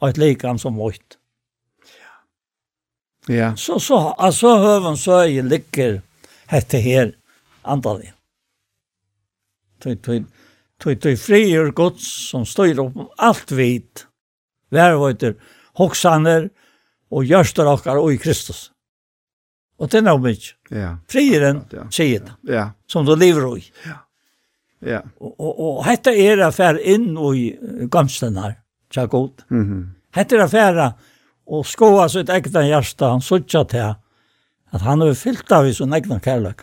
[0.00, 1.18] og et likam som vårt.
[3.28, 3.54] Ja.
[3.56, 6.00] Så, så, altså, høven så jeg ligger
[6.52, 7.14] hette her
[7.64, 8.12] andalig.
[9.80, 10.20] Tøy, tøy,
[10.80, 14.06] tøy, tøy, frier gods som styr opp alt vidt,
[14.72, 15.34] værvøyter,
[15.80, 16.48] hoksaner
[17.10, 18.68] og gjørster okkar og i Kristus.
[19.80, 20.54] Og det er noe mye.
[20.70, 20.94] Ja.
[21.10, 22.68] Frieren sier det, ja.
[22.86, 23.64] som du lever i.
[23.88, 24.03] Ja.
[24.84, 25.00] Ja.
[25.20, 27.44] Og, og, og hette er affær inn i
[27.92, 28.58] gamsten her,
[28.92, 29.44] tja god.
[29.50, 29.84] Mm -hmm.
[30.14, 30.92] Hette er affæra
[31.46, 33.94] og skoa sitt egna hjärsta, han suttja til
[34.72, 36.62] at han har fyllt av sin egna kærlek.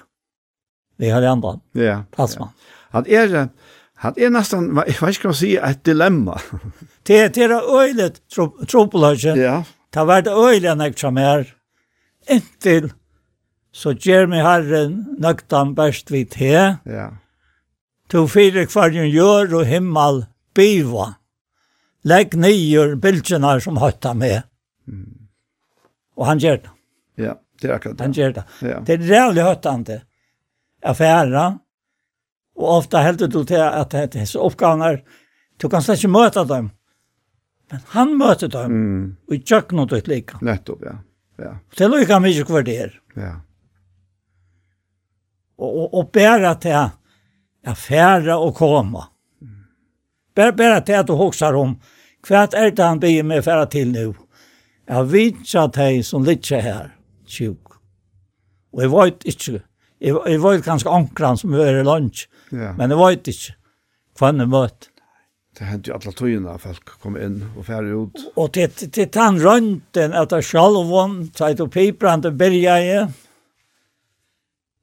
[0.97, 1.59] Vi har andre.
[1.73, 2.03] Ja.
[2.15, 2.49] Talsmann.
[2.93, 2.97] Ja.
[2.97, 3.47] Han er,
[3.95, 6.37] han er nesten, jeg vet ikke hva å si, et dilemma.
[7.07, 8.11] det, det er øyelig
[8.67, 9.35] tropeløsje.
[9.35, 9.63] Ja.
[9.93, 11.45] Det var det øyelig enn jeg kommer
[12.29, 12.91] inntil
[13.71, 16.77] så gjør meg herren nøktan best vid te.
[16.85, 17.09] Ja
[18.11, 20.23] to fire kvarjen gjør og himmel
[20.57, 21.13] biva.
[22.07, 24.41] Legg nyer bildjena som høtta med.
[24.89, 25.27] Mm.
[26.19, 26.71] Og han gjør det.
[27.21, 28.07] Ja, det er akkurat det.
[28.07, 28.45] Han gjør det.
[28.65, 28.79] Ja.
[28.85, 30.01] Det er reallig høttande
[30.81, 31.45] affæra,
[32.57, 33.93] og ofta heldur du til at
[34.27, 35.01] så oppganger,
[35.61, 36.71] du kan slett ikke møte dem,
[37.71, 39.03] men han møter dem, mm.
[39.29, 40.41] og i kjøkken og ditt lika.
[40.41, 40.95] Nettopp, ja.
[41.39, 41.53] ja.
[41.77, 42.97] Det er lika mye hver det er.
[43.15, 43.35] Ja.
[45.61, 46.89] Og, og, og bæra til
[47.65, 49.07] Ja, færa og koma.
[50.35, 51.75] Bæra, bæra til at du hoksar om,
[52.27, 54.13] hva er det han blir med færa til nu?
[54.89, 56.93] Ja, vidtja teg som litja her,
[57.27, 57.77] tjuk.
[58.73, 59.59] Og jeg veit ikkje,
[60.01, 62.73] jeg, jeg veit ganske ankran som er i lunch, ja.
[62.77, 63.57] men jeg veit ikkje
[64.17, 64.89] hva han er møtt.
[65.57, 68.21] Det hendte jo alle tøyene folk kom inn og færre ut.
[68.39, 73.01] Og til, til, til den rønten etter sjalvån, teit og piprande i,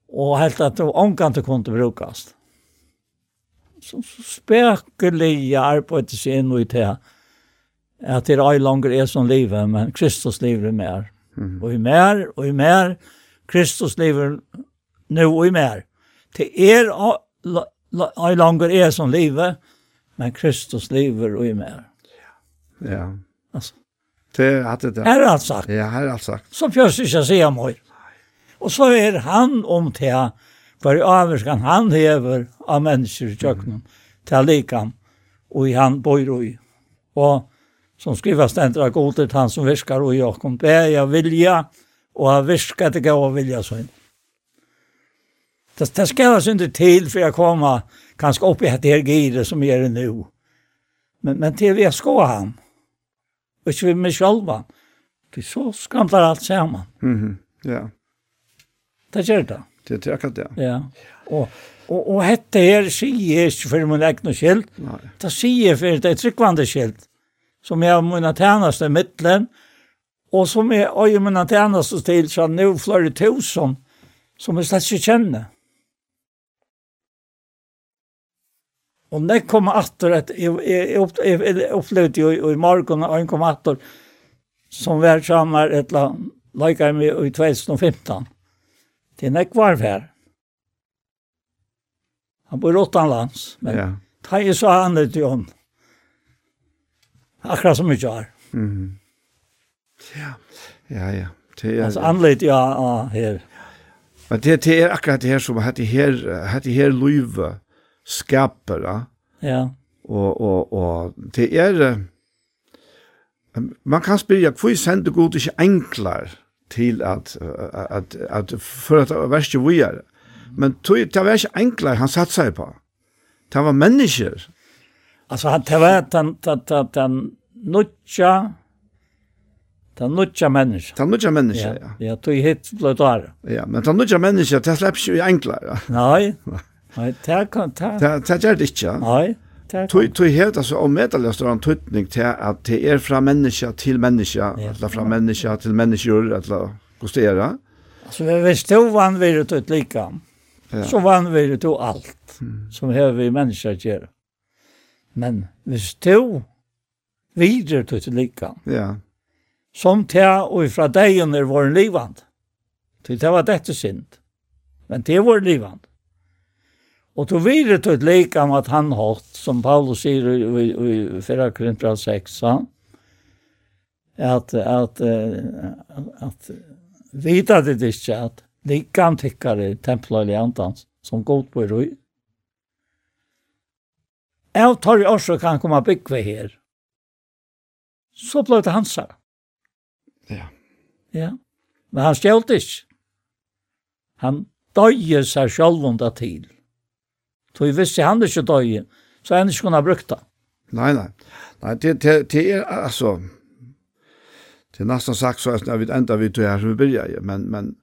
[0.09, 2.35] og helt at det var omkant det kunne brukast
[3.85, 6.89] som spekelig arbeid seg inn i det.
[7.99, 11.09] At det er langer er som livet, men Kristus lever mer.
[11.35, 11.57] Mm.
[11.63, 12.95] Og i mer, og i mer,
[13.47, 14.37] Kristus lever
[15.09, 15.83] nå og i mer.
[16.37, 16.91] Det er
[17.49, 19.59] ei langer er som livet,
[20.19, 21.83] men Kristus lever og i mer.
[22.13, 22.91] Ja.
[22.91, 23.05] ja.
[23.53, 23.73] Altså.
[24.35, 25.03] Det er alt det.
[25.03, 25.69] Her er alt sagt.
[25.69, 26.45] Ja, her er alt sagt.
[26.55, 27.79] Så fjørs ikke sier meg.
[28.59, 30.31] Og så er han om til
[30.81, 33.83] for i avvarskan han hever av mennesker i kjøkkenen
[34.29, 34.93] til likan,
[35.51, 36.53] og i han bor i.
[37.19, 37.47] Og
[37.99, 41.63] som skriver stendur av han som virkar og i okkom jeg vilja
[42.15, 43.89] og av virka til gav vilja sånn.
[45.79, 47.85] Det, det skal jeg synder til for jeg kommer
[48.19, 50.27] kanskje opp i det her giret som jeg det nå.
[51.23, 52.51] Men, men til vi skal han,
[53.65, 54.61] og ikke vi med sjølva,
[55.33, 56.87] for så skramlar alt sammen.
[57.01, 57.35] Mm -hmm.
[57.69, 57.89] Ja.
[59.13, 59.61] Det gjør det.
[59.89, 60.47] Det är akkurat det.
[60.55, 60.81] Ja.
[61.25, 61.47] Og,
[61.87, 64.65] och och hette här ikke for min egen skild.
[65.21, 67.05] Det sier for det er tryggvande skild
[67.63, 69.47] som jag tjeneste i midtelen.
[70.31, 73.77] Og som är oj mina tjeneste til så nå flere tusen
[74.39, 75.45] som jeg slett ikke kjenner.
[79.11, 83.03] Og når jeg kom etter, et, jeg, åter jeg, jeg opplevde jo i i morgen,
[83.03, 83.79] og jeg kom åter
[84.69, 88.27] som världsammar ett land, lika med i 2015.
[89.19, 90.07] Det er nekvarv her.
[92.49, 93.87] Han bor åttanlands, men ja.
[94.25, 95.43] ta i så han det til hon.
[97.43, 98.31] Akkurat som vi har.
[98.51, 98.95] Mm.
[100.15, 100.33] Ja,
[100.89, 101.27] ja, ja.
[101.61, 103.39] Det er, altså anleit, ja, ja, her.
[104.29, 106.15] Men det, det er akkurat det her som hette her,
[106.47, 107.57] hette her løyve
[108.05, 108.99] skaper, ja.
[109.41, 109.61] Ja.
[110.03, 111.99] Og, og, og det er,
[113.83, 116.29] man kan spyrja, hvor sender god ikke enklare?
[116.69, 117.37] til at
[117.91, 120.01] at at for at værst vi er.
[120.57, 122.69] Men tog det var ikke enklere han satt seg på.
[123.53, 124.49] Det var mennesker.
[125.29, 127.19] Altså han det var den den den
[127.65, 128.53] nutja
[129.99, 130.95] den nutja mennesker.
[130.95, 131.89] Den nutja mennesker, ja.
[131.99, 133.25] Ja, tog hit ble der.
[133.51, 135.75] Ja, men den nutja mennesker, det slipper ikke enklere.
[135.91, 136.33] Nei.
[136.97, 137.97] Nei, det kan ta.
[137.99, 138.95] Det det gjør det ikke.
[139.03, 139.35] Nei.
[139.69, 143.69] Tui tui helt altså om medalja står en tutning til at det er fra menneske
[143.77, 146.71] til menneske, eller fra menneske til mennesker, eller
[147.01, 147.51] kostera.
[148.05, 150.07] Altså vi vi stod vann vi det ut lika.
[150.71, 150.83] Ja.
[150.83, 152.39] Så vann vi det ut alt
[152.71, 154.07] som har vi mennesker gjør.
[155.13, 156.41] Men vi stod
[157.35, 158.53] videre ut lika.
[158.65, 158.95] Ja.
[159.75, 162.23] Som til og fra deg under vår livand.
[163.05, 164.17] Til det var dette synd.
[164.89, 165.85] Men det var livand.
[167.19, 170.67] Og du vidare det ett lika om at han hatt, som Paulus sier i, i,
[171.19, 172.37] i 4 Korinther 6,
[174.19, 175.01] at at
[176.23, 176.51] at
[177.11, 181.87] vita det ikke at likan tickare templar i antans som god på roi.
[184.55, 186.53] Jeg tar i også kan komma byggve her.
[188.15, 189.15] Så ble det hansar.
[190.29, 190.47] Ja.
[191.15, 191.31] Ja.
[191.91, 192.85] Men han stjälte ikke.
[194.19, 196.47] Han döjer seg selv under till.
[197.57, 198.73] Så vi visste han ikke døg,
[199.23, 200.19] så han ikke kunne ha brukt det.
[200.75, 201.09] Nei, nei.
[201.63, 203.17] Nei, det, det, det er altså,
[204.75, 207.49] det er nesten sagt så at vi enda vi tog her som vi begynner, men,
[207.51, 207.73] men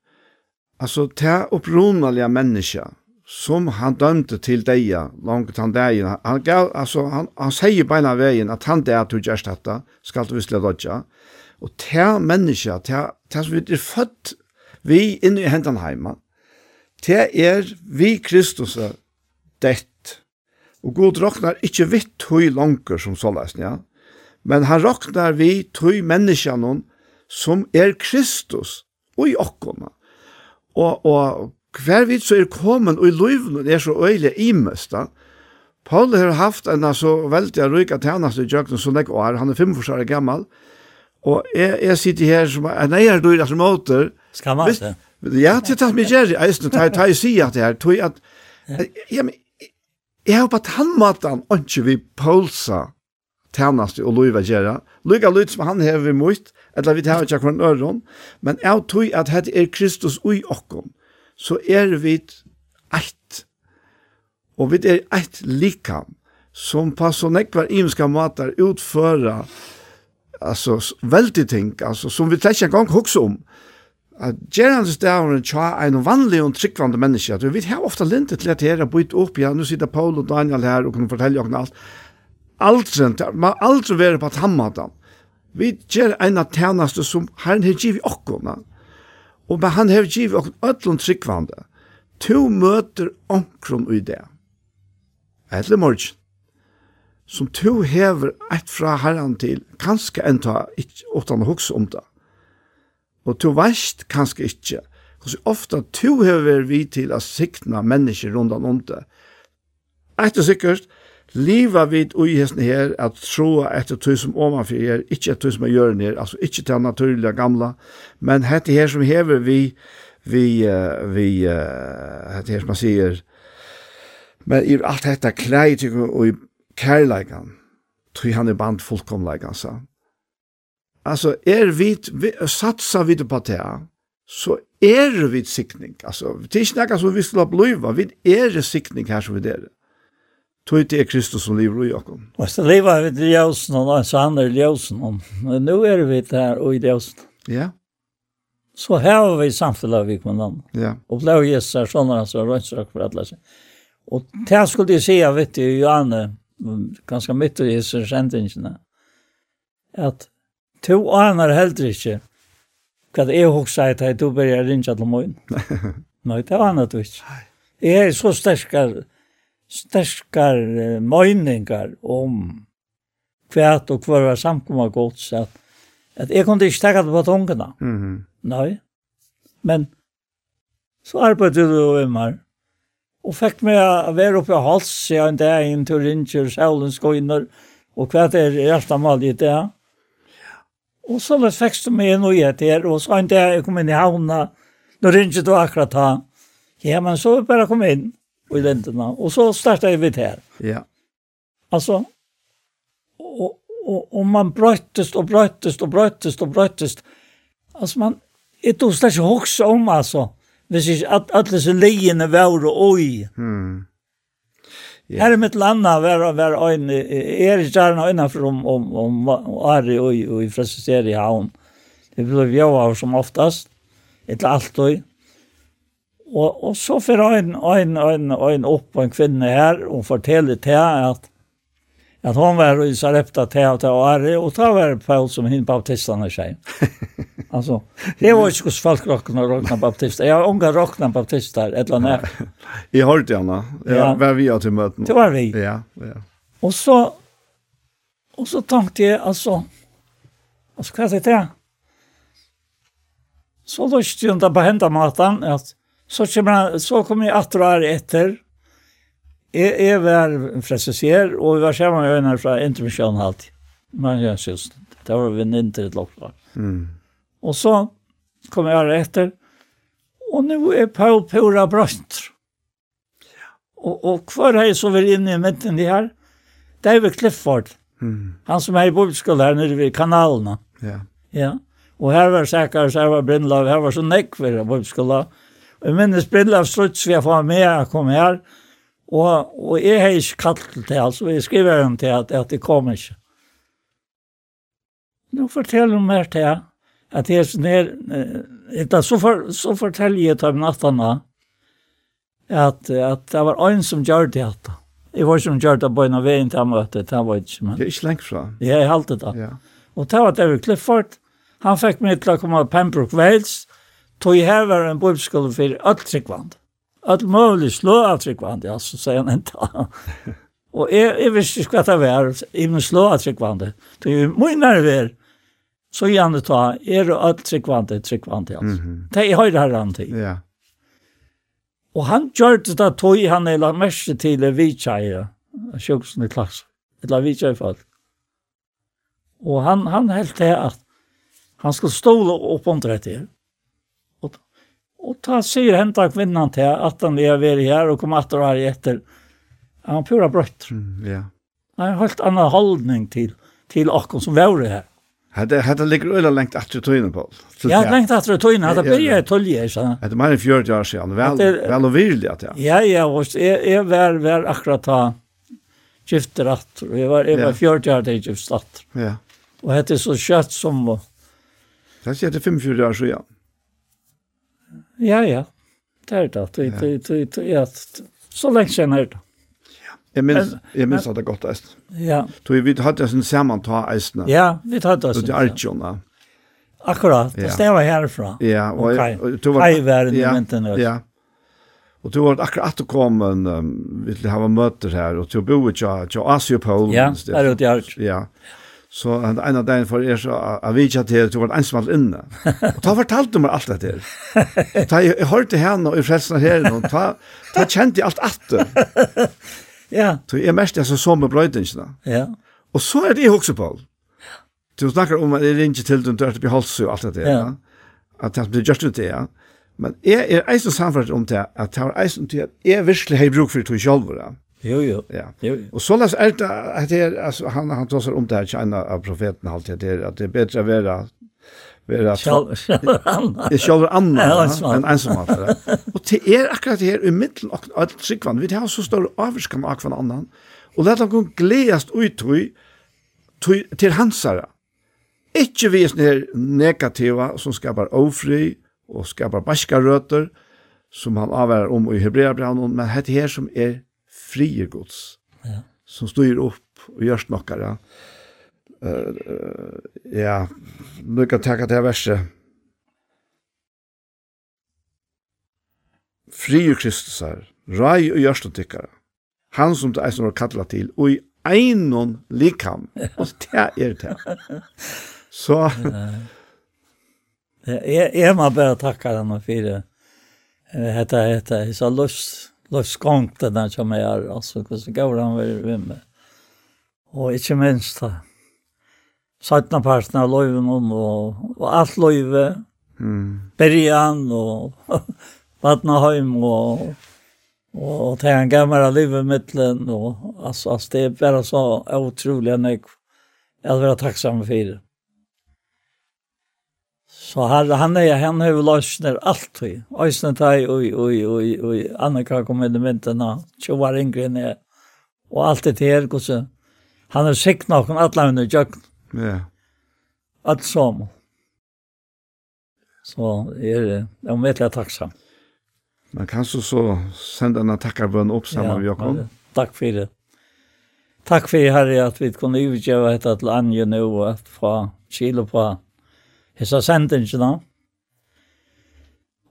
[0.80, 2.94] altså, det er opprunalige mennesker
[3.26, 4.86] som han dømte til deg,
[5.26, 9.26] langt han deg, han, gav, altså, han, han sier beina veien at han der tog
[9.26, 11.02] gjørst dette, skal du visle dødja,
[11.60, 14.36] og det er mennesker, det er, det som vi er født
[14.86, 16.14] vi inne i hendene hjemme,
[17.06, 18.76] det er vi Kristus
[19.64, 20.18] dett.
[20.86, 23.78] Og god råknar ikkje vitt tøy langer som såleis, ja.
[24.46, 26.80] Men han råknar vi tøy menneskene
[27.26, 28.84] som er Kristus
[29.18, 29.90] og i okkona.
[30.76, 31.52] Og, og
[31.82, 35.08] hver vidt så er kommet og i løyvene er så øyelig imest da.
[35.86, 39.58] Paul har haft en så veldig røyka tjeneste i Jøkken som jeg var, han er
[39.58, 40.46] fem år gammal,
[41.22, 44.10] og jeg, jeg sitter her som en eier døyre som måter.
[44.32, 44.94] Skal man det?
[45.40, 48.18] Ja, til tatt meg gjerrig, eisen, ta jeg sier at det her, tog at,
[49.10, 49.34] ja, men
[50.26, 52.88] Jeg har på tannmatan ikke vi polsa
[53.54, 54.80] tjeneste og loiva gjerra.
[55.06, 58.02] Lyga lyd som han hever vi mot, eller vi tar ikke akkurat øren,
[58.42, 60.90] men jeg tror at hette er Kristus ui okkom,
[61.36, 62.18] så er vi
[62.94, 63.46] eit,
[64.58, 66.16] og vi er eit likam,
[66.52, 69.44] som på så nekvar imenska matar utføra
[70.40, 73.38] altså, veldig ting, altså, som vi trenger en gang hoksa om,
[74.18, 78.52] at gerande stavren tja ein vanlig og tryggvande menneske, at vi har ofta lintet til
[78.54, 81.40] at her er bytt opp, ja, nu sitter Paul og Daniel her og kan fortelle
[81.42, 81.74] okken alt.
[82.60, 84.88] aldri, man aldri være på at.
[85.52, 88.56] Vi gjør en av tjeneste som Herren har givet okkona,
[89.48, 91.64] og men han har givet okkona ødlund tryggvande.
[92.24, 94.22] To møter omkron i det.
[95.52, 96.16] Eller morgen
[97.26, 101.88] som to hever et fra herren til, kanskje en ta ikke åttan å hukse om
[101.90, 102.02] det.
[103.26, 104.82] Og du veist kanskje ikke
[105.26, 109.02] hvordan ofte du hever vi til å sikna mennesker rundt om det.
[110.22, 110.86] Etter sikkert,
[111.34, 115.56] Liva vid ui hesten her at troa etter tog som omanfyr her, ikkje etter tog
[115.56, 117.72] som er gjøren her, altså ikkje til naturliga gamla,
[118.20, 119.74] men hette her som hever vi,
[120.24, 120.46] vi,
[121.16, 123.20] vi, hette her som man sier,
[124.46, 126.32] men i alt hette klei og i
[126.78, 127.56] kærleikan,
[128.14, 129.80] tog han i band fullkomleikan, sa.
[131.06, 133.86] Alltså är vi, vi satsa vi på det
[134.26, 135.94] så är vi siktning.
[136.04, 137.92] Alltså det är inte något som vi skulle bliva.
[137.92, 139.68] Vi är siktning här som vi är.
[140.66, 142.20] Tog det er Kristus som lever i Jakob.
[142.38, 145.20] Og så lever vi til ljusen og så han är ljusen.
[145.42, 147.20] Men nå er vi där og i ljusen.
[147.46, 147.70] Ja.
[148.74, 150.62] Så här har vi samfunnet vi kunne någon.
[150.72, 150.96] Ja.
[151.08, 153.38] Og ble Och blev gissar sådana som rönsök for alle seg.
[154.10, 156.36] Og det här skulle si, jeg vet jo, Johanne,
[157.06, 158.78] ganske midt i gissar sändningarna.
[159.96, 160.28] at
[160.84, 162.20] to aner heldur ikkje
[163.16, 165.32] hva det er hoksa eit heit du byrja rinja til moin.
[166.28, 167.36] Nei, det aner du ikkje.
[167.80, 168.92] Jeg er så sterskar
[169.72, 172.66] sterskar uh, møyningar om
[173.52, 175.60] kvært og kvar var samkomma godt så at,
[176.16, 177.70] at jeg kunne ikke takka det på tungene.
[177.80, 178.16] Mm.
[178.52, 178.68] Nei.
[179.66, 179.88] Men
[181.06, 182.42] så arbeidde du jo meg
[183.26, 186.50] og fikk meg å være oppe i hals siden det er en tur inn til
[186.50, 189.56] Sjælens og kvært er hjertemal i det.
[191.06, 193.96] Og så løs fikk du meg noe etter, og så ikke jeg kom inn i
[193.96, 194.48] havna,
[195.02, 196.06] nå ringte du akkurat da.
[196.84, 198.08] Ja, men så bare kom inn
[198.52, 200.40] i lindene, og så startet jeg vidt her.
[200.62, 200.82] Ja.
[201.74, 202.02] Altså,
[203.22, 207.02] og, og, og man brøttest og brøttest og brøttest og brøttest.
[207.74, 208.18] Altså, man,
[208.64, 210.28] jeg tog slags ikke om, altså,
[210.68, 213.26] hvis ikke alle disse leiene var og oi.
[213.36, 213.84] Mhm.
[215.06, 215.22] Ja.
[215.22, 219.28] Här är mitt landa var var en är gärna innanför om om om
[219.62, 221.50] Ari och och i Fraseri havn.
[222.14, 223.68] Det blev jag av som oftast
[224.26, 224.88] ett allt och
[226.26, 230.56] och och så för en en en en upp på en kvinna här och fortäller
[230.56, 231.30] till att
[232.26, 236.30] att hon var i Sarepta till och Ari och da var Paul som hin baptistene
[236.30, 236.56] seg.
[237.50, 237.82] Alltså
[238.18, 240.24] det var ju hos folk rockna råkna baptister.
[240.24, 242.30] Jag unga råkna baptister eller när.
[242.90, 243.64] Jag hörde gärna.
[243.84, 245.04] Ja, var vi til möten.
[245.04, 245.50] Det var vi.
[245.50, 246.22] Ja, ja.
[246.60, 247.12] Och så
[248.36, 249.62] och så tänkte jag alltså
[250.76, 251.48] altså, hva er det?
[253.64, 255.74] Så då jeg på hända matan att
[256.08, 258.36] så kommer så kommer jag att dra efter
[259.56, 260.34] Jeg, jeg var
[260.64, 263.52] frelsesier, og vi var sammen med øynene fra intermisjonen alltid.
[263.96, 264.68] Men jeg synes,
[265.06, 266.12] det var vi inn til et lokk.
[266.54, 266.88] Mm.
[267.42, 267.74] Og så
[268.52, 269.30] kom jeg her etter,
[270.32, 272.18] og nå er Paul Pura brønt.
[273.76, 276.10] Og, og hva er jeg så vil inn i midten de her?
[276.84, 277.70] David Clifford,
[278.00, 278.42] mm.
[278.50, 280.58] han som er i bibelskolen her nede ved kanalene.
[280.82, 281.00] Ja.
[281.32, 281.54] ja.
[281.96, 285.32] Og her var Sækars, her var Brindlav, her var så nekk ved bibelskolen.
[285.80, 288.65] Og jeg minnes Brindlav slutt, så jeg får med å komme her, og
[289.06, 292.50] Og, og jeg har ikke kallt til det, altså jeg skriver dem til at, at
[292.50, 293.14] det kommer ikke.
[295.36, 296.56] Nå forteller de mer til det,
[297.12, 297.92] at jeg er
[298.74, 301.12] etter, så, for, så forteller jeg til nattene
[302.48, 304.72] at, at det var en som gjør det at
[305.16, 307.64] Jeg var som gjør det på en av veien til møtet, det var ikke.
[307.64, 307.76] Men...
[307.78, 308.42] Det er ikke lengt fra.
[308.60, 309.32] Ja, jeg halte det.
[309.38, 309.48] Ja.
[309.96, 311.16] Og det var David Clifford,
[311.64, 313.64] han fikk meg til å komme til Pembroke Wales,
[314.20, 316.58] tog jeg her var en bibelskole for alt tryggvandet
[317.06, 319.86] alt mulig slå av avtryggvande, altså, sier han enda.
[320.78, 323.70] og jeg, jeg visste ikke hva det var, jeg må slå av avtryggvande.
[324.02, 325.12] Det er jo mye nerver,
[325.94, 328.82] så gjerne ta, er det alt tryggvande, tryggvande, altså.
[328.82, 328.98] Mm.
[329.14, 330.16] Det er høyre her han til.
[330.20, 330.34] Ja.
[331.96, 335.24] Og han gjør det da tog han er lagt mest til det vidtjeie,
[335.80, 336.66] sjuksen i klasse,
[337.00, 337.80] eller la vidtjeie folk.
[339.46, 340.76] Og han, han helt det at
[341.64, 343.24] han skulle ståle opp om det her.
[345.06, 348.58] Og da sier henta kvinnan til at han er veri her og kom atter her
[348.72, 349.00] etter.
[349.86, 350.66] Han er pura brøtt.
[350.74, 351.22] Mm, ja.
[351.78, 353.34] Han har helt annan holdning til,
[353.70, 354.84] til akkurat som var her.
[355.36, 357.30] Hade hade ligger öla längt att du tog på.
[357.62, 359.96] Ja, längt att du tog in att börja tolja så.
[360.02, 362.52] Att man är 40 år sedan väl väl och vill att ja.
[362.56, 365.14] Ja, ja, och är är väl väl akkurat ta
[366.06, 368.82] skifter att vi var över 40 år det just slatt.
[368.92, 369.16] Ja.
[369.60, 370.98] Och det är så kött som
[372.04, 373.22] Det är det 45 år sedan.
[374.98, 375.44] Ja, ja.
[376.08, 376.48] Det er det.
[376.56, 377.64] Det, det, det, det, ja.
[378.30, 379.22] Så lenge siden er det.
[380.16, 381.72] Jeg minns, jeg minns at det er godt eisen.
[382.00, 382.22] Ja.
[382.46, 384.24] Så vi hadde en samantå eisen.
[384.30, 385.26] Ja, vi hadde eisen.
[385.28, 385.96] Det er Arjona.
[386.86, 388.36] Akkurat, det stemmer herfra.
[388.40, 388.94] Ja, og
[389.42, 389.66] du var...
[389.66, 390.68] Hei, vær i momenten.
[390.80, 391.00] Ja,
[392.06, 393.70] Og du var akkurat at kommen, um,
[394.06, 395.86] vi ville hava møter her, og du bor i
[396.36, 396.92] Asio Polen.
[396.94, 398.04] Ja, der ute i Arjona.
[398.06, 398.20] Ja,
[398.96, 401.90] Så en av dagen for er så av vi vidtja til at du var ensamalt
[401.92, 402.22] inne.
[402.46, 403.98] Og da fortalte meg alt dette.
[404.88, 407.02] Da jeg hørte henne og i frelsen her, og da,
[407.52, 409.34] da kjente jeg alt atter.
[409.92, 410.16] Ja.
[410.26, 411.90] Så jeg mest jeg så så med brøydingsene.
[412.08, 412.24] Ja.
[412.74, 413.68] Og så er det jeg også, på.
[414.80, 417.36] Du snakker om at jeg ringer til den dørte på halsen og alt det dette.
[417.36, 417.52] Ja.
[418.24, 419.26] At det blir gjort ut det, ja.
[419.76, 423.18] Men jeg er eisen samfunnet om det, at det var eisen til at jeg virkelig
[423.20, 424.32] har bruk for det til selv, ja.
[424.66, 425.02] Jo, jo.
[425.10, 425.26] Ja.
[425.42, 425.64] Jo, jo.
[425.72, 428.46] Og så läs är det at det alltså han han tar sig om det här
[428.46, 431.08] China av profeten alltid det att det är bättre att være,
[431.86, 435.56] vara själv annan en ensam affär.
[435.94, 439.12] Och det är akkurat det här i mitten och allt sikvan vi har så stor
[439.16, 440.28] avskan av kvar annan.
[440.76, 442.22] Och låt dem gå glädjast ut
[443.78, 444.46] till hansara.
[445.36, 448.56] Ikke vi er negativa som skapar ofri
[448.88, 450.30] og skapar baskarøter
[450.92, 453.82] som han avværer om i Hebreabraun, men hette her som er
[454.26, 455.62] frie gods ja.
[455.84, 457.78] som styr upp och görs nockare.
[458.84, 460.48] Uh, uh, ja,
[461.02, 462.20] nu kan jeg tacka till verset.
[466.32, 468.86] Frie Kristus här, rai och görs tyckare.
[469.50, 472.88] Han som det är som har kallat till och i einon likam.
[473.16, 474.16] Och det är det.
[475.30, 475.70] Så...
[477.64, 479.82] Jag, är må bara tacka den för det.
[480.72, 486.00] Hetta, hetta, hetta, hetta, lust løsgångtene som jeg er, altså, hvordan går han ved med.
[487.16, 488.12] Og ikke minst da.
[489.42, 492.46] Sattna parten av løyven om, og, og alt løyve,
[492.98, 493.52] mm.
[493.60, 494.72] bergen og
[495.64, 496.86] vatnaheim og,
[497.76, 501.62] og, og til en gammel av livet mittlen, og altså, altså, det er bare så
[502.00, 502.82] utrolig enn jeg,
[503.62, 504.80] jeg er veldig takksom for det.
[507.16, 509.72] Så her, han er, han har løsner allt i.
[509.96, 514.28] Øysene teg, oi, oi, oi, oi, Annika kom inn i mynten, og så var yngre
[514.28, 514.58] enn jeg.
[515.32, 516.46] Og alt det her, hvordan,
[517.16, 518.84] han er sikt nok, alla alle under jøkken.
[519.16, 519.38] Ja.
[520.44, 521.06] Alt som.
[523.06, 525.12] Så er det, jag må vite jeg Man
[526.10, 529.28] Men kan du så sende en takkarbønn opp sammen med Jakob?
[529.54, 530.08] Takk for det.
[531.24, 535.44] Takk for det, Herre, at vi kunne utgjøre dette til Anje nå, at få Kilo
[535.44, 535.76] på
[536.56, 537.56] hessa sendingina.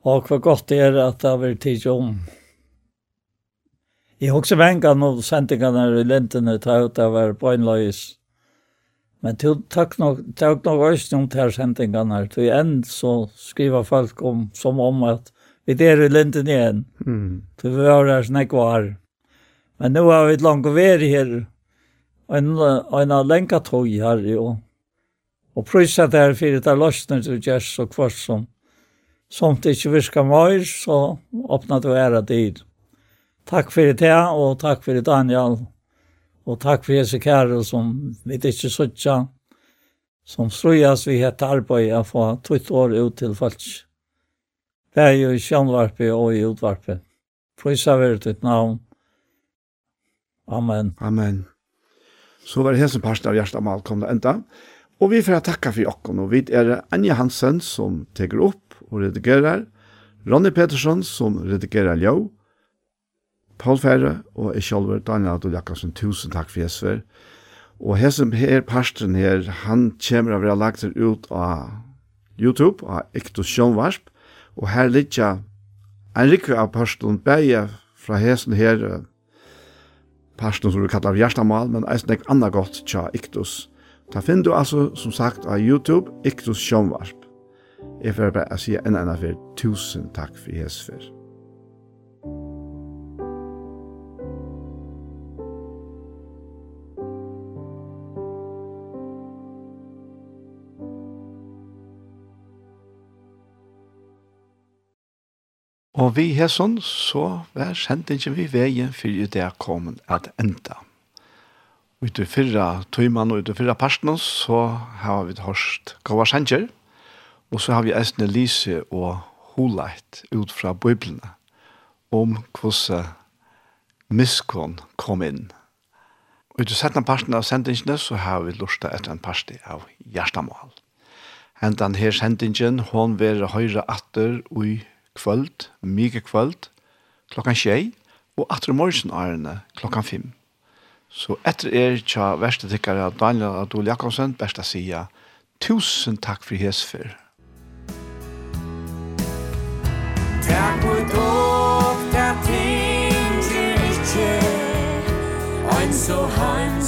[0.05, 2.17] Og hva godt det er at det har vært tid om.
[4.21, 8.03] Jeg har også vengan noen sendingene i lentene ta ut av hver bøgnløys.
[9.25, 12.21] Men til takk nok, takk nok også noen til sendingene.
[12.31, 15.33] Til enn så skriver folk om, som om at
[15.65, 16.85] vi er i lintene igjen.
[17.05, 17.41] Mm.
[17.57, 18.93] Til vi har snakk var.
[19.81, 21.33] Men nå har vi langt å være her.
[22.29, 22.53] Og en,
[23.01, 24.55] en lenka tog her jo
[25.55, 28.47] og prøysa der fyrir der løsner til gjerst og kvart som
[29.29, 32.61] som det ikke virka mer, så åpna du æra tid.
[33.45, 35.57] Takk fyrir det, og takk fyrir Daniel,
[36.45, 37.91] og takk fyrir Jesu kære som
[38.25, 39.25] vi ikke suttja,
[40.25, 43.61] som strujas vi hette arbeid å få tutt år ut til folk.
[44.95, 47.03] Det er jo i sjønvarpet og i utvarpet.
[47.59, 48.79] Prøysa vi ditt navn.
[50.47, 50.93] Amen.
[51.01, 51.45] Amen.
[52.45, 54.39] Så var det hesen parten av hjertet om alt kom det enda.
[55.03, 59.01] Og vi får takka for okken, og vi er Anja Hansen som teker opp og
[59.03, 59.65] redigerer,
[60.25, 62.31] Ronny Petersen som redigerer ljau,
[63.59, 67.03] Paul Fære og jeg selv, Daniel Adol Jakobsen, tusen takk for Jesper.
[67.79, 71.75] Og hesen her parsten her, han kommer av å lagt seg ut av
[72.39, 74.07] YouTube, av Ektos Sjønvarsp,
[74.55, 75.43] og her ligger
[76.15, 77.67] en rikve av parsten bæge
[77.99, 79.03] fra hesen her,
[80.39, 83.65] parsten som du kallar Gjerstamal, men eisen ek anna godt tja Ektos
[84.13, 87.25] Ta finn du altså, som sagt, av YouTube, Iktus Sjånvarp.
[88.03, 91.11] Jeg får bare si en annen for tusen takk for Jesfer.
[105.95, 110.84] Og vi hesson så var sendingen vi veien for det er kommet at enda
[112.05, 114.67] ut i fyrra tøyman og ut i fyrra parten, så
[115.01, 116.67] har vi hørt Gåvar Sanger,
[117.51, 119.23] og så har vi eisne Lise og
[119.55, 121.33] Holeit ut fra Bibelene
[122.13, 123.09] om hvordan
[124.09, 125.49] miskon kom inn.
[126.53, 129.87] Og ut i settene parten av sendingene så har vi lurt etter en parti av
[130.05, 130.71] Gjerstamål.
[131.63, 134.83] Hentan her sendingen, hon vera høyre atter ui
[135.15, 136.69] kvöld, mye kvöld,
[137.31, 137.93] klokkan tjei,
[138.37, 140.33] og atter morgen ærene klokkan fem.
[141.15, 145.05] Så etter er tja verste tikkare Daniel Adol Jakobsen, besta sida,
[145.63, 147.13] tusen takk for hesfer.
[150.43, 154.33] Takk for dog, der ting til ikkje,
[155.77, 156.84] ein so heims